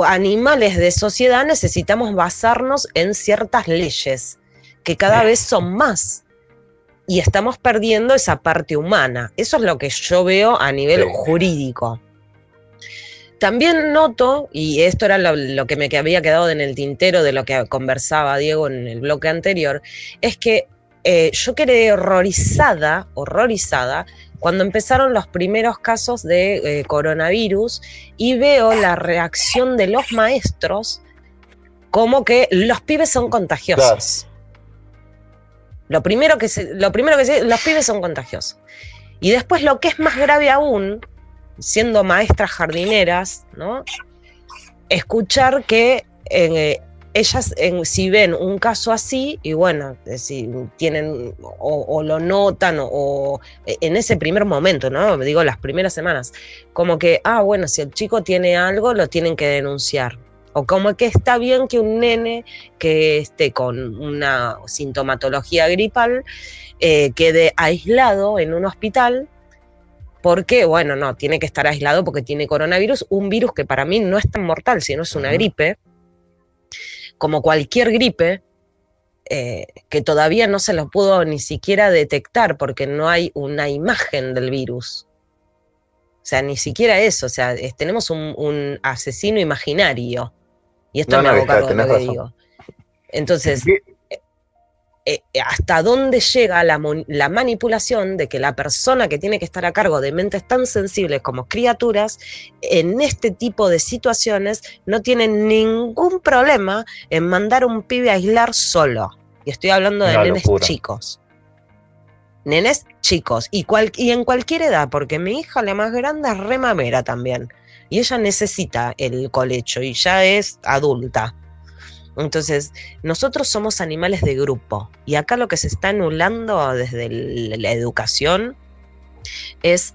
animales 0.04 0.76
de 0.76 0.90
sociedad 0.90 1.46
necesitamos 1.46 2.12
basarnos 2.16 2.88
en 2.94 3.14
ciertas 3.14 3.68
leyes, 3.68 4.40
que 4.82 4.96
cada 4.96 5.22
vez 5.22 5.38
son 5.38 5.74
más. 5.74 6.23
Y 7.06 7.20
estamos 7.20 7.58
perdiendo 7.58 8.14
esa 8.14 8.40
parte 8.40 8.76
humana. 8.76 9.32
Eso 9.36 9.58
es 9.58 9.62
lo 9.62 9.78
que 9.78 9.90
yo 9.90 10.24
veo 10.24 10.60
a 10.60 10.72
nivel 10.72 11.02
Sí. 11.02 11.08
jurídico. 11.12 12.00
También 13.38 13.92
noto, 13.92 14.48
y 14.52 14.82
esto 14.82 15.04
era 15.04 15.18
lo, 15.18 15.36
lo 15.36 15.66
que 15.66 15.76
me 15.76 15.88
había 15.98 16.22
quedado 16.22 16.48
en 16.48 16.60
el 16.60 16.74
tintero 16.74 17.22
de 17.22 17.32
lo 17.32 17.44
que 17.44 17.66
conversaba 17.66 18.38
Diego 18.38 18.68
en 18.68 18.86
el 18.88 19.00
bloque 19.00 19.28
anterior, 19.28 19.82
es 20.22 20.38
que 20.38 20.66
eh, 21.02 21.30
yo 21.34 21.54
quedé 21.54 21.92
horrorizada, 21.92 23.08
horrorizada, 23.12 24.06
cuando 24.38 24.64
empezaron 24.64 25.12
los 25.12 25.26
primeros 25.26 25.78
casos 25.78 26.22
de 26.22 26.80
eh, 26.80 26.84
coronavirus 26.84 27.82
y 28.16 28.38
veo 28.38 28.72
la 28.74 28.96
reacción 28.96 29.76
de 29.76 29.88
los 29.88 30.12
maestros 30.12 31.02
como 31.90 32.24
que 32.24 32.48
los 32.50 32.80
pibes 32.80 33.10
son 33.10 33.28
contagiosos. 33.28 34.26
Lo 35.94 36.02
primero 36.02 36.38
que 36.38 36.48
se, 36.48 36.74
lo 36.74 36.90
primero 36.90 37.16
que 37.16 37.44
los 37.44 37.60
pibes 37.60 37.86
son 37.86 38.00
contagiosos. 38.00 38.58
Y 39.20 39.30
después 39.30 39.62
lo 39.62 39.78
que 39.78 39.86
es 39.86 40.00
más 40.00 40.16
grave 40.16 40.50
aún, 40.50 41.00
siendo 41.60 42.02
maestras 42.02 42.50
jardineras, 42.50 43.46
¿no? 43.56 43.84
Escuchar 44.88 45.62
que 45.64 46.04
eh, 46.30 46.80
ellas, 47.14 47.54
en- 47.58 47.84
si 47.84 48.10
ven 48.10 48.34
un 48.34 48.58
caso 48.58 48.90
así, 48.90 49.38
y 49.44 49.52
bueno, 49.52 49.96
eh, 50.04 50.18
si 50.18 50.50
tienen 50.78 51.32
o, 51.60 52.02
lo 52.02 52.18
notan, 52.18 52.80
o, 52.80 52.88
o 52.90 53.40
en 53.66 53.96
ese 53.96 54.16
primer 54.16 54.44
momento, 54.44 54.90
¿no? 54.90 55.16
Digo, 55.18 55.44
las 55.44 55.58
primeras 55.58 55.94
semanas, 55.94 56.32
como 56.72 56.98
que, 56.98 57.20
ah, 57.22 57.40
bueno, 57.42 57.68
si 57.68 57.82
el 57.82 57.92
chico 57.92 58.24
tiene 58.24 58.56
algo, 58.56 58.94
lo 58.94 59.06
tienen 59.08 59.36
que 59.36 59.46
denunciar. 59.46 60.18
O 60.54 60.64
como 60.64 60.96
que 60.96 61.06
está 61.06 61.36
bien 61.38 61.68
que 61.68 61.78
un 61.78 62.00
nene 62.00 62.44
que 62.78 63.18
esté 63.18 63.52
con 63.52 63.96
una 64.00 64.56
sintomatología 64.66 65.68
gripal 65.68 66.24
eh, 66.80 67.10
quede 67.14 67.52
aislado 67.56 68.38
en 68.38 68.54
un 68.54 68.64
hospital 68.64 69.28
porque, 70.22 70.64
bueno, 70.64 70.96
no, 70.96 71.16
tiene 71.16 71.38
que 71.38 71.44
estar 71.46 71.66
aislado 71.66 72.02
porque 72.02 72.22
tiene 72.22 72.46
coronavirus, 72.46 73.04
un 73.10 73.28
virus 73.28 73.52
que 73.52 73.66
para 73.66 73.84
mí 73.84 74.00
no 74.00 74.16
es 74.16 74.30
tan 74.30 74.42
mortal, 74.44 74.80
sino 74.80 75.02
es 75.02 75.14
una 75.14 75.30
gripe, 75.30 75.76
como 77.18 77.42
cualquier 77.42 77.92
gripe, 77.92 78.42
eh, 79.28 79.66
que 79.90 80.00
todavía 80.02 80.46
no 80.46 80.58
se 80.58 80.72
lo 80.72 80.88
pudo 80.88 81.24
ni 81.24 81.38
siquiera 81.38 81.90
detectar 81.90 82.56
porque 82.56 82.86
no 82.86 83.08
hay 83.10 83.32
una 83.34 83.68
imagen 83.68 84.32
del 84.34 84.50
virus. 84.50 85.06
O 86.16 86.26
sea, 86.26 86.40
ni 86.40 86.56
siquiera 86.56 87.00
eso, 87.00 87.26
o 87.26 87.28
sea, 87.28 87.52
es- 87.52 87.76
tenemos 87.76 88.08
un, 88.08 88.34
un 88.38 88.78
asesino 88.82 89.40
imaginario. 89.40 90.32
Y 90.94 91.00
esto 91.00 91.16
No, 91.16 91.22
me 91.24 91.28
no, 91.28 91.34
hago 91.34 91.40
está- 91.42 91.52
cargo 91.54 91.68
de 91.68 91.74
lo 91.74 91.82
que 91.84 91.88
razón. 91.92 92.08
digo. 92.08 92.32
Entonces, 93.08 93.64
Bien. 93.64 93.78
eh, 95.06 95.20
hasta 95.44 95.82
dónde 95.82 96.20
llega 96.20 96.64
la, 96.64 96.78
manipulación 97.28 98.16
de 98.16 98.28
que 98.28 98.38
la 98.38 98.56
persona 98.56 99.06
que 99.08 99.18
tiene 99.18 99.38
que 99.38 99.44
estar 99.44 99.66
a 99.66 99.72
cargo 99.72 100.00
de 100.00 100.12
mentes 100.12 100.46
tan 100.48 100.66
sensibles 100.66 101.20
como 101.20 101.46
criaturas, 101.46 102.18
en 102.62 103.00
este 103.02 103.30
tipo 103.30 103.68
de 103.68 103.80
situaciones 103.80 104.62
no 104.86 105.02
tiene 105.02 105.28
ningún 105.28 106.20
problema 106.20 106.86
en 107.10 107.26
mandar 107.28 107.66
un 107.66 107.82
pibe 107.82 108.10
a 108.10 108.14
aislar 108.14 108.54
solo. 108.54 109.10
Y 109.44 109.50
estoy 109.50 109.70
hablando 109.70 110.06
de 110.06 110.14
Una 110.14 110.24
nenes 110.24 110.44
locura. 110.44 110.64
chicos. 110.64 111.20
Nenes 112.44 112.86
chicos. 113.00 113.48
Y, 113.50 113.64
cual- 113.64 113.92
y 113.96 114.10
en 114.10 114.24
cualquier 114.24 114.62
edad, 114.62 114.88
porque 114.90 115.18
mi 115.18 115.40
hija, 115.40 115.60
la 115.62 115.74
más 115.74 115.92
grande, 115.92 116.30
es 116.30 116.38
re 116.38 116.56
mamera 116.58 117.02
también. 117.02 117.48
Y 117.90 117.98
ella 117.98 118.18
necesita 118.18 118.94
el 118.98 119.30
colecho 119.30 119.82
y 119.82 119.92
ya 119.94 120.24
es 120.24 120.58
adulta. 120.64 121.34
Entonces, 122.16 122.72
nosotros 123.02 123.48
somos 123.48 123.80
animales 123.80 124.20
de 124.22 124.34
grupo 124.36 124.90
y 125.04 125.16
acá 125.16 125.36
lo 125.36 125.48
que 125.48 125.56
se 125.56 125.66
está 125.66 125.88
anulando 125.88 126.72
desde 126.72 127.08
la 127.58 127.72
educación 127.72 128.56
es 129.62 129.94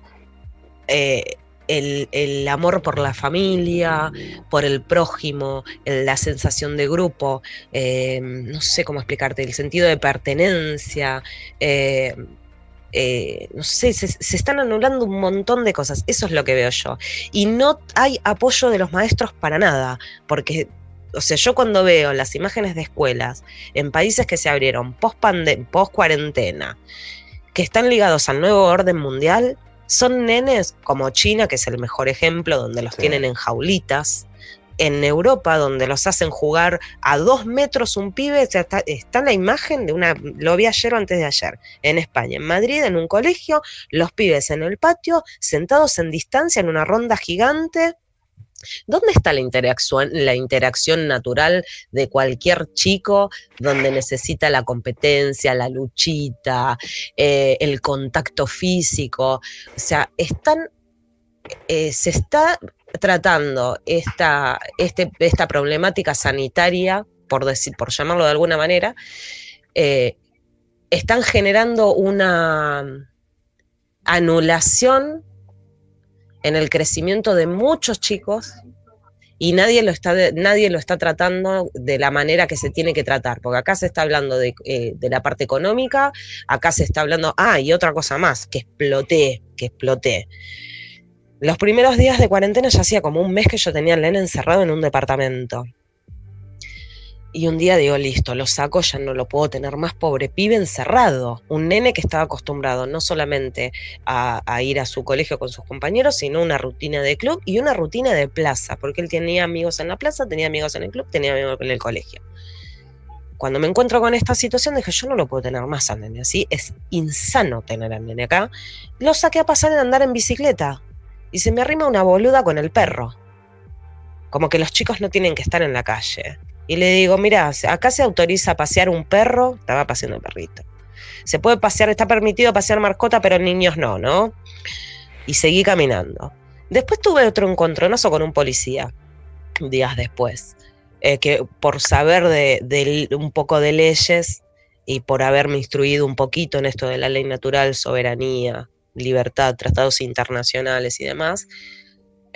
eh, 0.88 1.24
el, 1.68 2.48
amor 2.48 2.82
por 2.82 2.98
la 3.00 3.14
familia, 3.14 4.12
por 4.50 4.66
el 4.66 4.82
prójimo, 4.82 5.64
la 5.86 6.18
sensación 6.18 6.78
de 6.78 6.90
grupo, 6.90 7.42
eh, 7.72 8.20
no 8.22 8.60
sé 8.60 8.84
cómo 8.84 9.00
explicarte, 9.00 9.44
el 9.44 9.54
sentido 9.54 9.88
de 9.88 9.98
pertenencia. 9.98 11.24
eh, 11.60 12.16
eh, 12.92 13.48
no 13.54 13.64
sé, 13.64 13.94
se, 13.94 14.08
se 14.08 14.36
están 14.36 14.60
anulando 14.60 15.06
un 15.06 15.20
montón 15.20 15.64
de 15.64 15.74
cosas, 15.74 16.04
eso 16.08 16.26
es 16.26 16.32
lo 16.32 16.44
que 16.44 16.56
veo 16.56 16.70
yo. 16.70 16.98
Y 17.32 17.46
no 17.46 17.80
hay 17.96 18.20
apoyo 18.24 18.70
de 18.70 18.80
los 18.80 18.92
maestros 18.92 19.34
para 19.34 19.60
nada, 19.60 20.00
porque 20.28 20.68
o 21.14 21.22
sea, 21.22 21.38
yo 21.38 21.56
cuando 21.56 21.84
veo 21.84 22.14
las 22.14 22.36
imágenes 22.36 22.76
de 22.76 22.84
escuelas 22.84 23.44
en 23.74 23.92
países 23.92 24.28
que 24.28 24.38
se 24.38 24.50
abrieron 24.50 24.94
post 24.94 25.18
cuarentena, 25.92 26.78
que 27.54 27.64
están 27.64 27.90
ligados 27.90 28.30
al 28.30 28.40
nuevo 28.42 28.66
orden 28.66 28.98
mundial, 28.98 29.58
son 29.88 30.26
nenes 30.26 30.76
como 30.84 31.10
China, 31.10 31.48
que 31.48 31.56
es 31.56 31.66
el 31.66 31.80
mejor 31.80 32.10
ejemplo, 32.10 32.58
donde 32.58 32.84
los 32.84 32.94
Sí. 32.94 33.02
tienen 33.02 33.26
en 33.26 33.34
jaulitas, 33.34 34.28
en 34.80 35.04
Europa, 35.04 35.58
donde 35.58 35.86
los 35.86 36.08
hacen 36.08 36.30
jugar 36.30 36.80
a 37.02 37.18
dos 37.18 37.46
metros 37.46 37.98
un 37.98 38.14
pibe, 38.14 38.42
está 38.42 39.22
la 39.22 39.34
imagen 39.34 39.86
de 39.86 39.94
una, 39.94 40.16
lo 40.38 40.56
vi 40.56 40.66
ayer 40.66 40.94
o 40.94 40.98
antes 40.98 41.20
de 41.20 41.26
ayer, 41.26 41.60
en 41.84 41.98
España, 41.98 42.38
en 42.38 42.44
Madrid, 42.44 42.84
en 42.84 42.96
un 42.96 43.08
colegio, 43.08 43.62
los 43.92 44.12
pibes 44.14 44.50
en 44.50 44.64
el 44.64 44.78
patio, 44.78 45.24
sentados 45.40 46.00
en 46.00 46.10
distancia, 46.10 46.62
en 46.62 46.70
una 46.70 46.86
ronda 46.86 47.18
gigante. 47.18 47.96
¿Dónde 48.88 49.12
está 49.16 49.32
la 49.32 49.40
interacción, 49.40 50.10
la 50.12 50.36
interacción 50.36 51.08
natural 51.08 51.64
de 51.92 52.10
cualquier 52.10 52.74
chico 52.74 53.30
donde 53.58 53.90
necesita 53.90 54.50
la 54.50 54.64
competencia, 54.64 55.54
la 55.54 55.70
luchita, 55.70 56.78
eh, 57.16 57.58
el 57.60 57.80
contacto 57.80 58.48
físico? 58.48 59.36
O 59.36 59.80
sea, 59.80 60.12
están, 60.18 60.70
eh, 61.70 61.94
se 61.94 62.10
está 62.10 62.60
tratando 63.00 63.80
esta, 63.86 64.60
este, 64.78 65.12
esta 65.20 65.48
problemática 65.48 66.16
sanitaria, 66.16 67.06
por, 67.28 67.46
decir, 67.46 67.74
por 67.78 67.92
llamarlo 67.92 68.26
de 68.26 68.32
alguna 68.32 68.58
manera, 68.58 68.96
eh, 69.76 70.18
están 70.90 71.22
generando 71.22 71.94
una 71.94 73.10
anulación 74.06 75.24
en 76.44 76.56
el 76.56 76.70
crecimiento 76.70 77.36
de 77.36 77.48
muchos 77.48 78.00
chicos 78.00 78.54
y 79.38 79.54
nadie 79.54 79.84
lo 79.84 79.92
está, 79.92 80.14
nadie 80.34 80.70
lo 80.70 80.78
está 80.78 80.98
tratando 80.98 81.70
de 81.74 81.98
la 81.98 82.12
manera 82.12 82.46
que 82.46 82.58
se 82.58 82.72
tiene 82.72 82.94
que 82.94 83.06
tratar, 83.06 83.40
porque 83.40 83.60
acá 83.60 83.76
se 83.76 83.86
está 83.86 84.02
hablando 84.02 84.38
de, 84.38 84.54
eh, 84.66 84.94
de 84.96 85.10
la 85.10 85.22
parte 85.22 85.46
económica, 85.46 86.12
acá 86.48 86.74
se 86.74 86.84
está 86.84 87.02
hablando, 87.02 87.34
ah, 87.38 87.60
y 87.60 87.72
otra 87.72 87.94
cosa 87.94 88.18
más, 88.18 88.48
que 88.48 88.60
exploté, 88.60 89.42
que 89.56 89.68
exploté. 89.68 90.28
Los 91.42 91.58
primeros 91.58 91.96
días 91.96 92.20
de 92.20 92.28
cuarentena 92.28 92.68
ya 92.68 92.82
hacía 92.82 93.02
como 93.02 93.22
un 93.22 93.34
mes 93.34 93.48
que 93.48 93.56
yo 93.56 93.72
tenía 93.72 93.94
al 93.94 94.02
nene 94.02 94.20
encerrado 94.20 94.62
en 94.62 94.72
un 94.72 94.82
departamento. 94.82 95.64
Y 97.32 97.48
un 97.48 97.58
día 97.58 97.78
digo, 97.78 97.98
listo, 97.98 98.36
lo 98.36 98.46
saco, 98.46 98.82
ya 98.82 99.00
no 99.00 99.14
lo 99.14 99.26
puedo 99.30 99.50
tener 99.50 99.78
más, 99.78 99.94
pobre 99.94 100.28
pibe 100.28 100.56
encerrado. 100.56 101.42
Un 101.48 101.70
nene 101.70 101.94
que 101.94 102.02
estaba 102.02 102.24
acostumbrado 102.24 102.88
no 102.88 103.00
solamente 103.00 103.72
a, 104.06 104.62
ir 104.62 104.82
a 104.82 104.86
su 104.86 105.06
colegio 105.06 105.40
con 105.40 105.48
sus 105.48 105.64
compañeros, 105.64 106.18
sino 106.18 106.42
una 106.42 106.58
rutina 106.58 107.02
de 107.02 107.16
club 107.16 107.42
y 107.46 107.60
una 107.60 107.74
rutina 107.74 108.14
de 108.14 108.28
plaza, 108.28 108.76
porque 108.76 109.00
él 109.00 109.08
tenía 109.08 109.46
amigos 109.46 109.80
en 109.80 109.88
la 109.88 109.96
plaza, 109.96 110.28
tenía 110.28 110.48
amigos 110.48 110.76
en 110.76 110.84
el 110.84 110.92
club, 110.92 111.08
tenía 111.10 111.32
amigos 111.32 111.58
en 111.62 111.72
el 111.72 111.80
colegio. 111.80 112.22
Cuando 113.38 113.60
me 113.60 113.68
encuentro 113.68 114.02
con 114.02 114.14
esta 114.14 114.36
situación, 114.36 114.76
dije, 114.76 114.92
yo 114.92 115.08
no 115.08 115.16
lo 115.16 115.26
puedo 115.26 115.44
tener 115.44 115.62
más 115.62 115.90
al 115.90 116.02
nene 116.02 116.20
así, 116.20 116.48
es 116.50 116.74
insano 116.90 117.62
tener 117.62 117.94
al 117.94 118.06
nene 118.06 118.24
acá. 118.24 118.52
Lo 118.98 119.14
saqué 119.14 119.40
a 119.40 119.46
pasar 119.46 119.72
en 119.72 119.78
andar 119.78 120.02
en 120.02 120.12
bicicleta 120.12 120.82
y 121.32 121.40
se 121.40 121.52
me 121.52 121.62
arrima 121.62 121.88
una 121.88 122.04
boluda 122.04 122.44
con 122.44 122.58
el 122.58 122.72
perro. 122.72 123.16
Como 124.30 124.50
que 124.50 124.60
los 124.60 124.72
chicos 124.72 125.02
no 125.02 125.10
tienen 125.10 125.36
que 125.36 125.42
estar 125.42 125.62
en 125.62 125.74
la 125.74 125.84
calle 125.84 126.40
y 126.70 126.76
le 126.76 126.94
digo, 126.94 127.18
mira, 127.18 127.52
acá 127.68 127.90
se 127.90 128.04
autoriza 128.04 128.52
a 128.52 128.56
pasear 128.56 128.90
un 128.90 129.04
perro, 129.04 129.56
estaba 129.60 129.88
paseando 129.88 130.18
el 130.18 130.22
perrito. 130.22 130.62
Se 131.24 131.40
puede 131.40 131.58
pasear, 131.58 131.90
está 131.90 132.08
permitido 132.08 132.54
pasear 132.54 132.80
mascota, 132.80 133.22
pero 133.22 133.40
niños 133.40 133.76
no, 133.76 133.98
¿no? 133.98 134.34
Y 135.26 135.34
seguí 135.34 135.64
caminando. 135.64 136.32
Después 136.70 137.02
tuve 137.02 137.26
otro 137.26 137.50
encontronazo 137.50 138.12
con 138.12 138.22
un 138.22 138.34
policía, 138.34 138.94
días 139.60 139.96
después, 139.96 140.56
eh, 141.02 141.18
que 141.18 141.44
por 141.60 141.82
saber 141.82 142.28
de, 142.28 143.10
un 143.18 143.32
poco 143.32 143.60
de 143.60 143.72
leyes 143.72 144.44
y 144.86 145.00
por 145.00 145.24
haberme 145.24 145.58
instruido 145.58 146.06
un 146.06 146.16
poquito 146.16 146.60
en 146.60 146.68
esto 146.68 146.88
de 146.88 147.00
la 147.00 147.10
ley 147.10 147.24
natural, 147.24 147.74
soberanía, 147.74 148.70
libertad, 149.00 149.56
tratados 149.56 150.02
internacionales 150.02 151.00
y 151.00 151.06
demás, 151.06 151.48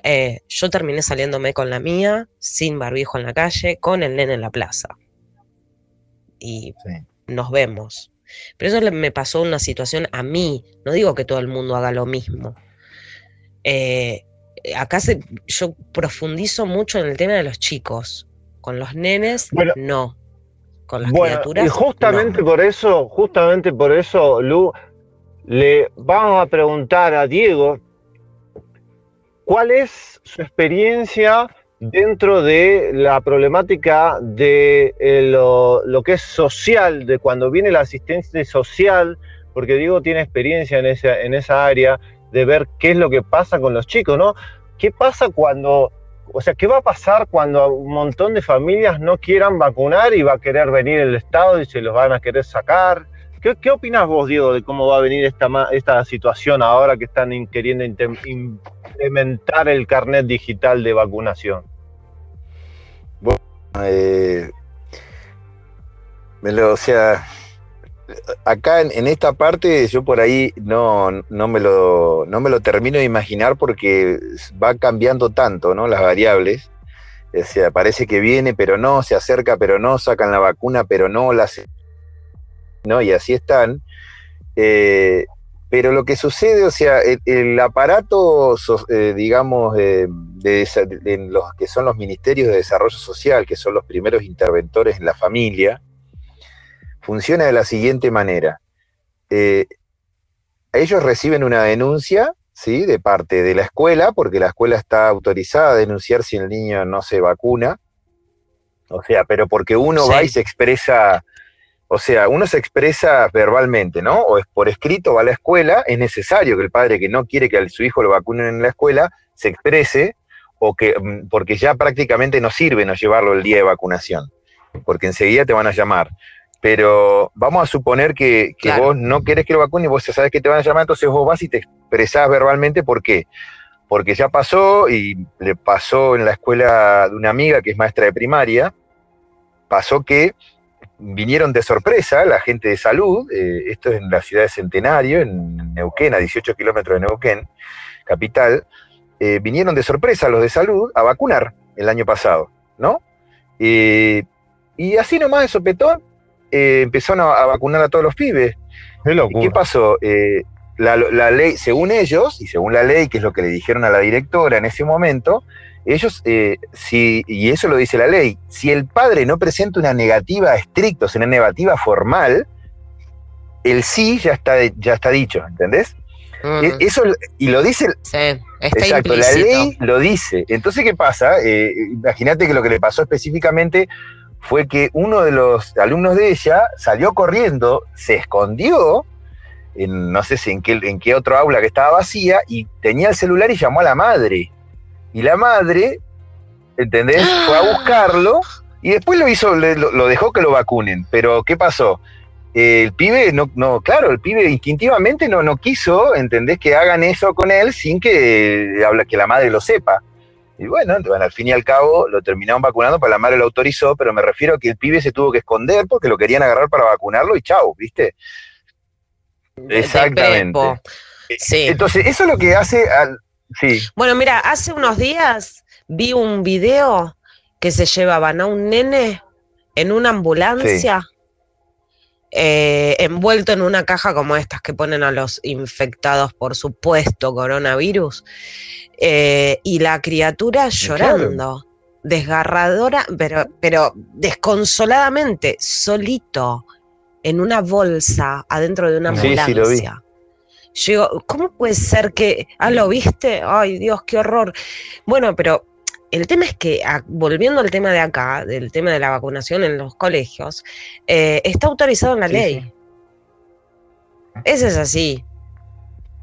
eh, 0.04 0.42
yo 0.50 0.70
terminé 0.70 1.02
saliéndome 1.02 1.54
con 1.54 1.70
la 1.70 1.80
mía, 1.80 2.28
sin 2.40 2.78
barbijo 2.78 3.18
en 3.18 3.26
la 3.26 3.34
calle, 3.34 3.78
con 3.80 4.04
el 4.04 4.16
nene 4.16 4.34
en 4.34 4.42
la 4.42 4.50
plaza. 4.50 4.90
Y 6.40 6.74
sí. 6.86 7.08
nos 7.28 7.52
vemos. 7.52 8.12
Pero 8.58 8.76
eso 8.76 8.92
me 8.92 9.12
pasó 9.12 9.42
una 9.42 9.60
situación 9.60 10.08
a 10.12 10.24
mí. 10.24 10.64
No 10.86 10.92
digo 10.92 11.16
que 11.16 11.26
todo 11.26 11.40
el 11.40 11.48
mundo 11.48 11.76
haga 11.76 11.92
lo 11.92 12.06
mismo. 12.06 12.56
Eh, 13.64 14.26
acá 14.76 15.00
se, 15.00 15.22
yo 15.48 15.74
profundizo 15.94 16.66
mucho 16.66 17.00
en 17.00 17.08
el 17.08 17.18
tema 17.18 17.34
de 17.34 17.44
los 17.44 17.60
chicos. 17.60 18.28
Con 18.60 18.80
los 18.80 18.94
nenes, 18.96 19.50
bueno, 19.52 19.74
no. 19.76 20.18
Con 20.86 21.04
las 21.04 21.12
bueno, 21.12 21.36
criaturas. 21.36 21.66
Y 21.66 21.70
justamente 21.70 22.40
no. 22.40 22.46
por 22.46 22.62
eso, 22.62 23.10
justamente 23.10 23.74
por 23.74 23.92
eso, 23.92 24.42
Lu, 24.42 24.72
le 25.46 25.92
vamos 25.96 26.42
a 26.42 26.46
preguntar 26.46 27.14
a 27.14 27.28
Diego 27.28 27.80
¿Cuál 29.46 29.72
es 29.72 30.22
su 30.24 30.42
experiencia 30.42 31.48
dentro 31.80 32.42
de 32.42 32.92
la 32.94 33.20
problemática 33.20 34.18
de 34.22 34.96
eh, 35.00 35.22
lo, 35.24 35.86
lo, 35.86 36.02
que 36.02 36.14
es 36.14 36.22
social, 36.22 37.06
de 37.06 37.20
cuando 37.20 37.52
viene 37.52 37.70
la 37.70 37.82
asistencia 37.82 38.44
social? 38.46 39.18
Porque 39.54 39.76
Diego 39.76 40.02
tiene 40.02 40.22
experiencia 40.22 40.80
en 40.80 40.86
esa, 40.86 41.20
en 41.20 41.34
esa 41.34 41.66
área 41.66 42.00
de 42.32 42.46
ver 42.46 42.68
qué 42.80 42.92
es 42.92 42.98
lo 42.98 43.10
que 43.10 43.22
pasa 43.22 43.60
con 43.60 43.74
los 43.74 43.86
chicos, 43.86 44.18
¿no? 44.18 44.34
¿Qué 44.78 44.92
pasa 44.92 45.28
cuando, 45.28 45.92
o 46.32 46.40
sea, 46.40 46.54
qué 46.54 46.66
va 46.66 46.78
a 46.78 46.82
pasar 46.82 47.28
cuando 47.30 47.68
un 47.68 47.94
montón 47.94 48.34
de 48.34 48.42
familias 48.42 49.02
no 49.02 49.18
quieran 49.18 49.60
vacunar 49.60 50.14
y 50.14 50.24
va 50.24 50.34
a 50.34 50.40
querer 50.40 50.72
venir 50.72 51.02
el 51.02 51.16
Estado 51.16 51.62
y 51.62 51.66
se 51.66 51.82
los 51.82 51.94
van 51.94 52.14
a 52.14 52.22
querer 52.22 52.46
sacar? 52.46 53.08
¿Qué, 53.44 53.58
qué 53.58 53.72
opinas 53.72 54.08
vos, 54.08 54.30
Diego, 54.30 54.54
de 54.54 54.64
cómo 54.64 54.88
va 54.88 54.98
a 54.98 55.02
venir 55.02 55.26
esta, 55.26 56.06
situación 56.06 56.62
ahora 56.62 56.96
que 56.96 57.04
están 57.04 57.46
queriendo 57.48 57.84
implementar 57.84 59.68
el 59.68 59.86
carnet 59.86 60.26
digital 60.26 60.82
de 60.82 60.94
vacunación? 60.94 61.66
Bueno, 63.20 63.42
eh, 63.82 64.50
me 66.42 66.54
lo, 66.54 66.72
o 66.72 66.78
sea, 66.78 67.28
acá 68.46 68.80
en, 68.80 68.94
en, 68.94 69.08
esta 69.08 69.34
parte 69.34 69.88
yo 69.88 70.06
por 70.06 70.22
ahí 70.22 70.54
no, 70.56 71.12
no, 71.30 71.48
me 71.50 71.60
lo, 71.60 72.24
no 72.26 72.40
me 72.40 72.50
lo 72.50 72.62
termino 72.62 72.98
de 72.98 73.04
imaginar 73.04 73.58
porque 73.58 74.20
va 74.62 74.76
cambiando 74.76 75.32
tanto, 75.32 75.76
¿no? 75.76 75.90
Las 75.90 76.02
variables. 76.02 76.72
O 77.38 77.44
sea, 77.44 77.72
parece 77.72 78.08
que 78.08 78.22
viene, 78.22 78.54
pero 78.54 78.78
no, 78.78 79.04
se 79.04 79.16
acerca, 79.16 79.58
pero 79.58 79.80
no, 79.80 79.98
sacan 79.98 80.32
la 80.32 80.40
vacuna, 80.40 80.86
pero 80.86 81.10
no, 81.10 81.34
la 81.34 81.48
¿no? 82.84 83.02
Y 83.02 83.12
así 83.12 83.34
están. 83.34 83.82
Eh, 84.56 85.26
pero 85.70 85.92
lo 85.92 86.06
que 86.06 86.16
sucede, 86.16 86.64
o 86.64 86.72
sea, 86.72 87.02
el, 87.02 87.20
el 87.26 87.60
aparato, 87.60 88.56
eh, 88.90 89.14
digamos, 89.16 89.76
de, 89.76 90.08
de, 90.08 90.68
de, 91.02 91.18
los 91.18 91.46
que 91.58 91.66
son 91.66 91.86
los 91.86 91.96
ministerios 91.96 92.50
de 92.50 92.58
desarrollo 92.58 92.96
social, 92.96 93.48
que 93.48 93.56
son 93.56 93.74
los 93.74 93.84
primeros 93.86 94.22
interventores 94.22 94.98
en 94.98 95.06
la 95.06 95.16
familia, 95.16 95.82
funciona 97.02 97.46
de 97.46 97.54
la 97.54 97.66
siguiente 97.66 98.12
manera. 98.12 98.62
Eh, 99.32 99.66
ellos 100.74 101.02
reciben 101.02 101.44
una 101.44 101.64
denuncia, 101.64 102.34
¿sí? 102.54 102.86
De 102.86 103.00
parte 103.00 103.42
de 103.42 103.56
la 103.56 103.64
escuela, 103.64 104.12
porque 104.12 104.40
la 104.40 104.48
escuela 104.48 104.76
está 104.76 105.08
autorizada 105.08 105.72
a 105.72 105.76
denunciar 105.76 106.24
si 106.24 106.38
el 106.38 106.50
niño 106.50 106.86
no 106.86 107.02
se 107.02 107.20
vacuna. 107.20 107.80
O 108.90 109.02
sea, 109.02 109.24
pero 109.24 109.48
porque 109.48 109.76
uno 109.76 110.04
sí. 110.04 110.12
va 110.12 110.24
y 110.24 110.30
se 110.30 110.40
expresa 110.40 111.26
o 111.94 112.00
sea, 112.00 112.28
uno 112.28 112.48
se 112.48 112.58
expresa 112.58 113.30
verbalmente, 113.32 114.02
¿no? 114.02 114.20
O 114.22 114.40
es 114.40 114.46
por 114.52 114.68
escrito, 114.68 115.14
va 115.14 115.22
a 115.22 115.26
la 115.26 115.34
escuela, 115.34 115.84
es 115.86 116.00
necesario 116.00 116.58
que 116.58 116.64
el 116.64 116.72
padre 116.72 116.98
que 116.98 117.08
no 117.08 117.24
quiere 117.26 117.48
que 117.48 117.60
a 117.60 117.70
su 117.70 117.84
hijo 117.84 118.02
lo 118.02 118.10
vacunen 118.10 118.48
en 118.48 118.62
la 118.64 118.70
escuela 118.70 119.12
se 119.36 119.50
exprese, 119.50 120.16
o 120.58 120.74
que, 120.74 120.96
mm, 121.00 121.28
porque 121.30 121.56
ya 121.56 121.76
prácticamente 121.76 122.42
no 122.42 122.50
sirve 122.50 122.84
no 122.84 122.96
llevarlo 122.96 123.34
el 123.34 123.44
día 123.44 123.58
de 123.58 123.62
vacunación, 123.62 124.32
porque 124.86 125.06
enseguida 125.06 125.46
te 125.46 125.54
van 125.54 125.68
a 125.68 125.72
llamar. 125.72 126.10
Pero 126.62 127.32
vamos 127.36 127.62
a 127.62 127.68
suponer 127.68 128.16
que, 128.16 128.56
que 128.58 128.70
claro. 128.70 128.86
vos 128.86 128.96
no 128.96 129.22
querés 129.22 129.46
que 129.46 129.54
lo 129.54 129.60
vacunen 129.60 129.86
y 129.86 129.90
vos 129.90 130.04
ya 130.04 130.14
sabes 130.14 130.32
que 130.32 130.42
te 130.42 130.50
van 130.50 130.58
a 130.58 130.64
llamar, 130.64 130.82
entonces 130.82 131.08
vos 131.08 131.28
vas 131.28 131.44
y 131.44 131.48
te 131.48 131.58
expresás 131.58 132.28
verbalmente, 132.28 132.82
¿por 132.82 133.04
qué? 133.04 133.28
Porque 133.88 134.16
ya 134.16 134.30
pasó 134.30 134.90
y 134.90 135.28
le 135.38 135.56
pasó 135.56 136.16
en 136.16 136.26
la 136.26 136.32
escuela 136.32 137.08
de 137.08 137.16
una 137.16 137.30
amiga 137.30 137.62
que 137.62 137.70
es 137.70 137.78
maestra 137.78 138.06
de 138.06 138.14
primaria, 138.14 138.74
pasó 139.68 140.02
que 140.02 140.34
vinieron 141.00 141.54
de 141.54 141.62
sorpresa 141.62 142.26
la 142.26 142.40
gente 142.40 142.70
de 142.70 142.78
salud, 142.78 143.30
eh, 143.32 143.64
esto 143.68 143.92
es 143.92 143.98
en 143.98 144.10
la 144.10 144.22
ciudad 144.22 144.44
de 144.44 144.50
Centenario, 144.50 145.22
en 145.22 145.74
Neuquén, 145.74 146.14
a 146.14 146.18
18 146.18 146.56
kilómetros 146.56 147.00
de 147.00 147.08
Neuquén, 147.08 147.48
capital, 148.06 148.66
eh, 149.20 149.40
vinieron 149.42 149.76
de 149.76 149.84
sorpresa 149.84 150.30
los 150.30 150.42
de 150.42 150.50
salud 150.50 150.92
a 150.96 151.04
vacunar 151.04 151.54
el 151.76 151.90
año 151.90 152.06
pasado, 152.06 152.50
¿no? 152.78 153.02
Eh, 153.60 154.24
y 154.78 154.98
así 154.98 155.20
nomás 155.20 155.42
de 155.42 155.48
sopetón 155.48 156.02
empezaron 156.52 157.22
a, 157.22 157.34
a, 157.34 157.46
vacunar 157.48 157.82
a 157.82 157.90
todos 157.90 158.04
los 158.04 158.16
pibes. 158.16 158.56
¿Y 159.06 159.40
qué 159.42 159.52
pasó? 159.52 159.98
La, 160.78 160.96
la, 160.96 161.32
ley, 161.32 161.58
según 161.58 161.92
ellos, 161.92 162.42
y 162.42 162.48
según 162.48 162.74
la 162.74 162.84
ley, 162.84 163.08
que 163.08 163.18
es 163.18 163.24
lo 163.24 163.34
que 163.34 163.42
le 163.42 163.48
dijeron 163.48 163.84
a 163.86 163.90
la 163.90 164.00
directora 164.00 164.58
en 164.58 164.66
ese 164.66 164.84
momento, 164.84 165.44
ellos, 165.86 166.22
eh, 166.26 166.58
si, 166.72 167.24
y 167.28 167.50
eso 167.50 167.68
lo 167.68 167.76
dice 167.76 167.98
la 167.98 168.08
ley, 168.08 168.38
si 168.48 168.72
el 168.72 168.86
padre 168.86 169.26
no 169.26 169.38
presenta 169.38 169.80
una 169.80 169.94
negativa 169.94 170.56
estricta, 170.56 171.08
una 171.16 171.26
negativa 171.26 171.78
formal, 171.78 172.48
el 173.64 173.84
sí 173.84 174.20
ya 174.20 174.34
está, 174.34 174.56
ya 174.78 174.94
está 174.94 175.10
dicho, 175.10 175.46
¿entendés? 175.48 175.96
Uh 176.44 176.48
-huh. 176.48 176.78
Eso, 176.80 177.04
y 177.38 177.48
lo 177.48 177.64
dice, 177.64 177.88
sí, 178.04 178.40
Está 178.64 178.80
Exacto, 178.80 179.16
la 179.18 179.30
ley 179.34 179.76
lo 179.82 180.00
dice. 180.00 180.46
Entonces, 180.48 180.86
¿qué 180.86 180.96
pasa? 180.96 181.36
Eh, 181.44 181.74
Imagínate 181.92 182.48
que 182.48 182.54
lo 182.54 182.64
que 182.64 182.70
le 182.70 182.80
pasó 182.80 183.02
específicamente 183.02 183.90
fue 184.40 184.68
que 184.68 184.90
uno 184.94 185.22
de 185.22 185.32
los 185.32 185.76
alumnos 185.78 186.16
de 186.16 186.30
ella 186.30 186.64
salió 186.78 187.14
corriendo, 187.14 187.84
se 187.94 188.16
escondió, 188.16 189.06
en, 189.76 190.14
no 190.14 190.24
sé 190.24 190.38
si 190.38 190.52
en 190.52 190.62
qué, 190.62 190.80
en 190.82 191.00
qué 191.00 191.14
otro 191.14 191.38
aula 191.38 191.60
que 191.60 191.68
estaba 191.68 191.92
vacía, 191.92 192.40
y 192.48 192.66
tenía 192.82 193.10
el 193.10 193.16
celular 193.16 193.52
y 193.52 193.58
llamó 193.58 193.82
a 193.82 193.84
la 193.84 193.96
madre. 193.96 194.50
Y 195.14 195.22
la 195.22 195.38
madre, 195.38 196.00
¿entendés? 196.78 197.26
Fue 197.46 197.58
a 197.58 197.62
buscarlo 197.74 198.42
y 198.82 198.92
después 198.92 199.18
lo 199.20 199.28
hizo, 199.28 199.56
lo, 199.56 199.92
lo 199.92 200.08
dejó 200.08 200.32
que 200.32 200.42
lo 200.42 200.52
vacunen. 200.52 201.06
Pero, 201.10 201.44
¿qué 201.44 201.56
pasó? 201.56 202.02
Eh, 202.54 202.84
el 202.84 202.94
pibe, 202.94 203.32
no, 203.34 203.50
no, 203.56 203.82
claro, 203.82 204.12
el 204.12 204.20
pibe 204.20 204.44
instintivamente 204.50 205.28
no, 205.28 205.42
no 205.42 205.58
quiso, 205.58 206.16
¿entendés? 206.16 206.60
Que 206.60 206.76
hagan 206.76 207.04
eso 207.04 207.34
con 207.34 207.50
él 207.50 207.74
sin 207.74 208.00
que, 208.00 208.82
eh, 208.82 209.06
que 209.08 209.18
la 209.18 209.28
madre 209.28 209.50
lo 209.50 209.60
sepa. 209.60 210.04
Y 210.60 210.68
bueno, 210.68 210.96
bueno, 211.04 211.24
al 211.24 211.32
fin 211.32 211.48
y 211.48 211.52
al 211.52 211.64
cabo 211.64 212.08
lo 212.08 212.22
terminaron 212.22 212.62
vacunando, 212.62 213.00
pero 213.00 213.10
la 213.10 213.18
madre 213.18 213.38
lo 213.38 213.46
autorizó, 213.46 213.96
pero 213.96 214.14
me 214.14 214.22
refiero 214.22 214.56
a 214.56 214.60
que 214.60 214.70
el 214.70 214.78
pibe 214.78 215.02
se 215.02 215.12
tuvo 215.12 215.32
que 215.32 215.40
esconder 215.40 215.88
porque 215.88 216.08
lo 216.08 216.18
querían 216.18 216.44
agarrar 216.44 216.70
para 216.70 216.84
vacunarlo 216.84 217.36
y 217.36 217.42
chau, 217.42 217.74
¿viste? 217.76 218.14
Exactamente. 219.70 220.60
Sí. 221.40 221.68
Entonces, 221.68 222.06
eso 222.06 222.24
es 222.24 222.30
lo 222.30 222.38
que 222.38 222.56
hace 222.56 222.88
al... 222.88 223.18
Sí, 223.60 223.80
Bueno, 223.96 224.16
mira, 224.16 224.40
hace 224.40 224.74
unos 224.74 224.98
días 224.98 225.64
vi 225.88 226.14
un 226.14 226.44
video 226.44 227.16
que 227.60 227.72
se 227.72 227.86
llevaban 227.86 228.42
a 228.42 228.46
un 228.46 228.70
nene 228.70 229.22
en 229.76 229.92
una 229.92 230.10
ambulancia, 230.10 231.08
eh, 232.32 232.96
envuelto 233.00 233.52
en 233.52 233.62
una 233.62 233.84
caja 233.86 234.14
como 234.14 234.36
estas 234.36 234.62
que 234.62 234.74
ponen 234.74 235.04
a 235.04 235.12
los 235.12 235.40
infectados 235.44 236.34
por 236.34 236.56
supuesto 236.56 237.34
coronavirus, 237.34 238.24
eh, 238.98 239.60
y 239.64 239.80
la 239.80 240.02
criatura 240.02 240.70
llorando, 240.70 241.66
desgarradora, 242.04 243.06
pero, 243.18 243.46
pero 243.60 243.94
desconsoladamente, 243.96 245.58
solito, 245.60 246.66
en 247.24 247.40
una 247.40 247.62
bolsa 247.62 248.46
adentro 248.50 248.92
de 248.92 248.98
una 248.98 249.16
Sí, 249.16 249.36
sí, 249.36 249.40
ambulancia. 249.40 249.56
lo 249.56 249.70
vi. 249.70 249.82
Yo 250.74 250.92
digo, 250.94 251.24
¿cómo 251.28 251.52
puede 251.52 251.74
ser 251.76 252.14
que, 252.14 252.48
ah, 252.58 252.72
lo 252.72 252.88
viste? 252.88 253.42
Ay, 253.46 253.78
Dios, 253.80 254.02
qué 254.06 254.18
horror. 254.18 254.54
Bueno, 255.06 255.36
pero 255.36 255.66
el 256.12 256.26
tema 256.28 256.46
es 256.46 256.56
que, 256.56 256.82
ah, 256.86 257.04
volviendo 257.08 257.62
al 257.62 257.70
tema 257.72 257.92
de 257.92 258.00
acá, 258.00 258.46
del 258.46 258.72
tema 258.72 258.92
de 258.92 259.00
la 259.00 259.10
vacunación 259.12 259.64
en 259.64 259.78
los 259.78 259.96
colegios, 259.96 260.64
eh, 261.08 261.42
está 261.44 261.68
autorizado 261.68 262.14
en 262.16 262.20
la 262.22 262.28
Sí, 262.28 262.34
ley. 262.34 262.62
sí. 262.62 262.72
Ese 264.46 264.68
es 264.68 264.78
así. 264.78 265.24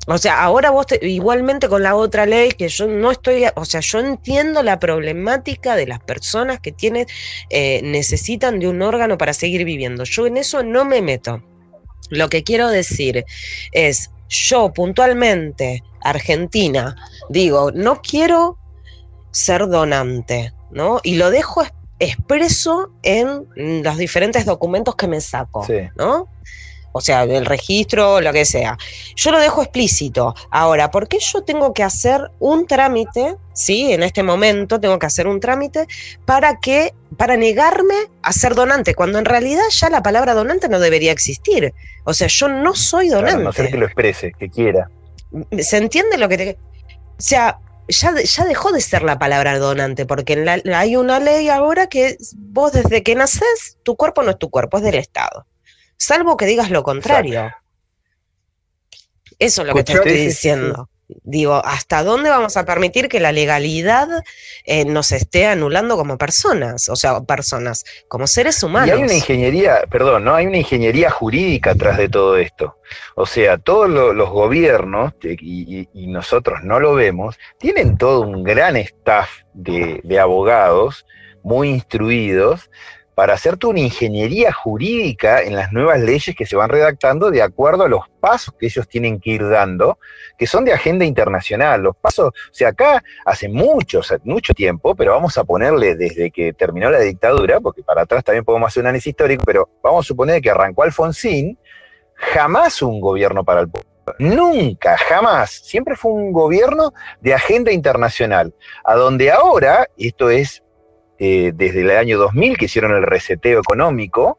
O 0.07 0.19
sea, 0.19 0.43
ahora 0.43 0.71
vos 0.71 0.87
te- 0.87 1.07
igualmente 1.07 1.69
con 1.69 1.83
la 1.83 1.95
otra 1.95 2.27
ley 2.27 2.51
que 2.53 2.69
yo 2.69 2.89
no 2.89 3.13
estoy, 3.13 3.45
o 3.55 3.65
sea, 3.65 3.81
yo 3.81 4.01
entiendo 4.01 4.63
la 4.63 4.81
problemática 4.81 5.77
de 5.77 5.87
las 5.87 6.01
personas 6.01 6.59
que 6.59 6.73
tienen, 6.73 7.07
eh, 7.51 7.81
necesitan 7.85 8.59
de 8.59 8.67
un 8.67 8.83
órgano 8.83 9.17
para 9.19 9.33
seguir 9.33 9.65
viviendo. 9.65 10.03
Yo 10.05 10.27
en 10.27 10.39
eso 10.39 10.65
no 10.65 10.85
me 10.85 11.03
meto. 11.03 11.43
Lo 12.09 12.29
que 12.29 12.43
quiero 12.43 12.69
decir 12.69 13.25
es, 13.73 14.11
yo 14.31 14.73
puntualmente, 14.73 15.83
Argentina, 16.03 16.97
digo, 17.29 17.71
no 17.73 18.01
quiero 18.01 18.57
ser 19.33 19.69
donante, 19.69 20.55
¿no? 20.71 21.01
Y 21.03 21.17
lo 21.17 21.31
dejo 21.31 21.63
es- 21.63 21.73
expreso 21.99 22.93
en 23.03 23.47
los 23.83 23.99
diferentes 23.99 24.47
documentos 24.47 24.95
que 24.97 25.07
me 25.07 25.21
saco, 25.21 25.65
Sí. 25.67 25.81
¿no? 25.97 26.29
O 26.93 27.01
sea, 27.01 27.23
el 27.23 27.47
registro, 27.47 28.21
lo 28.21 28.33
que 28.33 28.45
sea. 28.45 28.77
Yo 29.15 29.31
lo 29.31 29.39
dejo 29.39 29.63
explícito. 29.63 30.35
Ahora, 30.51 30.91
¿por 30.91 31.07
qué 31.09 31.19
yo 31.21 31.43
tengo 31.45 31.73
que 31.73 31.83
hacer 31.85 32.31
un 32.41 32.67
trámite? 32.67 33.37
Sí, 33.53 33.93
en 33.93 34.03
este 34.03 34.23
momento 34.23 34.81
tengo 34.81 34.99
que 34.99 35.07
hacer 35.07 35.27
un 35.29 35.39
trámite 35.39 35.87
para 36.25 36.59
que, 36.59 36.93
para 37.17 37.37
negarme 37.37 37.95
a 38.23 38.33
ser 38.33 38.55
donante, 38.55 38.95
cuando 38.95 39.19
en 39.19 39.25
realidad 39.25 39.63
ya 39.71 39.89
la 39.91 40.03
palabra 40.03 40.35
donante 40.35 40.69
no 40.69 40.81
debería 40.81 41.13
existir. 41.13 41.73
O 42.05 42.13
sea, 42.15 42.27
yo 42.27 42.49
no 42.49 42.75
soy 42.75 43.09
Claro, 43.09 43.23
donante. 43.27 43.43
a 43.43 43.45
no 43.45 43.53
ser 43.53 43.71
que 43.71 43.77
lo 43.79 43.87
exprese, 43.87 44.33
que 44.39 44.49
quiera. 44.51 44.91
¿Se 45.61 45.77
entiende 45.77 46.19
lo 46.19 46.29
que 46.29 46.37
te.? 46.39 46.59
O 47.19 47.23
sea, 47.23 47.59
ya, 47.87 48.15
ya 48.21 48.45
dejó 48.45 48.73
de 48.73 48.81
ser 48.81 49.03
la 49.03 49.19
palabra 49.19 49.59
donante, 49.59 50.07
porque 50.07 50.33
en 50.33 50.45
la- 50.45 50.61
hay 50.77 50.97
una 50.97 51.21
ley 51.21 51.49
ahora 51.49 51.87
que 51.89 52.17
vos 52.37 52.73
desde 52.73 53.03
que 53.03 53.15
naces, 53.15 53.79
tu 53.85 53.95
cuerpo 53.97 54.23
no 54.23 54.31
es 54.31 54.39
tu 54.39 54.49
cuerpo, 54.51 54.79
es 54.79 54.83
del 54.85 54.95
Estado. 54.97 55.47
Salvo 56.01 56.35
que 56.39 56.47
digas 56.47 56.71
lo 56.71 56.83
contrario. 56.83 57.53
Eso 59.39 59.61
es 59.63 59.69
lo 59.69 59.75
que 59.75 59.85
te 59.85 59.93
estoy 59.93 60.13
diciendo. 60.29 60.89
Digo, 61.25 61.61
¿hasta 61.65 62.03
dónde 62.05 62.31
vamos 62.31 62.57
a 62.57 62.65
permitir 62.65 63.09
que 63.09 63.21
la 63.21 63.33
legalidad 63.33 64.09
eh, 64.65 64.85
nos 64.87 65.13
esté 65.13 65.45
anulando 65.47 65.97
como 65.99 66.17
personas? 66.17 66.89
O 66.89 66.97
sea, 66.97 67.21
personas, 67.21 67.85
como 68.09 68.27
seres 68.27 68.63
humanos. 68.63 68.89
Y 68.89 68.93
hay 68.93 69.03
una 69.03 69.15
ingeniería, 69.15 69.83
perdón, 69.91 70.25
¿no? 70.25 70.35
Hay 70.37 70.47
una 70.47 70.57
ingeniería 70.57 71.11
jurídica 71.11 71.73
atrás 71.73 71.99
de 71.99 72.09
todo 72.09 72.39
esto. 72.39 72.79
O 73.15 73.27
sea, 73.27 73.59
todos 73.59 73.91
lo- 73.91 74.15
los 74.15 74.31
gobiernos, 74.31 75.13
y, 75.23 75.81
y- 75.81 75.89
y 75.93 76.07
nosotros 76.07 76.61
no 76.63 76.81
lo 76.81 76.95
vemos, 76.95 77.37
tienen 77.59 77.99
todo 77.99 78.21
un 78.23 78.43
gran 78.43 78.77
staff 78.77 79.29
de, 79.53 80.01
de 80.03 80.19
abogados 80.19 81.05
muy 81.43 81.71
instruidos 81.71 82.71
para 83.21 83.35
hacer 83.35 83.59
toda 83.59 83.73
una 83.73 83.81
ingeniería 83.81 84.51
jurídica 84.51 85.43
en 85.43 85.55
las 85.55 85.75
nuevas 85.75 86.01
leyes 86.01 86.35
que 86.35 86.47
se 86.47 86.57
van 86.57 86.71
redactando 86.71 87.31
de 87.31 87.43
acuerdo 87.43 87.85
a 87.85 87.89
los 87.91 88.09
pasos 88.19 88.55
que 88.59 88.65
ellos 88.65 88.89
tienen 88.89 89.21
que 89.21 89.33
ir 89.33 89.47
dando, 89.47 89.99
que 90.39 90.47
son 90.47 90.65
de 90.65 90.73
agenda 90.73 91.05
internacional. 91.05 91.83
Los 91.83 91.97
pasos, 91.99 92.29
o 92.29 92.33
sea, 92.51 92.69
acá 92.69 93.05
hace 93.27 93.47
mucho, 93.51 94.01
mucho 94.25 94.55
tiempo, 94.55 94.95
pero 94.95 95.13
vamos 95.13 95.37
a 95.37 95.45
ponerle 95.45 95.97
desde 95.97 96.31
que 96.31 96.55
terminó 96.55 96.89
la 96.89 97.01
dictadura, 97.01 97.61
porque 97.61 97.83
para 97.83 98.05
atrás 98.05 98.25
también 98.25 98.43
podemos 98.43 98.69
hacer 98.69 98.81
un 98.81 98.87
análisis 98.87 99.09
histórico, 99.09 99.45
pero 99.45 99.69
vamos 99.83 100.07
a 100.07 100.09
suponer 100.09 100.41
que 100.41 100.49
arrancó 100.49 100.85
Alfonsín, 100.85 101.59
jamás 102.15 102.81
un 102.81 103.03
gobierno 103.03 103.45
para 103.45 103.61
el 103.61 103.69
pueblo. 103.69 103.91
Nunca, 104.19 104.97
jamás. 104.97 105.51
Siempre 105.51 105.95
fue 105.95 106.13
un 106.13 106.33
gobierno 106.33 106.95
de 107.21 107.35
agenda 107.35 107.71
internacional. 107.71 108.55
A 108.83 108.95
donde 108.95 109.31
ahora, 109.31 109.89
esto 109.99 110.31
es 110.31 110.63
eh, 111.21 111.53
desde 111.55 111.83
el 111.83 111.91
año 111.93 112.19
2000 112.19 112.57
que 112.57 112.65
hicieron 112.65 112.93
el 112.97 113.03
reseteo 113.05 113.61
económico, 113.61 114.39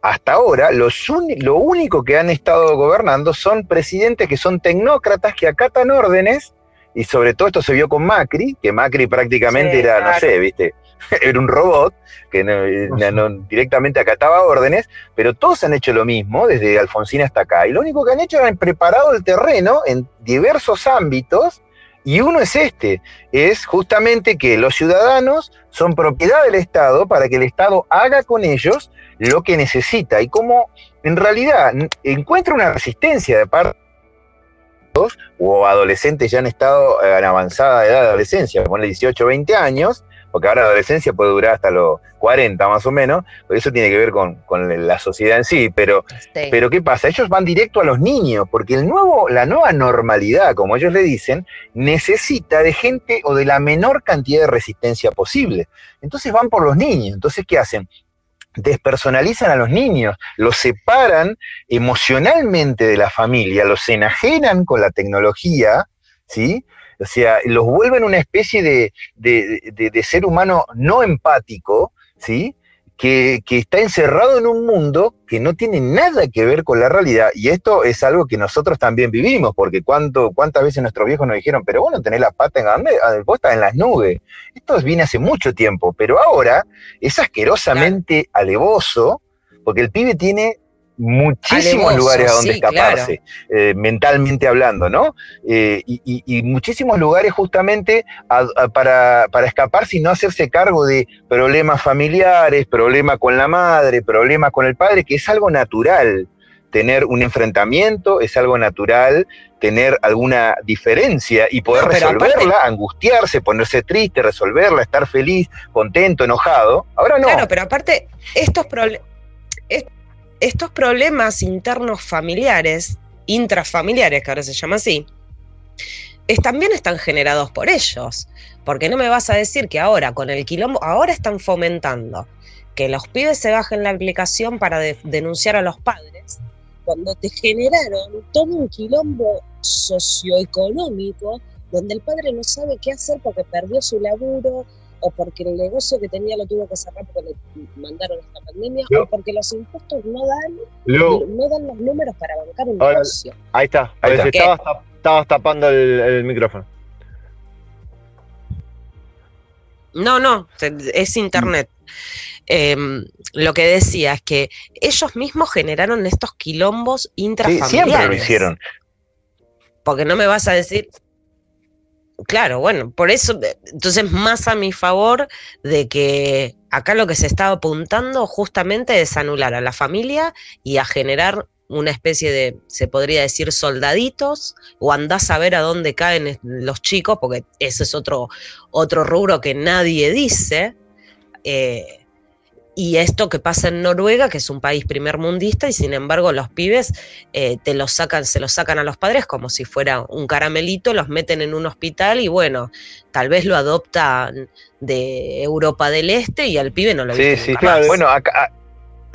hasta 0.00 0.32
ahora 0.32 0.70
los 0.70 1.10
uni- 1.10 1.36
lo 1.40 1.56
único 1.56 2.04
que 2.04 2.16
han 2.18 2.30
estado 2.30 2.74
gobernando 2.76 3.34
son 3.34 3.66
presidentes 3.66 4.28
que 4.28 4.36
son 4.38 4.60
tecnócratas 4.60 5.34
que 5.34 5.46
acatan 5.48 5.90
órdenes, 5.90 6.54
y 6.94 7.04
sobre 7.04 7.34
todo 7.34 7.48
esto 7.48 7.62
se 7.62 7.72
vio 7.74 7.88
con 7.88 8.04
Macri, 8.04 8.56
que 8.62 8.72
Macri 8.72 9.06
prácticamente 9.06 9.72
Sí, 9.74 9.78
era, 9.80 10.00
no 10.00 10.18
sé, 10.18 10.38
viste, 10.38 10.74
era 11.22 11.38
un 11.38 11.48
robot 11.48 11.92
que 12.30 12.44
no- 12.44 12.66
no- 12.96 13.10
no- 13.28 13.44
directamente 13.48 13.98
acataba 14.00 14.42
órdenes, 14.42 14.88
pero 15.16 15.34
todos 15.34 15.62
han 15.64 15.74
hecho 15.74 15.92
lo 15.92 16.04
mismo, 16.04 16.46
desde 16.46 16.78
Alfonsín 16.78 17.22
hasta 17.22 17.40
acá, 17.42 17.66
y 17.66 17.72
lo 17.72 17.80
único 17.80 18.04
que 18.04 18.12
han 18.12 18.20
hecho 18.20 18.38
es 18.38 18.44
han 18.44 18.56
preparado 18.56 19.12
el 19.14 19.22
terreno 19.24 19.82
en 19.84 20.08
diversos 20.20 20.86
ámbitos, 20.86 21.60
y 22.04 22.20
uno 22.20 22.40
es 22.40 22.56
este, 22.56 23.02
es 23.32 23.66
justamente 23.66 24.38
que 24.38 24.56
los 24.56 24.74
ciudadanos 24.74 25.52
son 25.70 25.94
propiedad 25.94 26.42
del 26.44 26.54
Estado 26.54 27.06
para 27.06 27.28
que 27.28 27.36
el 27.36 27.42
Estado 27.42 27.86
haga 27.90 28.22
con 28.22 28.44
ellos 28.44 28.90
lo 29.18 29.42
que 29.42 29.56
necesita. 29.56 30.20
Y 30.22 30.28
como 30.28 30.70
en 31.02 31.16
realidad 31.16 31.72
encuentra 32.02 32.54
una 32.54 32.72
resistencia 32.72 33.38
de 33.38 33.46
parte 33.46 33.78
o 35.38 35.66
adolescentes 35.66 36.30
ya 36.30 36.40
en 36.40 36.46
estado 36.46 37.02
eh, 37.02 37.18
en 37.18 37.24
avanzada 37.24 37.86
edad 37.86 38.02
de 38.02 38.08
adolescencia, 38.08 38.64
ponle 38.64 38.86
18 38.86 39.24
20 39.24 39.54
años, 39.54 40.04
porque 40.30 40.48
ahora 40.48 40.62
la 40.62 40.68
adolescencia 40.68 41.12
puede 41.12 41.30
durar 41.30 41.54
hasta 41.54 41.70
los 41.70 42.00
40 42.18 42.68
más 42.68 42.84
o 42.86 42.90
menos, 42.90 43.24
pero 43.48 43.58
eso 43.58 43.72
tiene 43.72 43.88
que 43.90 43.96
ver 43.96 44.10
con, 44.10 44.36
con 44.42 44.86
la 44.86 44.98
sociedad 44.98 45.38
en 45.38 45.44
sí, 45.44 45.70
pero 45.74 46.04
Sí. 46.34 46.48
pero 46.50 46.68
¿qué 46.70 46.82
pasa? 46.82 47.08
Ellos 47.08 47.28
van 47.28 47.44
directo 47.44 47.80
a 47.80 47.84
los 47.84 47.98
niños, 47.98 48.46
porque 48.50 48.74
el 48.74 48.86
nuevo, 48.86 49.28
la 49.28 49.46
nueva 49.46 49.72
normalidad, 49.72 50.54
como 50.54 50.76
ellos 50.76 50.92
le 50.92 51.00
dicen, 51.02 51.46
necesita 51.74 52.62
de 52.62 52.72
gente 52.72 53.20
o 53.24 53.34
de 53.34 53.44
la 53.46 53.58
menor 53.58 54.02
cantidad 54.02 54.42
de 54.42 54.46
resistencia 54.46 55.10
posible. 55.12 55.68
Entonces 56.02 56.32
van 56.32 56.48
por 56.50 56.62
los 56.64 56.76
niños. 56.76 57.14
Entonces, 57.14 57.44
¿qué 57.46 57.58
hacen? 57.58 57.88
Despersonalizan 58.56 59.50
a 59.50 59.56
los 59.56 59.70
niños, 59.70 60.16
los 60.36 60.56
separan 60.56 61.36
emocionalmente 61.68 62.86
de 62.86 62.96
la 62.96 63.08
familia, 63.10 63.64
los 63.64 63.88
enajenan 63.88 64.64
con 64.64 64.80
la 64.80 64.90
tecnología, 64.90 65.86
¿sí? 66.26 66.64
O 67.00 67.06
sea, 67.06 67.38
los 67.46 67.64
vuelven 67.64 68.04
una 68.04 68.18
especie 68.18 68.62
de, 68.62 68.92
de- 69.16 69.90
de- 69.90 70.02
ser 70.02 70.24
humano 70.26 70.66
no 70.74 71.02
empático, 71.02 71.92
¿sí? 72.18 72.54
que, 72.98 73.40
que 73.46 73.56
está 73.56 73.80
encerrado 73.80 74.36
en 74.36 74.46
un 74.46 74.66
mundo 74.66 75.14
que 75.26 75.40
no 75.40 75.54
tiene 75.54 75.80
nada 75.80 76.28
que 76.28 76.44
ver 76.44 76.64
con 76.64 76.78
la 76.80 76.90
realidad. 76.90 77.30
Y 77.34 77.48
esto 77.48 77.82
es 77.82 78.02
algo 78.02 78.26
que 78.26 78.36
nosotros 78.36 78.78
también 78.78 79.10
vivimos, 79.10 79.52
porque 79.56 79.82
cuánto, 79.82 80.32
cuántas 80.32 80.62
veces 80.64 80.82
nuestros 80.82 81.06
viejos 81.06 81.26
nos 81.26 81.36
dijeron, 81.36 81.62
pero 81.64 81.80
vos 81.80 81.92
no 81.92 82.02
tenés 82.02 82.20
la 82.20 82.30
pata 82.30 82.60
en 82.60 82.66
grande, 82.66 82.90
vos 83.24 83.36
estás 83.36 83.54
en 83.54 83.60
las 83.60 83.74
nubes. 83.74 84.18
Esto 84.54 84.78
viene 84.82 85.04
hace 85.04 85.18
mucho 85.18 85.54
tiempo, 85.54 85.94
pero 85.94 86.22
ahora 86.22 86.66
es 87.00 87.18
asquerosamente 87.18 88.28
alevoso, 88.34 89.22
porque 89.64 89.80
el 89.80 89.90
pibe 89.90 90.14
tiene 90.14 90.58
muchísimos 91.00 91.96
lugares 91.96 92.30
a 92.30 92.34
donde 92.34 92.52
sí, 92.52 92.58
escaparse, 92.62 93.22
eh, 93.48 93.72
mentalmente 93.74 94.46
hablando, 94.46 94.88
¿no? 94.90 95.14
Eh, 95.48 95.82
y, 95.86 96.02
y- 96.04 96.22
y 96.38 96.42
muchísimos 96.42 96.98
lugares 96.98 97.32
justamente 97.32 98.04
a- 98.28 98.46
a- 98.56 98.68
para, 98.68 99.26
para 99.32 99.46
escaparse 99.46 99.96
y 99.96 100.00
no 100.00 100.10
hacerse 100.10 100.50
cargo 100.50 100.84
de 100.84 101.08
problemas 101.28 101.82
familiares, 101.82 102.66
problemas 102.66 103.18
con 103.18 103.36
la 103.36 103.48
madre, 103.48 104.02
problemas 104.02 104.50
con 104.52 104.66
el 104.66 104.76
padre, 104.76 105.04
que 105.04 105.14
es 105.16 105.28
algo 105.28 105.50
natural. 105.50 106.28
Tener 106.70 107.04
un 107.04 107.22
enfrentamiento 107.22 108.20
es 108.20 108.36
algo 108.36 108.56
natural, 108.56 109.26
tener 109.60 109.98
alguna 110.02 110.54
diferencia 110.64 111.48
y 111.50 111.62
poder 111.62 111.84
No, 111.86 111.90
resolverla, 111.90 112.54
aparte- 112.54 112.68
angustiarse, 112.68 113.40
ponerse 113.40 113.82
triste, 113.82 114.22
resolverla, 114.22 114.82
estar 114.82 115.06
feliz, 115.08 115.48
contento, 115.72 116.22
enojado. 116.24 116.86
Ahora 116.94 117.18
no. 117.18 117.26
Claro, 117.26 117.48
pero 117.48 117.62
aparte, 117.62 118.06
estos, 118.36 118.66
proble- 118.68 119.00
est- 119.00 119.09
estos 120.40 120.70
problemas 120.70 121.42
internos 121.42 122.02
familiares, 122.02 122.98
intrafamiliares, 123.26 124.22
que 124.22 124.30
ahora 124.30 124.42
se 124.42 124.52
llama 124.52 124.76
así, 124.76 125.06
también 126.42 126.72
están 126.72 126.98
generados 126.98 127.50
por 127.50 127.68
ellos. 127.68 128.28
Porque 128.64 128.88
no 128.88 128.96
me 128.96 129.08
vas 129.08 129.30
a 129.30 129.34
decir 129.34 129.68
que 129.68 129.80
ahora, 129.80 130.12
con 130.12 130.30
el 130.30 130.44
quilombo, 130.44 130.82
ahora 130.84 131.12
están 131.12 131.40
fomentando 131.40 132.28
que 132.74 132.88
los 132.88 133.08
pibes 133.08 133.38
se 133.38 133.50
bajen 133.50 133.82
la 133.82 133.90
aplicación 133.90 134.58
para 134.58 134.78
de- 134.78 134.98
denunciar 135.02 135.56
a 135.56 135.62
los 135.62 135.78
padres, 135.80 136.38
cuando 136.84 137.14
te 137.14 137.30
generaron 137.30 138.24
todo 138.32 138.44
un 138.44 138.68
quilombo 138.68 139.42
socioeconómico 139.60 141.40
donde 141.72 141.94
el 141.94 142.00
padre 142.00 142.32
no 142.32 142.42
sabe 142.44 142.78
qué 142.80 142.92
hacer 142.92 143.20
porque 143.22 143.44
perdió 143.44 143.80
su 143.80 144.00
laburo 144.00 144.66
o 145.00 145.10
porque 145.10 145.42
el 145.44 145.56
negocio 145.56 145.98
que 146.00 146.08
tenía 146.08 146.36
lo 146.36 146.46
tuvo 146.46 146.68
que 146.68 146.76
cerrar 146.76 147.04
porque 147.12 147.30
le 147.30 147.66
mandaron 147.76 148.18
esta 148.18 148.40
pandemia 148.44 148.84
o 149.02 149.06
porque 149.06 149.32
los 149.32 149.52
impuestos 149.52 150.04
no 150.04 150.26
dan 150.26 150.56
no 150.86 151.48
dan 151.48 151.66
los 151.66 151.76
números 151.76 152.14
para 152.18 152.36
bancar 152.36 152.68
un 152.68 152.80
Ahora- 152.80 152.94
negocio. 152.94 153.34
ahí 153.52 153.64
está. 153.64 153.92
Ahí 154.00 154.12
está. 154.12 154.28
Estabas, 154.28 154.60
tap- 154.60 154.82
estabas 154.96 155.26
tapando 155.26 155.68
el, 155.68 156.00
el 156.00 156.24
micrófono. 156.24 156.64
No, 159.92 160.20
no, 160.20 160.48
es 160.94 161.16
internet. 161.16 161.68
Em, 162.46 163.04
lo 163.32 163.54
que 163.54 163.66
decía 163.66 164.14
es 164.14 164.22
que 164.22 164.50
ellos 164.80 165.16
mismos 165.16 165.50
generaron 165.52 166.06
estos 166.06 166.34
quilombos 166.34 167.02
Sí, 167.02 167.10
intrafamiliares. 167.24 167.70
siempre 167.70 168.06
lo 168.06 168.14
hicieron. 168.14 168.58
Porque 169.84 170.04
no 170.04 170.16
me 170.16 170.26
vas 170.26 170.46
a 170.48 170.52
decir. 170.52 170.88
Claro, 172.26 172.60
bueno, 172.60 172.90
por 172.90 173.10
eso, 173.10 173.40
eh, 173.42 173.58
entonces 173.72 174.10
más 174.10 174.46
a 174.46 174.54
mi 174.54 174.72
favor 174.72 175.28
de 175.62 175.88
que 175.88 176.56
acá 176.70 176.94
lo 176.94 177.06
que 177.06 177.14
se 177.14 177.26
estaba 177.26 177.52
apuntando 177.52 178.26
justamente 178.26 179.00
es 179.00 179.16
anular 179.16 179.54
a 179.54 179.60
la 179.60 179.72
familia 179.72 180.34
y 180.62 180.76
a 180.76 180.84
generar 180.84 181.46
una 181.68 181.90
especie 181.92 182.30
de, 182.32 182.58
se 182.66 182.88
podría 182.88 183.22
decir, 183.22 183.52
soldaditos, 183.52 184.54
o 184.80 184.92
andás 184.92 185.30
a 185.30 185.38
ver 185.38 185.54
a 185.54 185.60
dónde 185.60 185.94
caen 185.94 186.38
los 186.42 186.82
chicos, 186.82 187.18
porque 187.20 187.44
ese 187.60 187.84
es 187.84 187.94
otro, 187.94 188.28
otro 188.70 189.04
rubro 189.04 189.40
que 189.40 189.54
nadie 189.54 190.10
dice. 190.12 190.76
eh, 191.44 191.99
y 192.74 192.96
esto 192.96 193.28
que 193.28 193.38
pasa 193.38 193.68
en 193.68 193.82
Noruega, 193.82 194.28
que 194.28 194.38
es 194.38 194.50
un 194.50 194.60
país 194.60 194.84
primermundista, 194.84 195.68
y 195.68 195.72
sin 195.72 195.92
embargo 195.92 196.32
los 196.32 196.48
pibes 196.48 196.92
eh, 197.32 197.58
te 197.62 197.74
los 197.74 197.92
sacan, 197.92 198.24
se 198.24 198.40
los 198.40 198.52
sacan 198.52 198.78
a 198.78 198.84
los 198.84 198.96
padres 198.96 199.26
como 199.26 199.50
si 199.50 199.64
fuera 199.64 200.04
un 200.08 200.26
caramelito, 200.26 200.94
los 200.94 201.08
meten 201.08 201.42
en 201.42 201.54
un 201.54 201.66
hospital 201.66 202.20
y 202.20 202.28
bueno, 202.28 202.70
tal 203.10 203.28
vez 203.28 203.44
lo 203.44 203.56
adoptan 203.56 204.48
de 204.80 205.42
Europa 205.42 205.90
del 205.90 206.10
Este 206.10 206.46
y 206.46 206.58
al 206.58 206.72
pibe 206.72 206.94
no 206.94 207.04
lo 207.04 207.14
Sí, 207.14 207.36
sí, 207.36 207.54
claro. 207.56 207.80
más, 207.80 207.86
Bueno, 207.88 208.08
acá, 208.08 208.52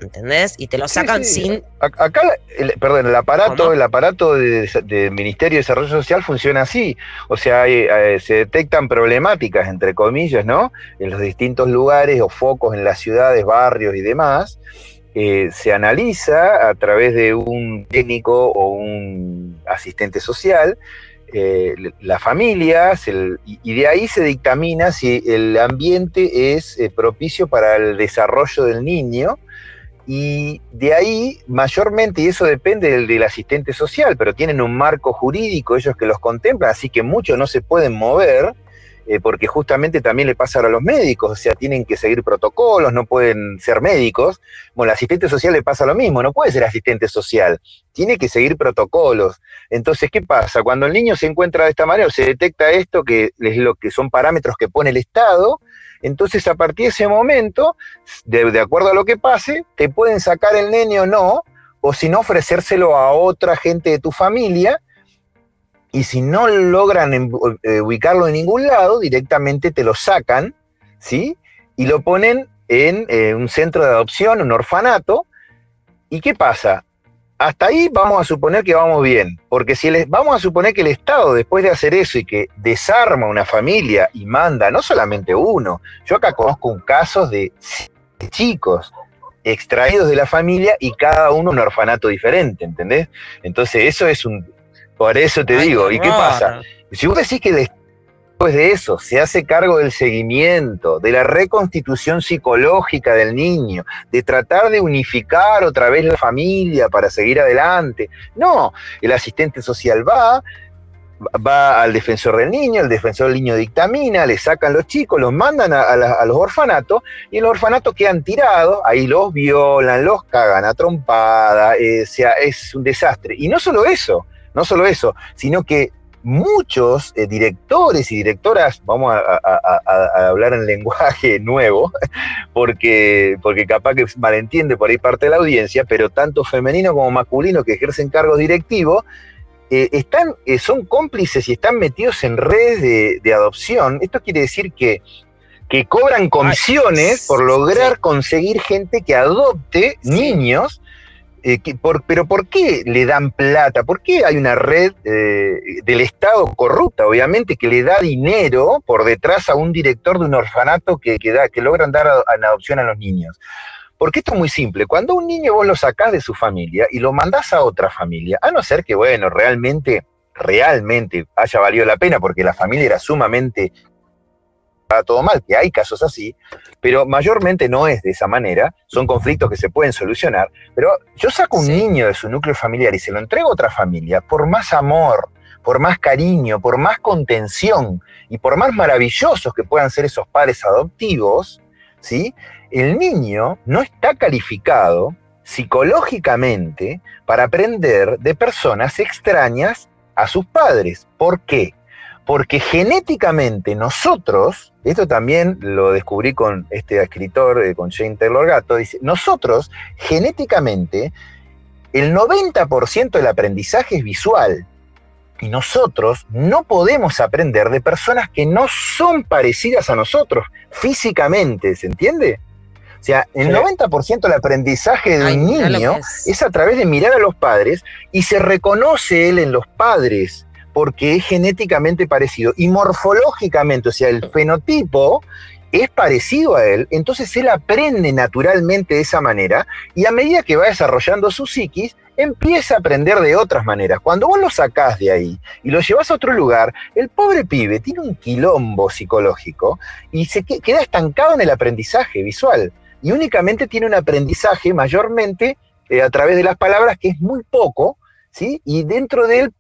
¿entendés? 0.01 0.55
Y 0.57 0.67
te 0.67 0.77
lo 0.77 0.87
sacan 0.87 1.23
sí. 1.23 1.41
sin... 1.43 1.63
a- 1.79 2.03
acá 2.03 2.21
el, 2.57 2.73
perdón, 2.79 3.07
el 3.07 3.15
aparato, 3.15 3.55
¿Cómo? 3.55 3.73
el 3.73 3.81
aparato 3.81 4.33
de- 4.35 5.09
Ministerio 5.11 5.57
de 5.57 5.61
Desarrollo 5.61 5.87
Social 5.89 6.23
funciona 6.23 6.61
así. 6.61 6.97
O 7.29 7.37
sea, 7.37 7.63
hay, 7.63 7.87
eh, 7.89 8.19
se 8.19 8.33
detectan 8.35 8.87
problemáticas, 8.87 9.67
entre 9.67 9.93
comillas, 9.93 10.45
¿no? 10.45 10.71
En 10.99 11.09
los 11.11 11.21
distintos 11.21 11.69
lugares 11.69 12.19
o 12.21 12.29
focos 12.29 12.73
en 12.75 12.83
las 12.83 12.99
ciudades, 12.99 13.43
barrios 13.45 13.95
y 13.95 14.01
demás. 14.01 14.59
eh, 15.17 15.49
se 15.53 15.71
analiza 15.71 16.67
a 16.67 16.75
través 16.75 17.13
de 17.15 17.33
un 17.33 17.85
técnico 17.85 18.47
o 18.51 18.67
un 18.67 19.57
asistente 19.65 20.19
social 20.19 20.77
eh, 21.33 21.73
la 22.01 22.19
familia 22.19 22.95
se- 22.97 23.37
y 23.45 23.73
de 23.75 23.87
ahí 23.87 24.07
se 24.09 24.23
dictamina 24.23 24.91
si 24.91 25.23
el 25.25 25.57
ambiente 25.57 26.53
es 26.53 26.77
eh, 26.79 26.89
propicio 26.93 27.47
para 27.47 27.77
el 27.77 27.97
desarrollo 27.97 28.65
del 28.65 28.83
niño 28.83 29.39
y 30.07 30.61
de 30.71 30.93
ahí 30.93 31.39
mayormente, 31.47 32.21
y 32.21 32.27
eso 32.27 32.45
depende 32.45 33.05
del, 33.07 33.23
asistente 33.23 33.73
social, 33.73 34.15
pero 34.17 34.33
tienen 34.33 34.61
un 34.61 34.75
marco 34.75 35.13
jurídico 35.13 35.75
ellos 35.75 35.95
que 35.97 36.05
los 36.05 36.19
contemplan, 36.19 36.69
así 36.69 36.89
que 36.89 37.01
muchos 37.01 37.37
no 37.37 37.47
se 37.47 37.61
pueden 37.61 37.93
mover, 37.93 38.53
eh, 39.07 39.19
porque 39.19 39.45
justamente 39.45 40.01
también 40.01 40.27
le 40.27 40.35
pasa 40.35 40.59
a 40.59 40.69
los 40.69 40.81
médicos, 40.81 41.31
o 41.31 41.35
sea, 41.35 41.53
tienen 41.53 41.85
que 41.85 41.95
seguir 41.95 42.23
protocolos, 42.23 42.91
no 42.91 43.05
pueden 43.05 43.59
ser 43.59 43.79
médicos. 43.79 44.41
Bueno, 44.73 44.91
al 44.91 44.95
asistente 44.95 45.29
social 45.29 45.53
le 45.53 45.61
pasa 45.61 45.85
lo 45.85 45.93
mismo, 45.93 46.23
no 46.23 46.33
puede 46.33 46.51
ser 46.51 46.63
asistente 46.63 47.07
social, 47.07 47.59
tiene 47.93 48.17
que 48.17 48.29
seguir 48.29 48.57
protocolos. 48.57 49.39
Entonces, 49.69 50.09
¿qué 50.09 50.23
pasa? 50.23 50.63
Cuando 50.63 50.87
el 50.87 50.93
niño 50.93 51.15
se 51.15 51.27
encuentra 51.27 51.65
de 51.65 51.71
esta 51.71 51.85
manera 51.85 52.07
o 52.07 52.11
se 52.11 52.25
detecta 52.25 52.71
esto, 52.71 53.03
que 53.03 53.31
es 53.39 53.57
lo 53.57 53.75
que 53.75 53.91
son 53.91 54.09
parámetros 54.09 54.55
que 54.57 54.69
pone 54.69 54.89
el 54.89 54.97
Estado, 54.97 55.59
entonces 56.05 56.47
a 56.47 56.55
partir 56.55 56.85
de 56.85 56.89
ese 56.89 57.07
momento, 57.07 57.75
de, 58.25 58.59
acuerdo 58.59 58.91
a 58.91 58.93
lo 58.93 59.05
que 59.05 59.17
pase, 59.17 59.65
te 59.75 59.89
pueden 59.89 60.19
sacar 60.19 60.55
el 60.55 60.69
nene 60.69 60.99
o 60.99 61.05
no, 61.07 61.43
o 61.81 61.93
si 61.93 62.09
no, 62.09 62.19
ofrecérselo 62.19 62.95
a 62.95 63.11
otra 63.11 63.55
gente 63.55 63.89
de 63.89 63.99
tu 63.99 64.11
familia, 64.11 64.81
y 65.91 66.03
si 66.03 66.21
no 66.21 66.47
logran 66.47 67.13
em- 67.13 67.31
eh, 67.63 67.81
ubicarlo 67.81 68.27
en 68.27 68.33
ningún 68.33 68.67
lado, 68.67 68.99
directamente 68.99 69.71
te 69.71 69.83
lo 69.83 69.95
sacan, 69.95 70.53
¿sí? 70.99 71.37
Y 71.75 71.87
lo 71.87 72.01
ponen 72.01 72.49
en 72.67 73.05
eh, 73.09 73.33
un 73.33 73.49
centro 73.49 73.83
de 73.83 73.89
adopción, 73.89 74.41
un 74.41 74.51
orfanato. 74.51 75.25
¿Y 76.09 76.21
qué 76.21 76.35
pasa? 76.35 76.83
Hasta 77.37 77.65
ahí 77.65 77.89
vamos 77.91 78.21
a 78.21 78.23
suponer 78.23 78.63
que 78.63 78.73
vamos 78.73 79.03
bien, 79.03 79.39
porque 79.49 79.75
si 79.75 79.91
les, 79.91 80.09
vamos 80.09 80.35
a 80.35 80.39
suponer 80.39 80.73
que 80.73 80.81
el 80.81 80.87
Estado, 80.87 81.33
después 81.33 81.63
de 81.65 81.69
hacer 81.69 81.93
eso 81.93 82.17
y 82.17 82.23
que 82.23 82.47
desarma 82.55 83.27
una 83.27 83.43
familia 83.43 84.09
y 84.13 84.25
manda 84.25 84.71
no 84.71 84.81
solamente 84.81 85.35
uno, 85.35 85.81
yo 86.05 86.15
acá 86.15 86.31
conozco 86.31 86.69
un 86.69 86.79
caso 86.79 87.27
de 87.27 87.51
chicos 88.29 88.93
extraídos 89.43 90.09
de 90.09 90.15
la 90.15 90.25
familia 90.25 90.77
y 90.79 90.93
cada 90.93 91.31
uno 91.31 91.51
un 91.51 91.59
orfanato 91.59 92.07
diferente, 92.07 92.63
¿entendés? 92.63 93.09
Entonces 93.43 93.83
eso 93.83 94.07
es 94.07 94.25
un, 94.25 94.45
por 94.97 95.17
eso 95.17 95.45
te 95.45 95.57
Ay, 95.57 95.67
digo, 95.67 95.91
¿y 95.91 95.99
qué 95.99 96.09
pasa? 96.09 96.61
Si 96.91 97.05
vos 97.05 97.17
decís 97.17 97.41
que 97.41 97.67
de 98.43 98.71
eso 98.71 98.99
se 98.99 99.19
hace 99.19 99.45
cargo 99.45 99.77
del 99.77 99.91
seguimiento, 99.91 100.99
de 100.99 101.11
la 101.11 101.23
reconstitución 101.23 102.21
psicológica 102.21 103.13
del 103.13 103.33
niño, 103.33 103.85
de 104.11 104.23
tratar 104.23 104.69
de 104.69 104.81
unificar 104.81 105.63
otra 105.63 105.89
vez 105.89 106.05
la 106.05 106.17
familia 106.17 106.89
para 106.89 107.09
seguir 107.09 107.39
adelante, 107.39 108.09
no, 108.35 108.73
el 109.01 109.13
asistente 109.13 109.61
social 109.61 110.07
va, 110.07 110.43
va 111.45 111.81
al 111.81 111.93
defensor 111.93 112.37
del 112.37 112.51
niño, 112.51 112.81
el 112.81 112.89
defensor 112.89 113.27
del 113.27 113.35
niño 113.35 113.55
dictamina, 113.55 114.25
le 114.25 114.37
sacan 114.37 114.73
los 114.73 114.85
chicos, 114.85 115.19
los 115.19 115.31
mandan 115.31 115.71
a, 115.73 115.95
los 116.25 116.37
orfanatos 116.37 117.03
y 117.31 117.39
los 117.39 117.51
orfanatos 117.51 117.95
quedan 117.95 118.21
tirados, 118.21 118.79
ahí 118.83 119.07
los 119.07 119.33
violan, 119.33 120.03
los 120.03 120.23
cagan 120.25 120.65
a 120.65 120.73
trompada, 120.73 121.77
eh, 121.77 122.05
sea, 122.05 122.31
es 122.31 122.75
un 122.75 122.83
desastre. 122.83 123.33
Y 123.37 123.47
no 123.47 123.59
solo 123.59 123.85
eso, 123.85 124.27
no 124.53 124.65
solo 124.65 124.85
eso, 124.85 125.15
sino 125.35 125.63
que 125.63 125.91
muchos 126.25 127.13
eh, 127.15 127.27
directores 127.27 128.11
y 128.11 128.17
directoras, 128.17 128.81
vamos 128.83 129.13
a, 129.13 129.19
a- 129.19 129.39
a- 129.43 129.81
a- 129.85 130.09
a 130.25 130.27
hablar 130.29 130.53
en 130.53 130.65
lenguaje 130.65 131.39
nuevo, 131.51 131.91
porque, 132.51 133.37
porque 133.41 133.65
capaz 133.65 133.93
que 133.95 134.05
malentiende 134.17 134.75
por 134.75 134.89
ahí 134.89 134.97
parte 134.97 135.27
de 135.27 135.29
la 135.31 135.37
audiencia, 135.37 135.83
pero 135.85 136.09
tanto 136.09 136.43
femenino 136.43 136.93
como 136.93 137.11
masculino 137.11 137.63
que 137.63 137.73
ejercen 137.73 138.09
cargos 138.09 138.39
directivos, 138.39 139.03
eh, 139.69 139.89
están, 139.91 140.33
eh, 140.45 140.57
son 140.59 140.85
cómplices 140.85 141.47
y 141.49 141.53
están 141.53 141.77
metidos 141.77 142.23
en 142.23 142.37
redes 142.37 142.81
de, 142.81 143.19
de 143.23 143.33
adopción. 143.33 143.99
Esto 144.01 144.19
quiere 144.21 144.41
decir 144.41 144.73
que, 144.73 145.01
que 145.69 145.85
cobran 145.85 146.29
comisiones 146.29 147.25
por 147.27 147.43
lograr 147.43 147.93
sí. 147.93 147.99
conseguir 148.01 148.61
gente 148.61 149.01
que 149.01 149.15
adopte 149.15 149.97
Sí. 150.01 150.09
niños. 150.09 150.81
Eh, 151.47 151.61
pero 152.07 152.25
¿por 152.25 152.47
qué 152.47 152.81
le 152.87 153.05
dan 153.05 153.29
plata? 153.29 153.83
¿Por 153.83 154.01
qué 154.01 154.25
hay 154.25 154.35
una 154.35 154.55
red 154.55 154.93
eh, 155.03 155.59
del 155.83 156.01
Estado 156.01 156.47
corrupta, 156.55 157.05
obviamente, 157.05 157.55
que 157.55 157.67
le 157.67 157.83
da 157.83 157.99
dinero 157.99 158.81
por 158.83 159.03
detrás 159.03 159.47
a 159.49 159.55
un 159.55 159.71
director 159.71 160.17
de 160.17 160.25
un 160.25 160.33
orfanato 160.33 160.97
que, 160.97 161.19
que, 161.19 161.61
logran 161.61 161.91
dar 161.91 162.07
en 162.35 162.43
adopción 162.43 162.79
a 162.79 162.83
los 162.83 162.97
niños? 162.97 163.39
Porque 163.95 164.19
esto 164.19 164.33
es 164.33 164.39
muy 164.39 164.49
simple. 164.49 164.87
Cuando 164.87 165.13
un 165.13 165.27
niño 165.27 165.53
vos 165.53 165.67
lo 165.67 165.75
sacás 165.75 166.11
de 166.11 166.19
su 166.19 166.33
familia 166.33 166.87
y 166.89 166.97
lo 166.97 167.13
mandás 167.13 167.53
a 167.53 167.61
otra 167.61 167.91
familia, 167.91 168.39
a 168.41 168.49
no 168.49 168.63
ser 168.63 168.83
que, 168.83 168.95
bueno, 168.95 169.29
realmente, 169.29 170.03
realmente 170.33 171.27
haya 171.35 171.59
valido 171.59 171.85
la 171.85 171.97
pena 171.97 172.19
porque 172.19 172.43
la 172.43 172.55
familia 172.55 172.87
era 172.87 172.97
sumamente 172.99 173.71
todo 175.05 175.23
mal, 175.23 175.43
que 175.47 175.55
hay 175.55 175.71
casos 175.71 176.01
así, 176.03 176.35
pero 176.79 177.05
mayormente 177.05 177.67
no 177.69 177.87
es 177.87 178.01
de 178.01 178.11
esa 178.11 178.27
manera, 178.27 178.73
son 178.87 179.07
conflictos 179.07 179.49
que 179.49 179.57
se 179.57 179.69
pueden 179.69 179.93
solucionar, 179.93 180.51
pero 180.73 180.89
yo 181.15 181.29
saco 181.29 181.57
un 181.57 181.67
niño 181.67 182.07
de 182.07 182.13
su 182.13 182.29
núcleo 182.29 182.55
familiar 182.55 182.93
y 182.93 182.99
se 182.99 183.11
lo 183.11 183.19
entrego 183.19 183.49
a 183.49 183.53
otra 183.53 183.69
familia 183.69 184.21
por 184.21 184.47
más 184.47 184.73
amor, 184.73 185.29
por 185.63 185.79
más 185.79 185.97
cariño, 185.97 186.59
por 186.59 186.77
más 186.77 186.99
contención 186.99 188.01
y 188.29 188.37
por 188.37 188.55
más 188.55 188.71
maravillosos 188.71 189.53
que 189.53 189.63
puedan 189.63 189.89
ser 189.89 190.05
esos 190.05 190.27
padres 190.27 190.63
adoptivos, 190.63 191.61
¿sí? 191.99 192.35
El 192.71 192.97
niño 192.97 193.57
no 193.65 193.81
está 193.81 194.13
calificado 194.15 195.15
psicológicamente 195.43 197.01
para 197.25 197.43
aprender 197.43 198.19
de 198.19 198.35
personas 198.35 198.99
extrañas 198.99 199.89
a 200.15 200.27
sus 200.27 200.45
padres. 200.45 201.07
¿Por 201.17 201.39
qué? 201.41 201.73
Porque 202.25 202.59
genéticamente 202.59 203.75
nosotros, 203.75 204.73
esto 204.85 205.07
también 205.07 205.57
lo 205.61 205.91
descubrí 205.91 206.33
con 206.33 206.67
este 206.69 207.01
escritor, 207.01 207.65
eh, 207.65 207.73
con 207.73 207.89
Jane 207.89 208.17
Taylor 208.17 208.45
Gatto, 208.45 208.75
dice, 208.75 208.99
nosotros 209.01 209.71
genéticamente 209.97 211.11
el 211.91 212.13
90% 212.13 213.09
del 213.11 213.27
aprendizaje 213.27 213.97
es 213.97 214.03
visual. 214.03 214.65
Y 215.41 215.49
nosotros 215.49 216.25
no 216.29 216.63
podemos 216.63 217.19
aprender 217.19 217.69
de 217.69 217.81
personas 217.81 218.29
que 218.29 218.45
no 218.45 218.67
son 218.69 219.23
parecidas 219.23 219.89
a 219.89 219.95
nosotros 219.95 220.45
físicamente, 220.71 221.75
¿se 221.75 221.87
entiende? 221.87 222.39
O 222.99 223.03
sea, 223.05 223.27
el 223.33 223.53
90% 223.53 224.21
del 224.21 224.33
aprendizaje 224.33 225.19
de 225.19 225.33
un 225.33 225.45
niño 225.45 225.99
es. 226.25 226.41
a 226.41 226.49
través 226.49 226.77
de 226.77 226.85
mirar 226.85 227.13
a 227.13 227.19
los 227.19 227.35
padres 227.35 227.83
y 228.11 228.23
se 228.23 228.39
reconoce 228.39 229.29
él 229.29 229.39
en 229.39 229.51
los 229.51 229.67
padres 229.67 230.44
porque 230.75 231.15
es 231.15 231.25
genéticamente 231.25 232.05
parecido 232.05 232.53
y 232.57 232.67
morfológicamente, 232.67 233.87
o 233.87 233.91
sea, 233.93 234.09
el 234.09 234.29
fenotipo 234.29 235.23
es 235.71 235.89
parecido 235.89 236.57
a 236.57 236.65
él, 236.65 236.85
entonces 236.91 237.33
él 237.37 237.47
aprende 237.47 238.11
naturalmente 238.11 238.95
de 238.95 238.99
esa 238.99 239.21
manera 239.21 239.65
y 239.95 240.05
a 240.05 240.11
medida 240.11 240.43
que 240.43 240.57
va 240.57 240.65
desarrollando 240.65 241.31
su 241.31 241.47
psiquis, 241.47 241.95
empieza 242.17 242.75
a 242.75 242.79
aprender 242.79 243.19
de 243.21 243.37
otras 243.37 243.63
maneras. 243.63 244.01
Cuando 244.01 244.27
vos 244.27 244.37
lo 244.37 244.49
sacás 244.49 244.99
de 244.99 245.11
ahí 245.11 245.39
y 245.63 245.71
lo 245.71 245.79
llevas 245.79 246.11
a 246.11 246.15
otro 246.15 246.33
lugar, 246.33 246.73
el 246.93 247.07
pobre 247.07 247.45
pibe 247.45 247.79
tiene 247.79 248.01
un 248.01 248.15
quilombo 248.15 248.89
psicológico 248.89 249.79
y 250.11 250.25
se 250.25 250.43
queda 250.43 250.81
estancado 250.81 251.35
en 251.35 251.41
el 251.41 251.51
aprendizaje 251.51 252.21
visual. 252.21 252.73
Y 253.01 253.13
únicamente 253.13 253.67
tiene 253.67 253.87
un 253.87 253.93
aprendizaje 253.93 254.73
mayormente 254.73 255.57
eh, 255.87 256.01
a 256.01 256.09
través 256.09 256.35
de 256.35 256.43
las 256.43 256.57
palabras, 256.57 256.97
que 256.97 257.09
es 257.09 257.21
muy 257.21 257.43
poco, 257.43 257.97
¿sí? 258.29 258.61
Y 258.65 258.83
dentro 258.83 259.25
de 259.25 259.39
él 259.39 259.53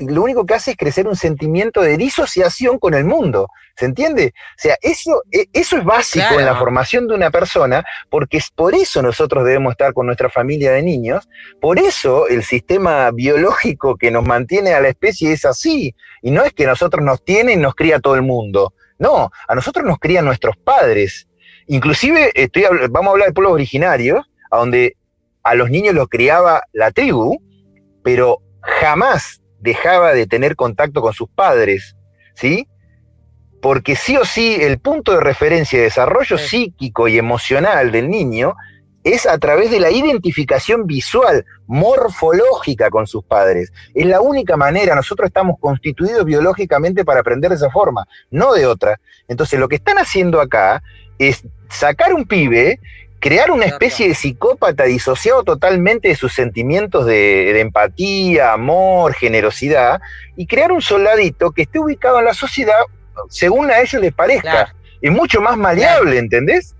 lo 0.00 0.22
único 0.22 0.46
que 0.46 0.54
hace 0.54 0.72
es 0.72 0.76
crecer 0.76 1.06
un 1.06 1.16
sentimiento 1.16 1.82
de 1.82 1.96
disociación 1.96 2.78
con 2.78 2.94
el 2.94 3.04
mundo. 3.04 3.48
¿Se 3.76 3.86
entiende? 3.86 4.32
O 4.34 4.60
sea, 4.60 4.76
eso, 4.82 5.22
e, 5.30 5.46
eso 5.52 5.76
es 5.78 5.84
básico 5.84 6.38
en 6.38 6.44
la 6.44 6.56
formación 6.56 7.06
de 7.06 7.14
una 7.14 7.30
persona, 7.30 7.84
porque 8.10 8.38
es 8.38 8.50
por 8.50 8.74
eso 8.74 9.02
nosotros 9.02 9.44
debemos 9.44 9.72
estar 9.72 9.92
con 9.92 10.06
nuestra 10.06 10.28
familia 10.28 10.72
de 10.72 10.82
niños, 10.82 11.28
por 11.60 11.78
eso 11.78 12.28
el 12.28 12.42
sistema 12.42 13.10
biológico 13.10 13.96
que 13.96 14.10
nos 14.10 14.26
mantiene 14.26 14.74
a 14.74 14.80
la 14.80 14.88
especie 14.88 15.32
es 15.32 15.44
así, 15.44 15.94
y 16.22 16.30
no 16.30 16.44
es 16.44 16.52
que 16.52 16.66
nosotros 16.66 17.04
nos 17.04 17.24
tienen 17.24 17.60
y 17.60 17.62
nos 17.62 17.74
cría 17.74 18.00
todo 18.00 18.14
el 18.16 18.22
mundo. 18.22 18.74
No, 18.98 19.30
a 19.48 19.54
nosotros 19.54 19.86
nos 19.86 19.98
crían 19.98 20.26
nuestros 20.26 20.56
padres. 20.58 21.26
Inclusive, 21.66 22.32
estoy, 22.34 22.64
vamos 22.90 23.08
a 23.08 23.12
hablar 23.12 23.28
de 23.28 23.32
pueblos 23.32 23.54
originarios, 23.54 24.26
a 24.50 24.58
donde 24.58 24.96
a 25.42 25.54
los 25.54 25.70
niños 25.70 25.94
los 25.94 26.08
criaba 26.08 26.62
la 26.72 26.90
tribu, 26.90 27.40
pero 28.02 28.42
jamás 28.60 29.39
dejaba 29.60 30.12
de 30.12 30.26
tener 30.26 30.56
contacto 30.56 31.00
con 31.02 31.12
sus 31.12 31.28
padres, 31.28 31.96
¿sí? 32.34 32.66
Porque 33.62 33.94
sí 33.94 34.16
o 34.16 34.24
sí 34.24 34.56
el 34.60 34.78
punto 34.78 35.12
de 35.12 35.20
referencia 35.20 35.78
de 35.78 35.84
desarrollo 35.84 36.38
psíquico 36.38 37.08
y 37.08 37.18
emocional 37.18 37.92
del 37.92 38.08
niño 38.08 38.54
es 39.02 39.26
a 39.26 39.38
través 39.38 39.70
de 39.70 39.80
la 39.80 39.90
identificación 39.90 40.86
visual, 40.86 41.44
morfológica 41.66 42.90
con 42.90 43.06
sus 43.06 43.24
padres. 43.24 43.72
Es 43.94 44.06
la 44.06 44.20
única 44.20 44.56
manera, 44.56 44.94
nosotros 44.94 45.28
estamos 45.28 45.56
constituidos 45.58 46.24
biológicamente 46.24 47.04
para 47.04 47.20
aprender 47.20 47.50
de 47.50 47.56
esa 47.56 47.70
forma, 47.70 48.06
no 48.30 48.52
de 48.52 48.66
otra. 48.66 49.00
Entonces 49.28 49.58
lo 49.58 49.68
que 49.68 49.76
están 49.76 49.98
haciendo 49.98 50.40
acá 50.40 50.82
es 51.18 51.44
sacar 51.68 52.12
un 52.12 52.26
pibe 52.26 52.80
crear 53.20 53.50
una 53.50 53.66
especie 53.66 54.08
de 54.08 54.14
psicópata 54.14 54.84
disociado 54.84 55.44
totalmente 55.44 56.08
de 56.08 56.16
sus 56.16 56.32
sentimientos 56.32 57.06
de, 57.06 57.60
empatía, 57.60 58.52
amor, 58.52 59.14
generosidad, 59.14 60.00
y 60.36 60.46
crear 60.46 60.72
un 60.72 60.80
soldadito 60.80 61.52
que 61.52 61.62
esté 61.62 61.78
ubicado 61.78 62.18
en 62.18 62.24
la 62.24 62.34
sociedad 62.34 62.78
según 63.28 63.70
a 63.70 63.80
ellos 63.80 64.00
les 64.00 64.12
parezca. 64.12 64.74
Es 65.02 65.12
mucho 65.12 65.40
más 65.40 65.56
maleable, 65.56 66.18
¿entendés? 66.18 66.74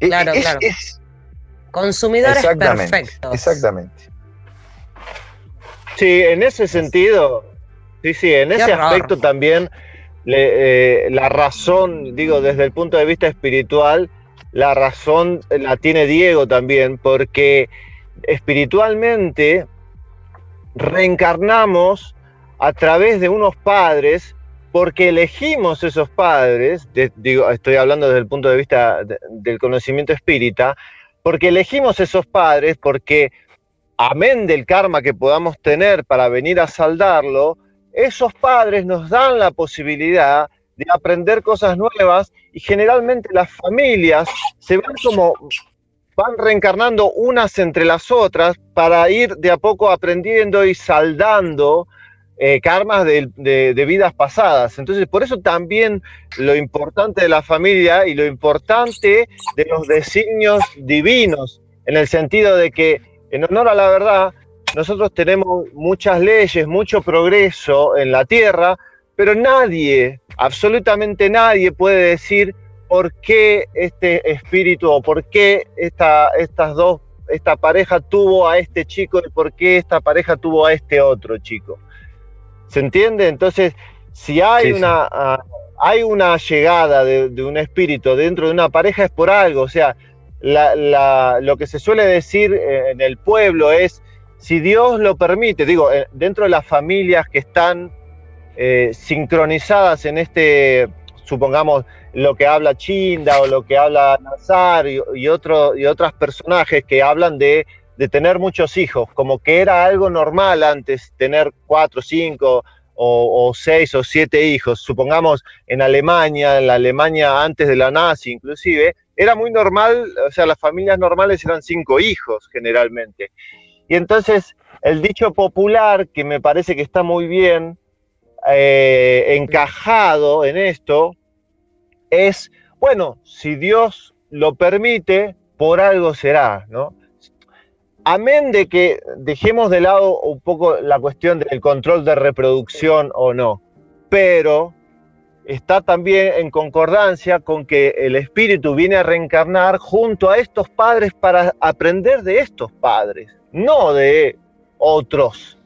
E, 0.00 0.08
claro, 0.08 0.32
es, 0.32 0.42
claro. 0.42 0.58
Consumidores 1.70 2.46
perfectos. 2.46 3.34
Exactamente. 3.34 4.10
Sí, 5.96 6.22
en 6.22 6.42
ese 6.42 6.66
sentido, 6.66 7.44
sí, 8.02 8.14
sí, 8.14 8.32
en 8.32 8.52
ese 8.52 8.72
aspecto 8.72 9.18
también 9.18 9.70
eh, 10.26 11.08
la 11.10 11.28
razón, 11.28 12.16
digo, 12.16 12.40
desde 12.40 12.64
el 12.64 12.72
punto 12.72 12.96
de 12.96 13.04
vista 13.04 13.26
espiritual, 13.26 14.10
la 14.54 14.72
razón 14.72 15.40
la 15.50 15.76
tiene 15.76 16.06
Diego 16.06 16.46
también, 16.46 16.96
porque 16.96 17.68
espiritualmente 18.22 19.66
reencarnamos 20.76 22.14
a 22.60 22.72
través 22.72 23.20
de 23.20 23.28
unos 23.28 23.56
padres 23.56 24.36
porque 24.70 25.08
elegimos 25.08 25.82
esos 25.82 26.08
padres, 26.08 26.88
digo, 27.16 27.50
estoy 27.50 27.76
hablando 27.76 28.06
desde 28.06 28.20
el 28.20 28.28
punto 28.28 28.48
de 28.48 28.56
vista 28.56 29.00
del 29.28 29.58
conocimiento 29.58 30.12
espírita, 30.12 30.76
porque 31.22 31.48
elegimos 31.48 31.98
esos 31.98 32.24
padres 32.24 32.76
porque, 32.76 33.32
amén 33.96 34.46
del 34.46 34.66
karma 34.66 35.02
que 35.02 35.14
podamos 35.14 35.58
tener 35.60 36.04
para 36.04 36.28
venir 36.28 36.60
a 36.60 36.68
saldarlo, 36.68 37.58
esos 37.92 38.32
padres 38.34 38.86
nos 38.86 39.10
dan 39.10 39.40
la 39.40 39.50
posibilidad 39.50 40.48
de 40.76 40.86
aprender 40.92 41.42
cosas 41.42 41.76
nuevas 41.76 42.32
y 42.52 42.60
generalmente 42.60 43.28
las 43.32 43.50
familias 43.50 44.28
se 44.58 44.76
van 44.76 44.94
como 45.02 45.34
van 46.16 46.38
reencarnando 46.38 47.10
unas 47.10 47.58
entre 47.58 47.84
las 47.84 48.10
otras 48.10 48.56
para 48.72 49.10
ir 49.10 49.36
de 49.36 49.50
a 49.50 49.56
poco 49.56 49.90
aprendiendo 49.90 50.64
y 50.64 50.74
saldando 50.74 51.88
eh, 52.36 52.60
karmas 52.60 53.04
de, 53.04 53.30
de, 53.36 53.84
vidas 53.84 54.12
pasadas. 54.12 54.78
Entonces, 54.78 55.06
por 55.06 55.22
eso 55.22 55.38
también 55.38 56.02
lo 56.36 56.56
importante 56.56 57.22
de 57.22 57.28
la 57.28 57.42
familia 57.42 58.06
y 58.06 58.14
lo 58.14 58.26
importante 58.26 59.28
de 59.56 59.64
los 59.66 59.86
designios 59.86 60.62
divinos, 60.76 61.62
en 61.86 61.96
el 61.96 62.08
sentido 62.08 62.56
de 62.56 62.72
que, 62.72 63.00
en 63.30 63.44
honor 63.44 63.68
a 63.68 63.74
la 63.74 63.88
verdad, 63.88 64.34
nosotros 64.74 65.14
tenemos 65.14 65.66
muchas 65.74 66.20
leyes, 66.20 66.66
mucho 66.66 67.02
progreso 67.02 67.96
en 67.96 68.10
la 68.10 68.24
tierra, 68.24 68.76
pero 69.16 69.34
nadie, 69.34 70.20
absolutamente 70.36 71.30
nadie 71.30 71.72
puede 71.72 72.10
decir 72.10 72.54
por 72.88 73.12
qué 73.20 73.68
este 73.74 74.30
espíritu 74.30 74.90
o 74.90 75.02
por 75.02 75.24
qué 75.24 75.66
esta, 75.76 76.28
estas 76.38 76.74
dos, 76.74 77.00
esta 77.28 77.56
pareja 77.56 78.00
tuvo 78.00 78.48
a 78.48 78.58
este 78.58 78.84
chico 78.84 79.20
y 79.24 79.30
por 79.30 79.52
qué 79.52 79.78
esta 79.78 80.00
pareja 80.00 80.36
tuvo 80.36 80.66
a 80.66 80.72
este 80.72 81.00
otro 81.00 81.38
chico. 81.38 81.78
¿Se 82.68 82.80
entiende? 82.80 83.28
Entonces, 83.28 83.74
si 84.12 84.40
hay, 84.40 84.72
una, 84.72 85.08
ah, 85.10 85.44
hay 85.78 86.02
una 86.02 86.36
llegada 86.36 87.04
de, 87.04 87.42
un 87.42 87.56
espíritu 87.56 88.14
dentro 88.16 88.46
de 88.46 88.52
una 88.52 88.68
pareja 88.68 89.04
es 89.04 89.10
por 89.10 89.30
algo. 89.30 89.62
O 89.62 89.68
sea, 89.68 89.96
lo 90.40 91.56
que 91.56 91.66
se 91.66 91.78
suele 91.78 92.04
decir 92.04 92.52
eh, 92.52 92.90
en 92.90 93.00
el 93.00 93.16
pueblo 93.16 93.72
es, 93.72 94.02
si 94.38 94.60
Dios 94.60 95.00
lo 95.00 95.16
permite, 95.16 95.64
digo, 95.64 95.92
eh, 95.92 96.06
dentro 96.12 96.44
de 96.44 96.50
las 96.50 96.66
familias 96.66 97.28
que 97.28 97.38
están 97.38 97.92
eh, 98.56 98.90
sincronizadas 98.94 100.04
en 100.04 100.18
este, 100.18 100.88
supongamos, 101.24 101.84
lo 102.12 102.34
que 102.36 102.46
habla 102.46 102.76
Chinda 102.76 103.40
o 103.40 103.46
lo 103.46 103.62
que 103.62 103.76
habla 103.76 104.18
Nazar 104.22 104.86
y, 104.86 104.98
y, 105.14 105.24
y 105.24 105.26
otros 105.26 106.12
personajes 106.18 106.84
que 106.84 107.02
hablan 107.02 107.38
de, 107.38 107.66
de, 107.96 108.08
tener 108.08 108.38
muchos 108.38 108.76
hijos, 108.76 109.08
como 109.14 109.40
que 109.40 109.60
era 109.60 109.84
algo 109.84 110.10
normal 110.10 110.62
antes 110.62 111.12
tener 111.16 111.52
cuatro, 111.66 112.00
cinco 112.00 112.64
o, 112.94 113.48
o, 113.48 113.54
seis 113.54 113.94
o 113.94 114.04
siete 114.04 114.42
hijos. 114.46 114.80
Supongamos 114.80 115.42
en 115.66 115.82
Alemania, 115.82 116.58
en 116.58 116.68
la 116.68 116.74
Alemania 116.74 117.42
antes 117.42 117.66
de 117.66 117.76
la 117.76 117.90
nazi 117.90 118.32
inclusive, 118.32 118.94
era 119.16 119.34
muy 119.34 119.50
normal, 119.50 120.12
o 120.26 120.30
sea, 120.30 120.46
las 120.46 120.58
familias 120.58 120.98
normales 120.98 121.44
eran 121.44 121.62
cinco 121.62 121.98
hijos 121.98 122.48
generalmente. 122.52 123.32
Y 123.88 123.96
entonces 123.96 124.54
el 124.82 125.02
dicho 125.02 125.32
popular, 125.32 126.08
que 126.08 126.24
me 126.24 126.40
parece 126.40 126.76
que 126.76 126.82
está 126.82 127.02
muy 127.02 127.26
bien, 127.26 127.78
eh, 128.48 129.36
encajado 129.36 130.44
en 130.44 130.56
esto 130.56 131.16
es, 132.10 132.50
bueno, 132.78 133.18
si 133.24 133.56
Dios 133.56 134.14
lo 134.30 134.54
permite, 134.54 135.36
por 135.56 135.80
algo 135.80 136.14
será, 136.14 136.66
¿no? 136.68 136.94
Amén 138.04 138.52
de 138.52 138.68
que 138.68 139.00
dejemos 139.16 139.70
de 139.70 139.80
lado 139.80 140.20
un 140.20 140.40
poco 140.40 140.76
la 140.76 140.98
cuestión 140.98 141.38
del 141.38 141.60
control 141.60 142.04
de 142.04 142.14
reproducción 142.14 143.10
o 143.14 143.32
no, 143.32 143.62
pero 144.10 144.74
está 145.46 145.80
también 145.80 146.34
en 146.36 146.50
concordancia 146.50 147.40
con 147.40 147.64
que 147.64 147.94
el 147.96 148.16
espíritu 148.16 148.74
viene 148.74 148.96
a 148.96 149.02
reencarnar 149.02 149.78
junto 149.78 150.28
a 150.28 150.36
estos 150.36 150.68
padres 150.68 151.12
para 151.14 151.54
aprender 151.60 152.22
de 152.22 152.40
estos 152.40 152.72
padres, 152.72 153.30
no 153.52 153.94
de 153.94 154.38
otros. 154.78 155.58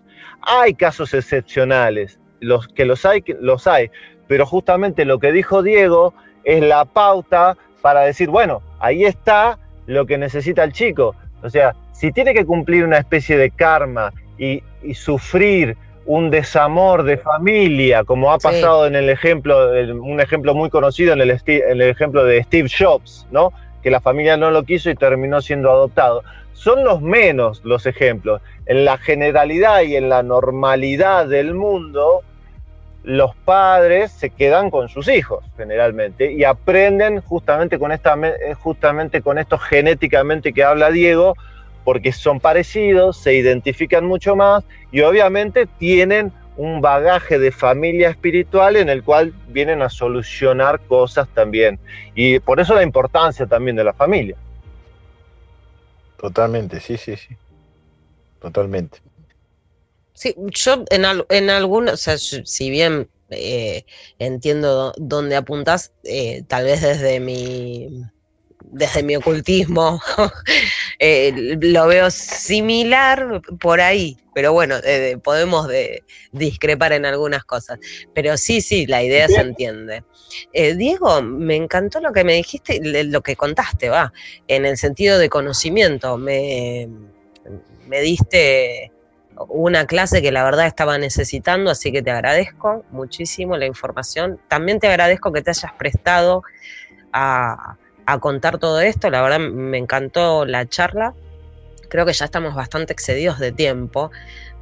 Hay 0.43 0.74
casos 0.74 1.14
excepcionales, 1.14 2.20
los 2.41 2.68
que 2.68 2.84
los 2.84 3.05
hay, 3.05 3.24
los 3.41 3.66
hay, 3.66 3.91
pero 4.26 4.47
justamente 4.47 5.05
lo 5.05 5.18
que 5.18 5.32
dijo 5.32 5.62
Diego 5.62 6.14
es 6.45 6.62
la 6.62 6.84
pauta 6.84 7.57
para 7.82 8.01
decir, 8.01 8.28
bueno, 8.28 8.62
ahí 8.80 9.05
está 9.05 9.59
lo 9.86 10.07
que 10.07 10.18
necesita 10.18 10.64
el 10.64 10.72
chico. 10.72 11.14
O 11.43 11.51
sea, 11.51 11.74
si 11.93 12.12
tiene 12.12 12.34
que 12.34 12.45
cumplir 12.45 12.84
una 12.84 12.99
especie 12.99 13.36
de 13.36 13.51
karma 13.51 14.12
y, 14.39 14.62
y 14.82 14.95
sufrir 14.95 15.76
un 16.09 16.30
desamor 16.30 17.03
de 17.03 17.18
familia, 17.18 18.03
como 18.03 18.32
ha 18.32 18.39
pasado 18.39 18.86
en 18.86 18.97
el 18.97 19.11
ejemplo, 19.11 19.70
un 20.03 20.20
ejemplo 20.20 20.55
muy 20.55 20.70
conocido 20.70 21.12
en 21.12 21.20
el, 21.20 21.30
en 21.30 21.82
el 21.82 21.91
ejemplo 21.91 22.24
de 22.24 22.43
Steve 22.45 22.68
Jobs, 22.76 23.26
¿no? 23.30 23.53
Que 23.89 23.93
la 23.93 24.01
familia 24.03 24.36
no 24.36 24.51
lo 24.51 24.64
quiso 24.64 24.91
y 24.91 24.95
terminó 24.95 25.41
siendo 25.41 25.70
adoptado. 25.70 26.22
Son 26.53 26.84
los 26.84 27.01
menos 27.01 27.64
los 27.64 27.86
ejemplos. 27.86 28.43
En 28.66 28.84
la 28.84 28.99
generalidad 28.99 29.80
y 29.80 29.97
en 29.97 30.11
la 30.11 30.22
normalidad 30.22 31.26
del 31.26 31.55
mundo, 31.55 32.20
los 33.03 33.34
padres 33.47 34.12
se 34.12 34.28
quedan 34.28 34.70
con 34.70 34.91
sus 34.91 35.09
hijos 35.09 35.43
generalmente 35.57 36.30
y 36.30 36.45
aprenden 36.45 37.22
justamente 37.22 37.78
con, 37.78 37.91
esta, 37.91 38.14
justamente 38.59 39.22
con 39.22 39.39
esto 39.39 39.57
genéticamente 39.57 40.53
que 40.53 40.64
habla 40.64 40.91
Diego, 40.91 41.34
porque 41.84 42.12
son 42.12 42.41
parecidos, 42.41 43.16
se 43.16 43.32
identifican 43.32 44.05
mucho 44.05 44.36
más 44.36 44.64
y 44.93 45.01
obviamente 45.01 45.66
tienen 45.78 46.30
un 46.59 46.81
bagaje 46.81 47.39
de 47.39 47.53
familia 47.53 48.11
espiritual 48.11 48.77
en 48.77 48.89
el 48.89 49.03
cual 49.05 49.33
vienen 49.47 49.81
a 49.81 49.89
solucionar 49.89 50.81
cosas 50.81 51.29
también. 51.33 51.79
Y 52.15 52.41
por 52.41 52.61
eso 52.61 52.75
la 52.75 52.83
importancia 52.83 53.47
también 53.47 53.77
de 53.77 53.85
la 53.85 53.95
familia. 53.95 54.37
Totalmente, 56.21 56.81
sí, 56.81 56.97
sí, 56.97 57.17
sí. 57.17 57.37
Totalmente. 58.41 58.99
Sí, 60.13 60.35
yo 60.37 60.85
en, 60.91 61.05
en 61.29 61.51
algunos, 61.51 61.95
o 61.95 61.97
sea, 61.97 62.19
si 62.19 62.71
bien 62.71 63.09
eh, 63.31 63.85
entiendo 64.19 64.93
dónde 64.97 65.37
apuntas, 65.37 65.93
eh, 66.03 66.43
tal 66.49 66.65
vez 66.65 66.83
desde 66.83 67.21
mi 67.21 68.03
desde 68.73 69.03
mi 69.03 69.16
ocultismo, 69.16 70.01
eh, 70.99 71.57
lo 71.61 71.87
veo 71.87 72.11
similar 72.11 73.41
por 73.61 73.81
ahí, 73.81 74.19
pero 74.35 74.53
bueno, 74.53 74.77
eh, 74.85 75.19
podemos 75.23 75.69
discrepar 76.33 76.93
en 76.93 77.07
algunas 77.07 77.45
cosas. 77.45 77.79
Pero 78.14 78.37
sí, 78.37 78.61
sí, 78.61 78.87
la 78.87 79.03
idea 79.03 79.29
se 79.29 79.41
entiende. 79.41 80.05
Eh, 80.53 80.75
Diego, 80.75 81.23
me 81.23 81.57
encantó 81.57 82.01
lo 82.01 82.12
que 82.12 82.25
me 82.25 82.35
dijiste, 82.35 82.81
lo 83.05 83.23
que 83.23 83.37
contaste, 83.37 83.89
va, 83.89 84.12
en 84.47 84.64
el 84.64 84.77
sentido 84.77 85.19
de 85.19 85.29
conocimiento. 85.29 86.16
Me, 86.16 86.89
me 87.87 88.01
diste 88.01 88.93
una 89.49 89.87
clase 89.87 90.21
que 90.21 90.33
la 90.33 90.45
verdad 90.45 90.66
estaba 90.66 90.99
necesitando, 90.99 91.71
así 91.71 91.93
que 91.93 92.03
te 92.03 92.11
agradezco 92.11 92.85
muchísimo 92.91 93.57
la 93.57 93.66
información. 93.66 94.41
También 94.49 94.81
te 94.81 94.89
agradezco 94.89 95.33
que 95.33 95.43
te 95.43 95.51
hayas 95.51 95.73
prestado 95.79 96.43
a 97.12 97.77
a 98.09 98.19
contar 98.21 98.57
todo 98.57 98.81
esto. 98.81 99.11
La 99.11 99.21
verdad 99.21 99.39
me 99.39 99.77
encantó 99.77 100.47
la 100.47 100.67
charla. 100.67 101.13
Creo 101.91 102.07
que 102.07 102.15
ya 102.15 102.25
estamos 102.25 102.55
bastante 102.55 102.95
excedidos 102.95 103.39
de 103.39 103.53
tiempo, 103.53 104.11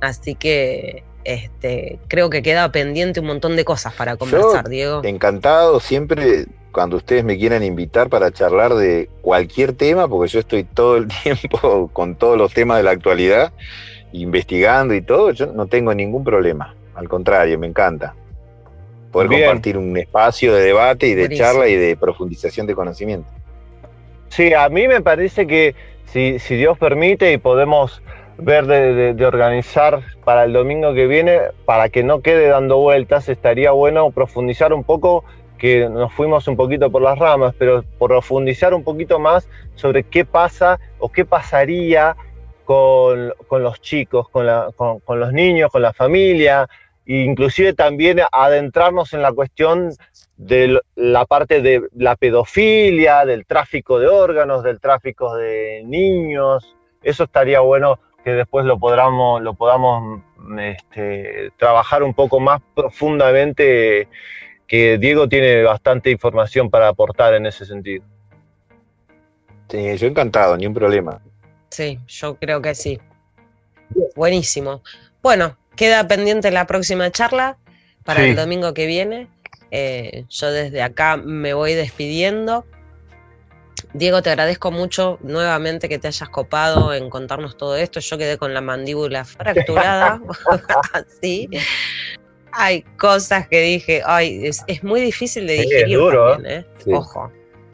así 0.01 0.35
que 0.35 1.05
este, 1.23 2.01
creo 2.09 2.29
que 2.29 2.43
queda 2.43 2.71
pendiente 2.73 3.21
un 3.21 3.27
montón 3.27 3.55
de 3.55 3.65
cosas 3.65 3.95
para 3.95 4.17
conversar, 4.17 4.69
Diego. 4.69 5.01
Encantado, 5.05 5.79
siempre 5.79 6.47
cuando 6.73 6.97
ustedes 6.97 7.25
me 7.25 7.39
quieran 7.39 7.63
invitar 7.63 8.09
para 8.09 8.33
charlar 8.33 8.75
de 8.75 9.09
cualquier 9.23 9.73
tema, 9.75 10.09
porque 10.09 10.29
yo 10.29 10.41
estoy 10.41 10.65
todo 10.65 10.97
el 10.97 11.07
tiempo 11.23 11.89
con 11.93 12.17
todos 12.17 12.37
los 12.37 12.53
temas 12.53 12.79
de 12.79 12.83
la 12.83 12.91
actualidad, 12.91 13.53
investigando 14.13 14.93
y 14.93 15.03
todo, 15.03 15.31
yo 15.31 15.47
no 15.47 15.67
tengo 15.67 15.95
ningún 15.95 16.25
problema. 16.25 16.75
Al 16.97 17.09
contrario, 17.09 17.59
me 17.61 17.69
encanta 17.69 18.15
poder 19.17 19.47
compartir 19.47 19.79
un 19.79 19.97
espacio 19.97 20.55
de 20.55 20.63
debate 20.63 21.09
y 21.09 21.15
de 21.15 21.35
charla 21.35 21.69
y 21.69 21.75
de 21.75 21.97
profundización 21.97 22.67
de 22.67 22.75
conocimiento. 22.75 23.29
Sí, 24.29 24.53
a 24.53 24.69
mí 24.69 24.87
me 24.89 25.01
parece 25.01 25.47
que 25.47 25.75
si, 26.07 26.39
Dios 26.57 26.77
permite 26.77 27.33
y 27.33 27.39
podemos 27.39 28.03
ver 28.37 28.67
de, 28.67 29.25
organizar 29.25 30.03
para 30.23 30.45
el 30.45 30.53
domingo 30.53 30.93
que 30.93 31.07
viene, 31.07 31.41
para 31.65 31.89
que 31.89 32.03
no 32.03 32.21
quede 32.21 32.49
dando 32.49 32.77
vueltas, 32.77 33.31
estaría 33.31 33.71
bueno 33.71 34.11
profundizar 34.11 34.75
un 34.75 34.85
poco, 34.85 35.25
que 35.57 35.89
nos 35.89 36.13
fuimos 36.13 36.47
un 36.47 36.57
poquito 36.57 36.91
por 36.91 37.01
las 37.01 37.19
ramas, 37.19 37.55
pero 37.59 37.85
profundizar 37.99 38.75
un 38.75 38.85
poquito 38.85 39.19
más 39.19 39.49
sobre 39.77 40.03
qué 40.03 40.27
pasa 40.27 40.79
o 40.99 41.09
qué 41.09 41.25
pasaría 41.25 42.15
con, 42.67 43.33
los 43.51 43.81
chicos, 43.81 44.29
con, 44.29 44.47
con 44.75 45.21
los 45.21 45.33
niños, 45.33 45.71
con 45.73 45.81
la 45.81 45.95
familia, 45.95 46.69
inclusive 47.07 47.73
también 47.73 48.21
adentrarnos 48.33 49.13
en 49.13 49.23
la 49.23 49.33
cuestión 49.33 49.93
de 50.37 50.81
la 50.97 51.25
parte 51.25 51.63
de 51.63 51.83
la 51.95 52.17
pedofilia, 52.17 53.25
del 53.25 53.47
tráfico 53.47 53.99
de 53.99 54.09
órganos, 54.09 54.63
del 54.63 54.81
tráfico 54.81 55.35
de 55.37 55.83
niños. 55.87 56.77
Eso 57.03 57.25
estaría 57.25 57.61
bueno 57.61 57.99
que 58.25 58.33
después 58.33 58.67
lo 58.67 58.79
podamos, 58.79 59.41
lo 59.41 59.55
podamos 59.55 60.21
este, 60.59 61.53
trabajar 61.57 62.03
un 62.03 62.13
poco 62.13 62.41
más 62.41 62.61
profundamente, 62.75 64.09
que 64.67 64.99
Diego 64.99 65.29
tiene 65.29 65.63
bastante 65.63 66.11
información 66.11 66.69
para 66.69 66.89
aportar 66.89 67.35
en 67.35 67.47
ese 67.47 67.65
sentido. 67.65 68.05
Sí, 69.69 69.97
yo 69.97 70.09
encantado, 70.09 70.57
ni 70.57 70.67
un 70.67 70.75
problema. 70.75 71.21
Sí, 71.71 72.01
yo 72.09 72.35
creo 72.35 72.61
que 72.61 72.75
sí. 72.75 73.01
Buenísimo. 74.17 74.83
Bueno, 75.23 75.57
Queda 75.77 76.09
pendiente 76.09 76.51
la 76.51 76.67
próxima 76.67 77.11
charla 77.11 77.59
para 78.05 78.25
el 78.25 78.35
domingo 78.35 78.73
que 78.75 78.87
viene. 78.87 79.29
Eh, 79.71 80.25
yo 80.31 80.51
desde 80.51 80.83
acá 80.83 81.17
me 81.17 81.55
voy 81.55 81.75
despidiendo. 81.75 82.65
Diego, 83.93 84.23
te 84.23 84.31
agradezco 84.31 84.71
mucho 84.71 85.19
nuevamente 85.23 85.89
que 85.89 85.99
te 85.99 86.09
hayas 86.09 86.29
copado 86.29 86.95
en 86.95 87.11
contarnos 87.11 87.57
todo 87.57 87.77
esto. 87.77 88.01
Yo 88.01 88.19
quedé 88.19 88.39
con 88.39 88.55
la 88.55 88.61
mandíbula 88.61 89.25
fracturada. 89.25 90.21
Así. 90.93 91.49
Hay 92.53 92.83
cosas 92.99 93.49
que 93.49 93.61
dije, 93.61 94.03
ay, 94.07 94.47
es, 94.47 94.83
muy 94.83 95.01
difícil 95.01 95.47
de 95.47 95.55
digerir. 95.55 95.99
¿eh? 96.45 96.65
Ojo. 96.87 97.31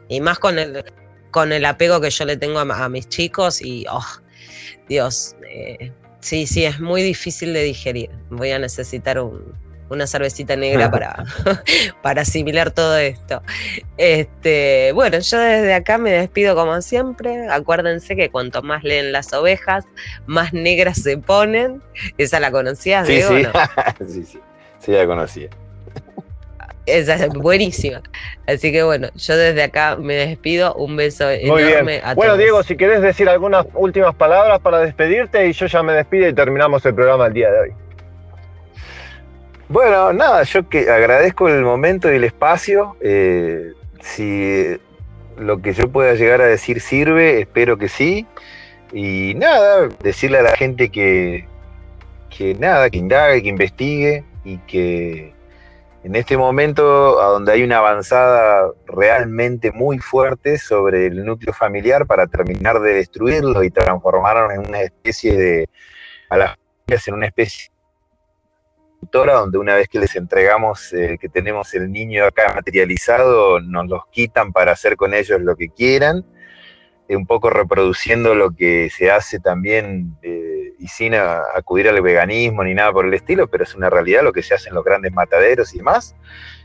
Y 0.09 0.19
más 0.19 0.39
con 0.39 0.59
el, 0.59 0.83
con 1.31 1.53
el 1.53 1.63
apego 1.63 2.01
que 2.01 2.09
yo 2.09 2.25
le 2.25 2.35
tengo 2.35 2.59
a, 2.59 2.89
mis 2.89 3.07
chicos 3.07 3.61
y, 3.61 3.85
oh, 3.89 4.05
Dios, 4.89 5.35
eh, 5.49 5.91
Sí, 6.23 6.47
sí, 6.47 6.63
es 6.63 6.79
muy 6.79 7.03
difícil 7.03 7.53
de 7.53 7.63
digerir. 7.63 8.09
Voy 8.29 8.49
a 8.51 8.57
necesitar 8.57 9.21
una 9.89 10.07
cervecita 10.07 10.55
negra 10.55 10.89
para, 10.89 11.25
para 12.01 12.21
asimilar 12.21 12.71
todo 12.71 12.97
esto. 12.97 13.41
Este, 13.97 14.93
bueno, 14.93 15.19
yo 15.19 15.37
desde 15.37 15.73
acá 15.73 15.97
me 15.97 16.11
despido 16.11 16.55
como 16.55 16.81
siempre. 16.81 17.49
Acuérdense 17.49 18.15
que 18.15 18.29
cuanto 18.29 18.61
más 18.61 18.85
leen 18.85 19.11
las 19.11 19.33
ovejas, 19.33 19.83
más 20.25 20.53
negras 20.53 21.01
se 21.01 21.17
ponen. 21.17 21.83
Esa 22.17 22.39
la 22.39 22.51
conocías, 22.51 23.05
sí, 23.05 23.21
Sí. 23.21 23.43
sí, 24.07 24.23
sí, 24.23 24.39
sí, 24.79 24.91
la 24.93 25.05
conocía. 25.05 25.49
Esa 26.85 27.15
es 27.15 27.29
buenísima. 27.29 28.01
Así 28.47 28.71
que 28.71 28.83
bueno, 28.83 29.07
yo 29.15 29.37
desde 29.37 29.63
acá 29.63 29.95
me 29.95 30.15
despido. 30.15 30.73
Un 30.75 30.95
beso 30.95 31.29
enorme 31.29 32.01
a 32.03 32.13
Bueno, 32.13 32.35
Diego, 32.35 32.61
si 32.63 32.75
querés 32.75 33.01
decir 33.01 33.29
algunas 33.29 33.65
últimas 33.73 34.13
palabras 34.15 34.59
para 34.59 34.79
despedirte 34.79 35.47
y 35.47 35.53
yo 35.53 35.67
ya 35.67 35.81
me 35.81 35.93
despido 35.93 36.27
y 36.27 36.33
terminamos 36.33 36.85
el 36.85 36.93
programa 36.93 37.27
el 37.27 37.33
día 37.33 37.51
de 37.51 37.59
hoy. 37.59 37.73
Bueno, 39.69 40.13
nada, 40.13 40.43
yo 40.43 40.67
que 40.67 40.89
agradezco 40.89 41.47
el 41.47 41.63
momento 41.63 42.11
y 42.11 42.17
el 42.17 42.25
espacio. 42.25 42.97
Eh, 43.01 43.71
si 44.01 44.77
lo 45.37 45.61
que 45.61 45.73
yo 45.73 45.89
pueda 45.89 46.13
llegar 46.15 46.41
a 46.41 46.45
decir 46.45 46.81
sirve, 46.81 47.39
espero 47.39 47.77
que 47.77 47.87
sí. 47.87 48.27
Y 48.91 49.33
nada, 49.35 49.89
decirle 50.03 50.39
a 50.39 50.43
la 50.43 50.55
gente 50.55 50.89
que, 50.89 51.47
que 52.29 52.53
nada, 52.55 52.89
que 52.89 52.97
indague, 52.97 53.41
que 53.41 53.49
investigue 53.49 54.23
y 54.43 54.57
que 54.59 55.32
en 56.03 56.15
este 56.15 56.37
momento, 56.37 57.21
a 57.21 57.27
donde 57.27 57.53
hay 57.53 57.63
una 57.63 57.77
avanzada 57.77 58.71
realmente 58.85 59.71
muy 59.71 59.99
fuerte 59.99 60.57
sobre 60.57 61.07
el 61.07 61.23
núcleo 61.25 61.53
familiar 61.53 62.05
para 62.05 62.27
terminar 62.27 62.79
de 62.81 62.93
destruirlo 62.93 63.63
y 63.63 63.69
transformarlo 63.69 64.51
en 64.51 64.67
una 64.67 64.81
especie 64.81 65.37
de, 65.37 65.69
a 66.29 66.37
las 66.37 66.55
familias 66.85 67.07
en 67.07 67.13
una 67.13 67.27
especie 67.27 67.73
donde 69.11 69.57
una 69.57 69.75
vez 69.75 69.87
que 69.87 69.99
les 69.99 70.15
entregamos 70.15 70.93
eh, 70.93 71.17
que 71.19 71.29
tenemos 71.29 71.73
el 71.73 71.91
niño 71.91 72.25
acá 72.25 72.53
materializado, 72.53 73.59
nos 73.59 73.87
los 73.87 74.05
quitan 74.11 74.51
para 74.51 74.71
hacer 74.71 74.95
con 74.95 75.13
ellos 75.13 75.41
lo 75.41 75.55
que 75.55 75.69
quieran, 75.69 76.25
eh, 77.07 77.15
un 77.15 77.25
poco 77.25 77.49
reproduciendo 77.49 78.35
lo 78.35 78.51
que 78.51 78.89
se 78.89 79.11
hace 79.11 79.39
también 79.39 80.17
eh, 80.21 80.52
y 80.79 80.87
sin 80.87 81.13
acudir 81.15 81.87
al 81.89 82.01
veganismo 82.01 82.63
ni 82.63 82.73
nada 82.73 82.91
por 82.91 83.05
el 83.05 83.13
estilo, 83.13 83.47
pero 83.47 83.63
es 83.63 83.75
una 83.75 83.89
realidad 83.89 84.23
lo 84.23 84.33
que 84.33 84.43
se 84.43 84.53
hace 84.55 84.69
en 84.69 84.75
los 84.75 84.83
grandes 84.83 85.13
mataderos 85.13 85.73
y 85.73 85.77
demás. 85.77 86.15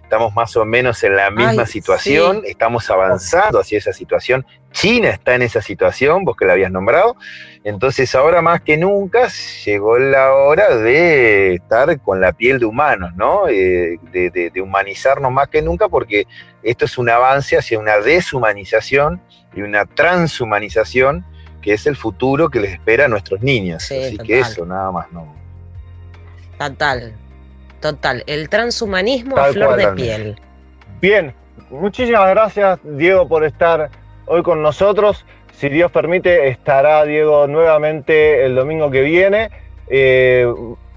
estamos 0.02 0.34
más 0.34 0.56
o 0.56 0.64
menos 0.64 1.04
en 1.04 1.16
la 1.16 1.30
misma 1.30 1.62
Ay, 1.64 1.66
situación, 1.66 2.40
sí. 2.42 2.50
estamos 2.52 2.88
avanzando 2.90 3.60
hacia 3.60 3.76
esa 3.76 3.92
situación. 3.92 4.46
China 4.72 5.10
está 5.10 5.34
en 5.34 5.42
esa 5.42 5.60
situación, 5.60 6.24
vos 6.24 6.34
que 6.34 6.46
la 6.46 6.54
habías 6.54 6.70
nombrado. 6.72 7.14
Entonces 7.62 8.14
ahora 8.14 8.40
más 8.40 8.62
que 8.62 8.78
nunca 8.78 9.28
llegó 9.66 9.98
la 9.98 10.32
hora 10.32 10.74
de 10.76 11.54
estar 11.56 12.00
con 12.00 12.22
la 12.22 12.32
piel 12.32 12.58
de 12.58 12.64
humanos, 12.64 13.12
¿no? 13.16 13.48
Eh, 13.48 13.98
de, 14.10 14.30
de- 14.30 14.48
de 14.50 14.60
humanizarnos 14.62 15.30
más 15.30 15.48
que 15.48 15.60
nunca 15.60 15.88
porque 15.90 16.26
esto 16.62 16.86
es 16.86 16.96
un 16.96 17.10
avance 17.10 17.58
hacia 17.58 17.78
una 17.78 17.98
deshumanización 17.98 19.20
y 19.54 19.60
una 19.60 19.84
transhumanización 19.84 21.24
que 21.60 21.74
es 21.74 21.86
el 21.86 21.96
futuro 21.96 22.48
que 22.48 22.60
les 22.60 22.72
espera 22.72 23.06
a 23.06 23.08
nuestros 23.08 23.42
niños. 23.42 23.82
Sí, 23.82 23.96
Así 23.96 24.18
que 24.18 24.38
total. 24.38 24.52
eso, 24.52 24.66
nada 24.66 24.90
más, 24.90 25.12
no. 25.12 25.34
Total, 26.58 27.12
total. 27.80 28.24
El 28.26 28.48
transhumanismo 28.48 29.36
a 29.36 29.52
flor 29.52 29.76
cual, 29.76 29.78
de 29.78 30.02
piel. 30.02 30.40
Bien, 31.00 31.34
muchísimas 31.70 32.28
gracias 32.30 32.78
Diego 32.82 33.28
por 33.28 33.44
estar 33.44 33.90
hoy 34.26 34.42
con 34.42 34.62
nosotros. 34.62 35.24
Si 35.52 35.68
Dios 35.68 35.90
permite, 35.90 36.48
estará 36.48 37.04
Diego 37.04 37.46
nuevamente 37.46 38.44
el 38.44 38.54
domingo 38.54 38.90
que 38.90 39.02
viene, 39.02 39.50
eh, 39.88 40.46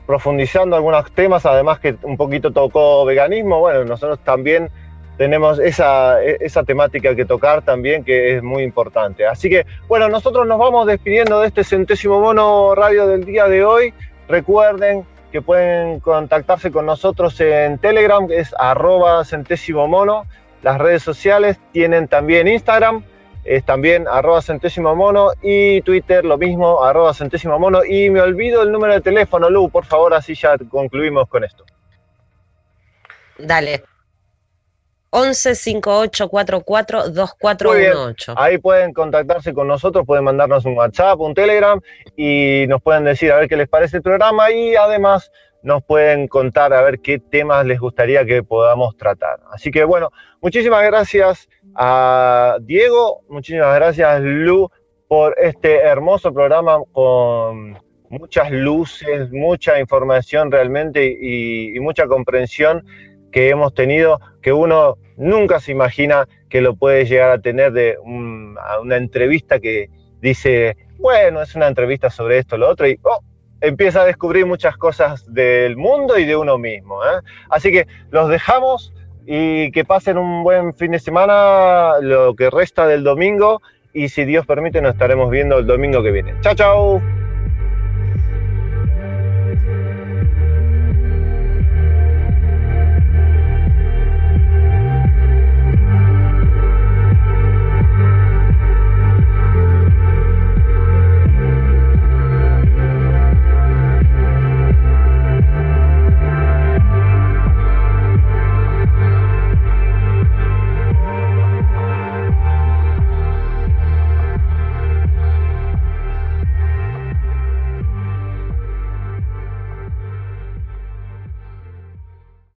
profundizando 0.06 0.76
algunos 0.76 1.12
temas, 1.14 1.46
además 1.46 1.80
que 1.80 1.96
un 2.04 2.18
poquito 2.18 2.52
tocó 2.52 3.06
veganismo. 3.06 3.60
Bueno, 3.60 3.86
nosotros 3.86 4.20
también 4.24 4.70
tenemos 5.18 5.60
esa, 5.60 6.22
esa 6.24 6.64
temática 6.64 7.16
que 7.16 7.26
tocar 7.26 7.62
también, 7.62 8.04
que 8.04 8.36
es 8.36 8.44
muy 8.44 8.64
importante. 8.64 9.26
Así 9.26 9.50
que, 9.50 9.66
bueno, 9.88 10.10
nosotros 10.10 10.48
nos 10.48 10.58
vamos 10.58 10.88
despidiendo 10.88 11.42
de 11.42 11.48
este 11.48 11.64
centésimo 11.64 12.20
mono 12.20 12.74
radio 12.76 13.08
del 13.08 13.26
día 13.26 13.48
de 13.48 13.64
hoy. 13.64 13.94
Recuerden 14.28 15.06
que 15.32 15.42
pueden 15.42 16.00
contactarse 16.00 16.72
con 16.72 16.86
nosotros 16.86 17.40
en 17.40 17.78
Telegram, 17.78 18.28
es 18.32 18.54
arroba 18.58 19.24
centésimo 19.24 19.88
mono. 19.88 20.26
Las 20.62 20.78
redes 20.78 21.04
sociales 21.04 21.58
tienen 21.72 22.08
también 22.08 22.48
Instagram, 22.48 23.04
es 23.44 23.64
también 23.66 24.08
arroba 24.08 24.42
centésimo 24.42 24.96
mono 24.96 25.32
y 25.42 25.82
Twitter 25.82 26.24
lo 26.26 26.38
mismo, 26.38 26.84
arroba 26.84 27.14
centésimo 27.14 27.58
mono. 27.58 27.84
Y 27.84 28.10
me 28.10 28.22
olvido 28.22 28.62
el 28.62 28.72
número 28.72 28.94
de 28.94 29.02
teléfono, 29.02 29.50
Lu, 29.50 29.70
por 29.70 29.86
favor, 29.86 30.14
así 30.14 30.36
ya 30.36 30.58
concluimos 30.70 31.28
con 31.28 31.44
esto. 31.44 31.66
Dale. 33.40 33.84
11 35.12 35.56
58 35.56 36.30
44 36.30 37.70
Muy 37.70 37.80
bien. 37.80 37.94
2418. 37.94 38.34
Ahí 38.38 38.58
pueden 38.58 38.94
contactarse 38.94 39.54
con 39.54 39.68
nosotros, 39.68 40.06
pueden 40.06 40.24
mandarnos 40.24 40.64
un 40.66 40.78
WhatsApp, 40.78 41.20
un 41.20 41.34
Telegram 41.34 41.80
y 42.16 42.66
nos 42.70 42.82
pueden 42.82 43.04
decir 43.04 43.32
a 43.32 43.38
ver 43.38 43.50
qué 43.50 43.58
les 43.58 43.68
parece 43.68 43.98
el 43.98 44.04
programa 44.04 44.52
y 44.52 44.76
además 44.76 45.30
nos 45.64 45.84
pueden 45.84 46.28
contar 46.28 46.74
a 46.74 46.82
ver 46.82 47.02
qué 47.02 47.20
temas 47.20 47.66
les 47.66 47.80
gustaría 47.80 48.26
que 48.26 48.42
podamos 48.42 48.96
tratar. 48.96 49.42
Así 49.52 49.70
que 49.70 49.84
bueno, 49.84 50.12
muchísimas 50.42 50.84
gracias 50.84 51.50
a 51.76 52.58
Diego, 52.62 53.22
muchísimas 53.28 53.76
gracias 53.76 54.22
Lu 54.22 54.72
por 55.10 55.36
este 55.38 55.76
hermoso 55.76 56.34
programa 56.34 56.80
con 56.94 57.78
muchas 58.08 58.50
luces, 58.50 59.30
mucha 59.32 59.78
información 59.78 60.52
realmente 60.52 61.06
y 61.06 61.78
mucha 61.82 62.08
comprensión 62.08 62.86
que 63.32 63.50
hemos 63.50 63.74
tenido, 63.74 64.20
que 64.42 64.54
uno 64.54 64.98
nunca 65.18 65.60
se 65.60 65.72
imagina 65.72 66.28
que 66.50 66.62
lo 66.62 66.76
puede 66.76 67.06
llegar 67.06 67.32
a 67.32 67.40
tener 67.40 67.72
de 67.72 67.96
a 68.60 68.80
una 68.80 68.98
entrevista 68.98 69.60
que 69.60 69.90
dice, 70.22 70.78
bueno, 70.98 71.42
es 71.42 71.56
una 71.56 71.68
entrevista 71.68 72.10
sobre 72.10 72.38
esto, 72.38 72.58
lo 72.58 72.70
otro, 72.70 72.88
y 72.88 73.00
oh, 73.04 73.20
empieza 73.62 74.02
a 74.02 74.06
descubrir 74.06 74.46
muchas 74.46 74.76
cosas 74.78 75.24
del 75.34 75.78
mundo 75.78 76.18
y 76.18 76.26
de 76.26 76.36
uno 76.36 76.58
mismo. 76.58 77.04
¿eh? 77.04 77.22
Así 77.50 77.72
que 77.72 77.88
los 78.10 78.30
dejamos 78.30 78.94
y 79.26 79.72
que 79.72 79.86
pasen 79.86 80.18
un 80.18 80.44
buen 80.44 80.74
fin 80.74 80.92
de 80.92 81.00
semana, 81.00 82.00
lo 82.02 82.36
que 82.36 82.50
resta 82.50 82.88
del 82.88 83.04
domingo, 83.04 83.62
y 83.94 84.10
si 84.10 84.26
Dios 84.26 84.46
permite 84.46 84.82
nos 84.82 84.94
estaremos 84.94 85.30
viendo 85.30 85.60
el 85.60 85.68
domingo 85.68 86.02
que 86.02 86.12
viene. 86.12 86.36
Chao, 86.42 86.56
chao. 86.56 87.21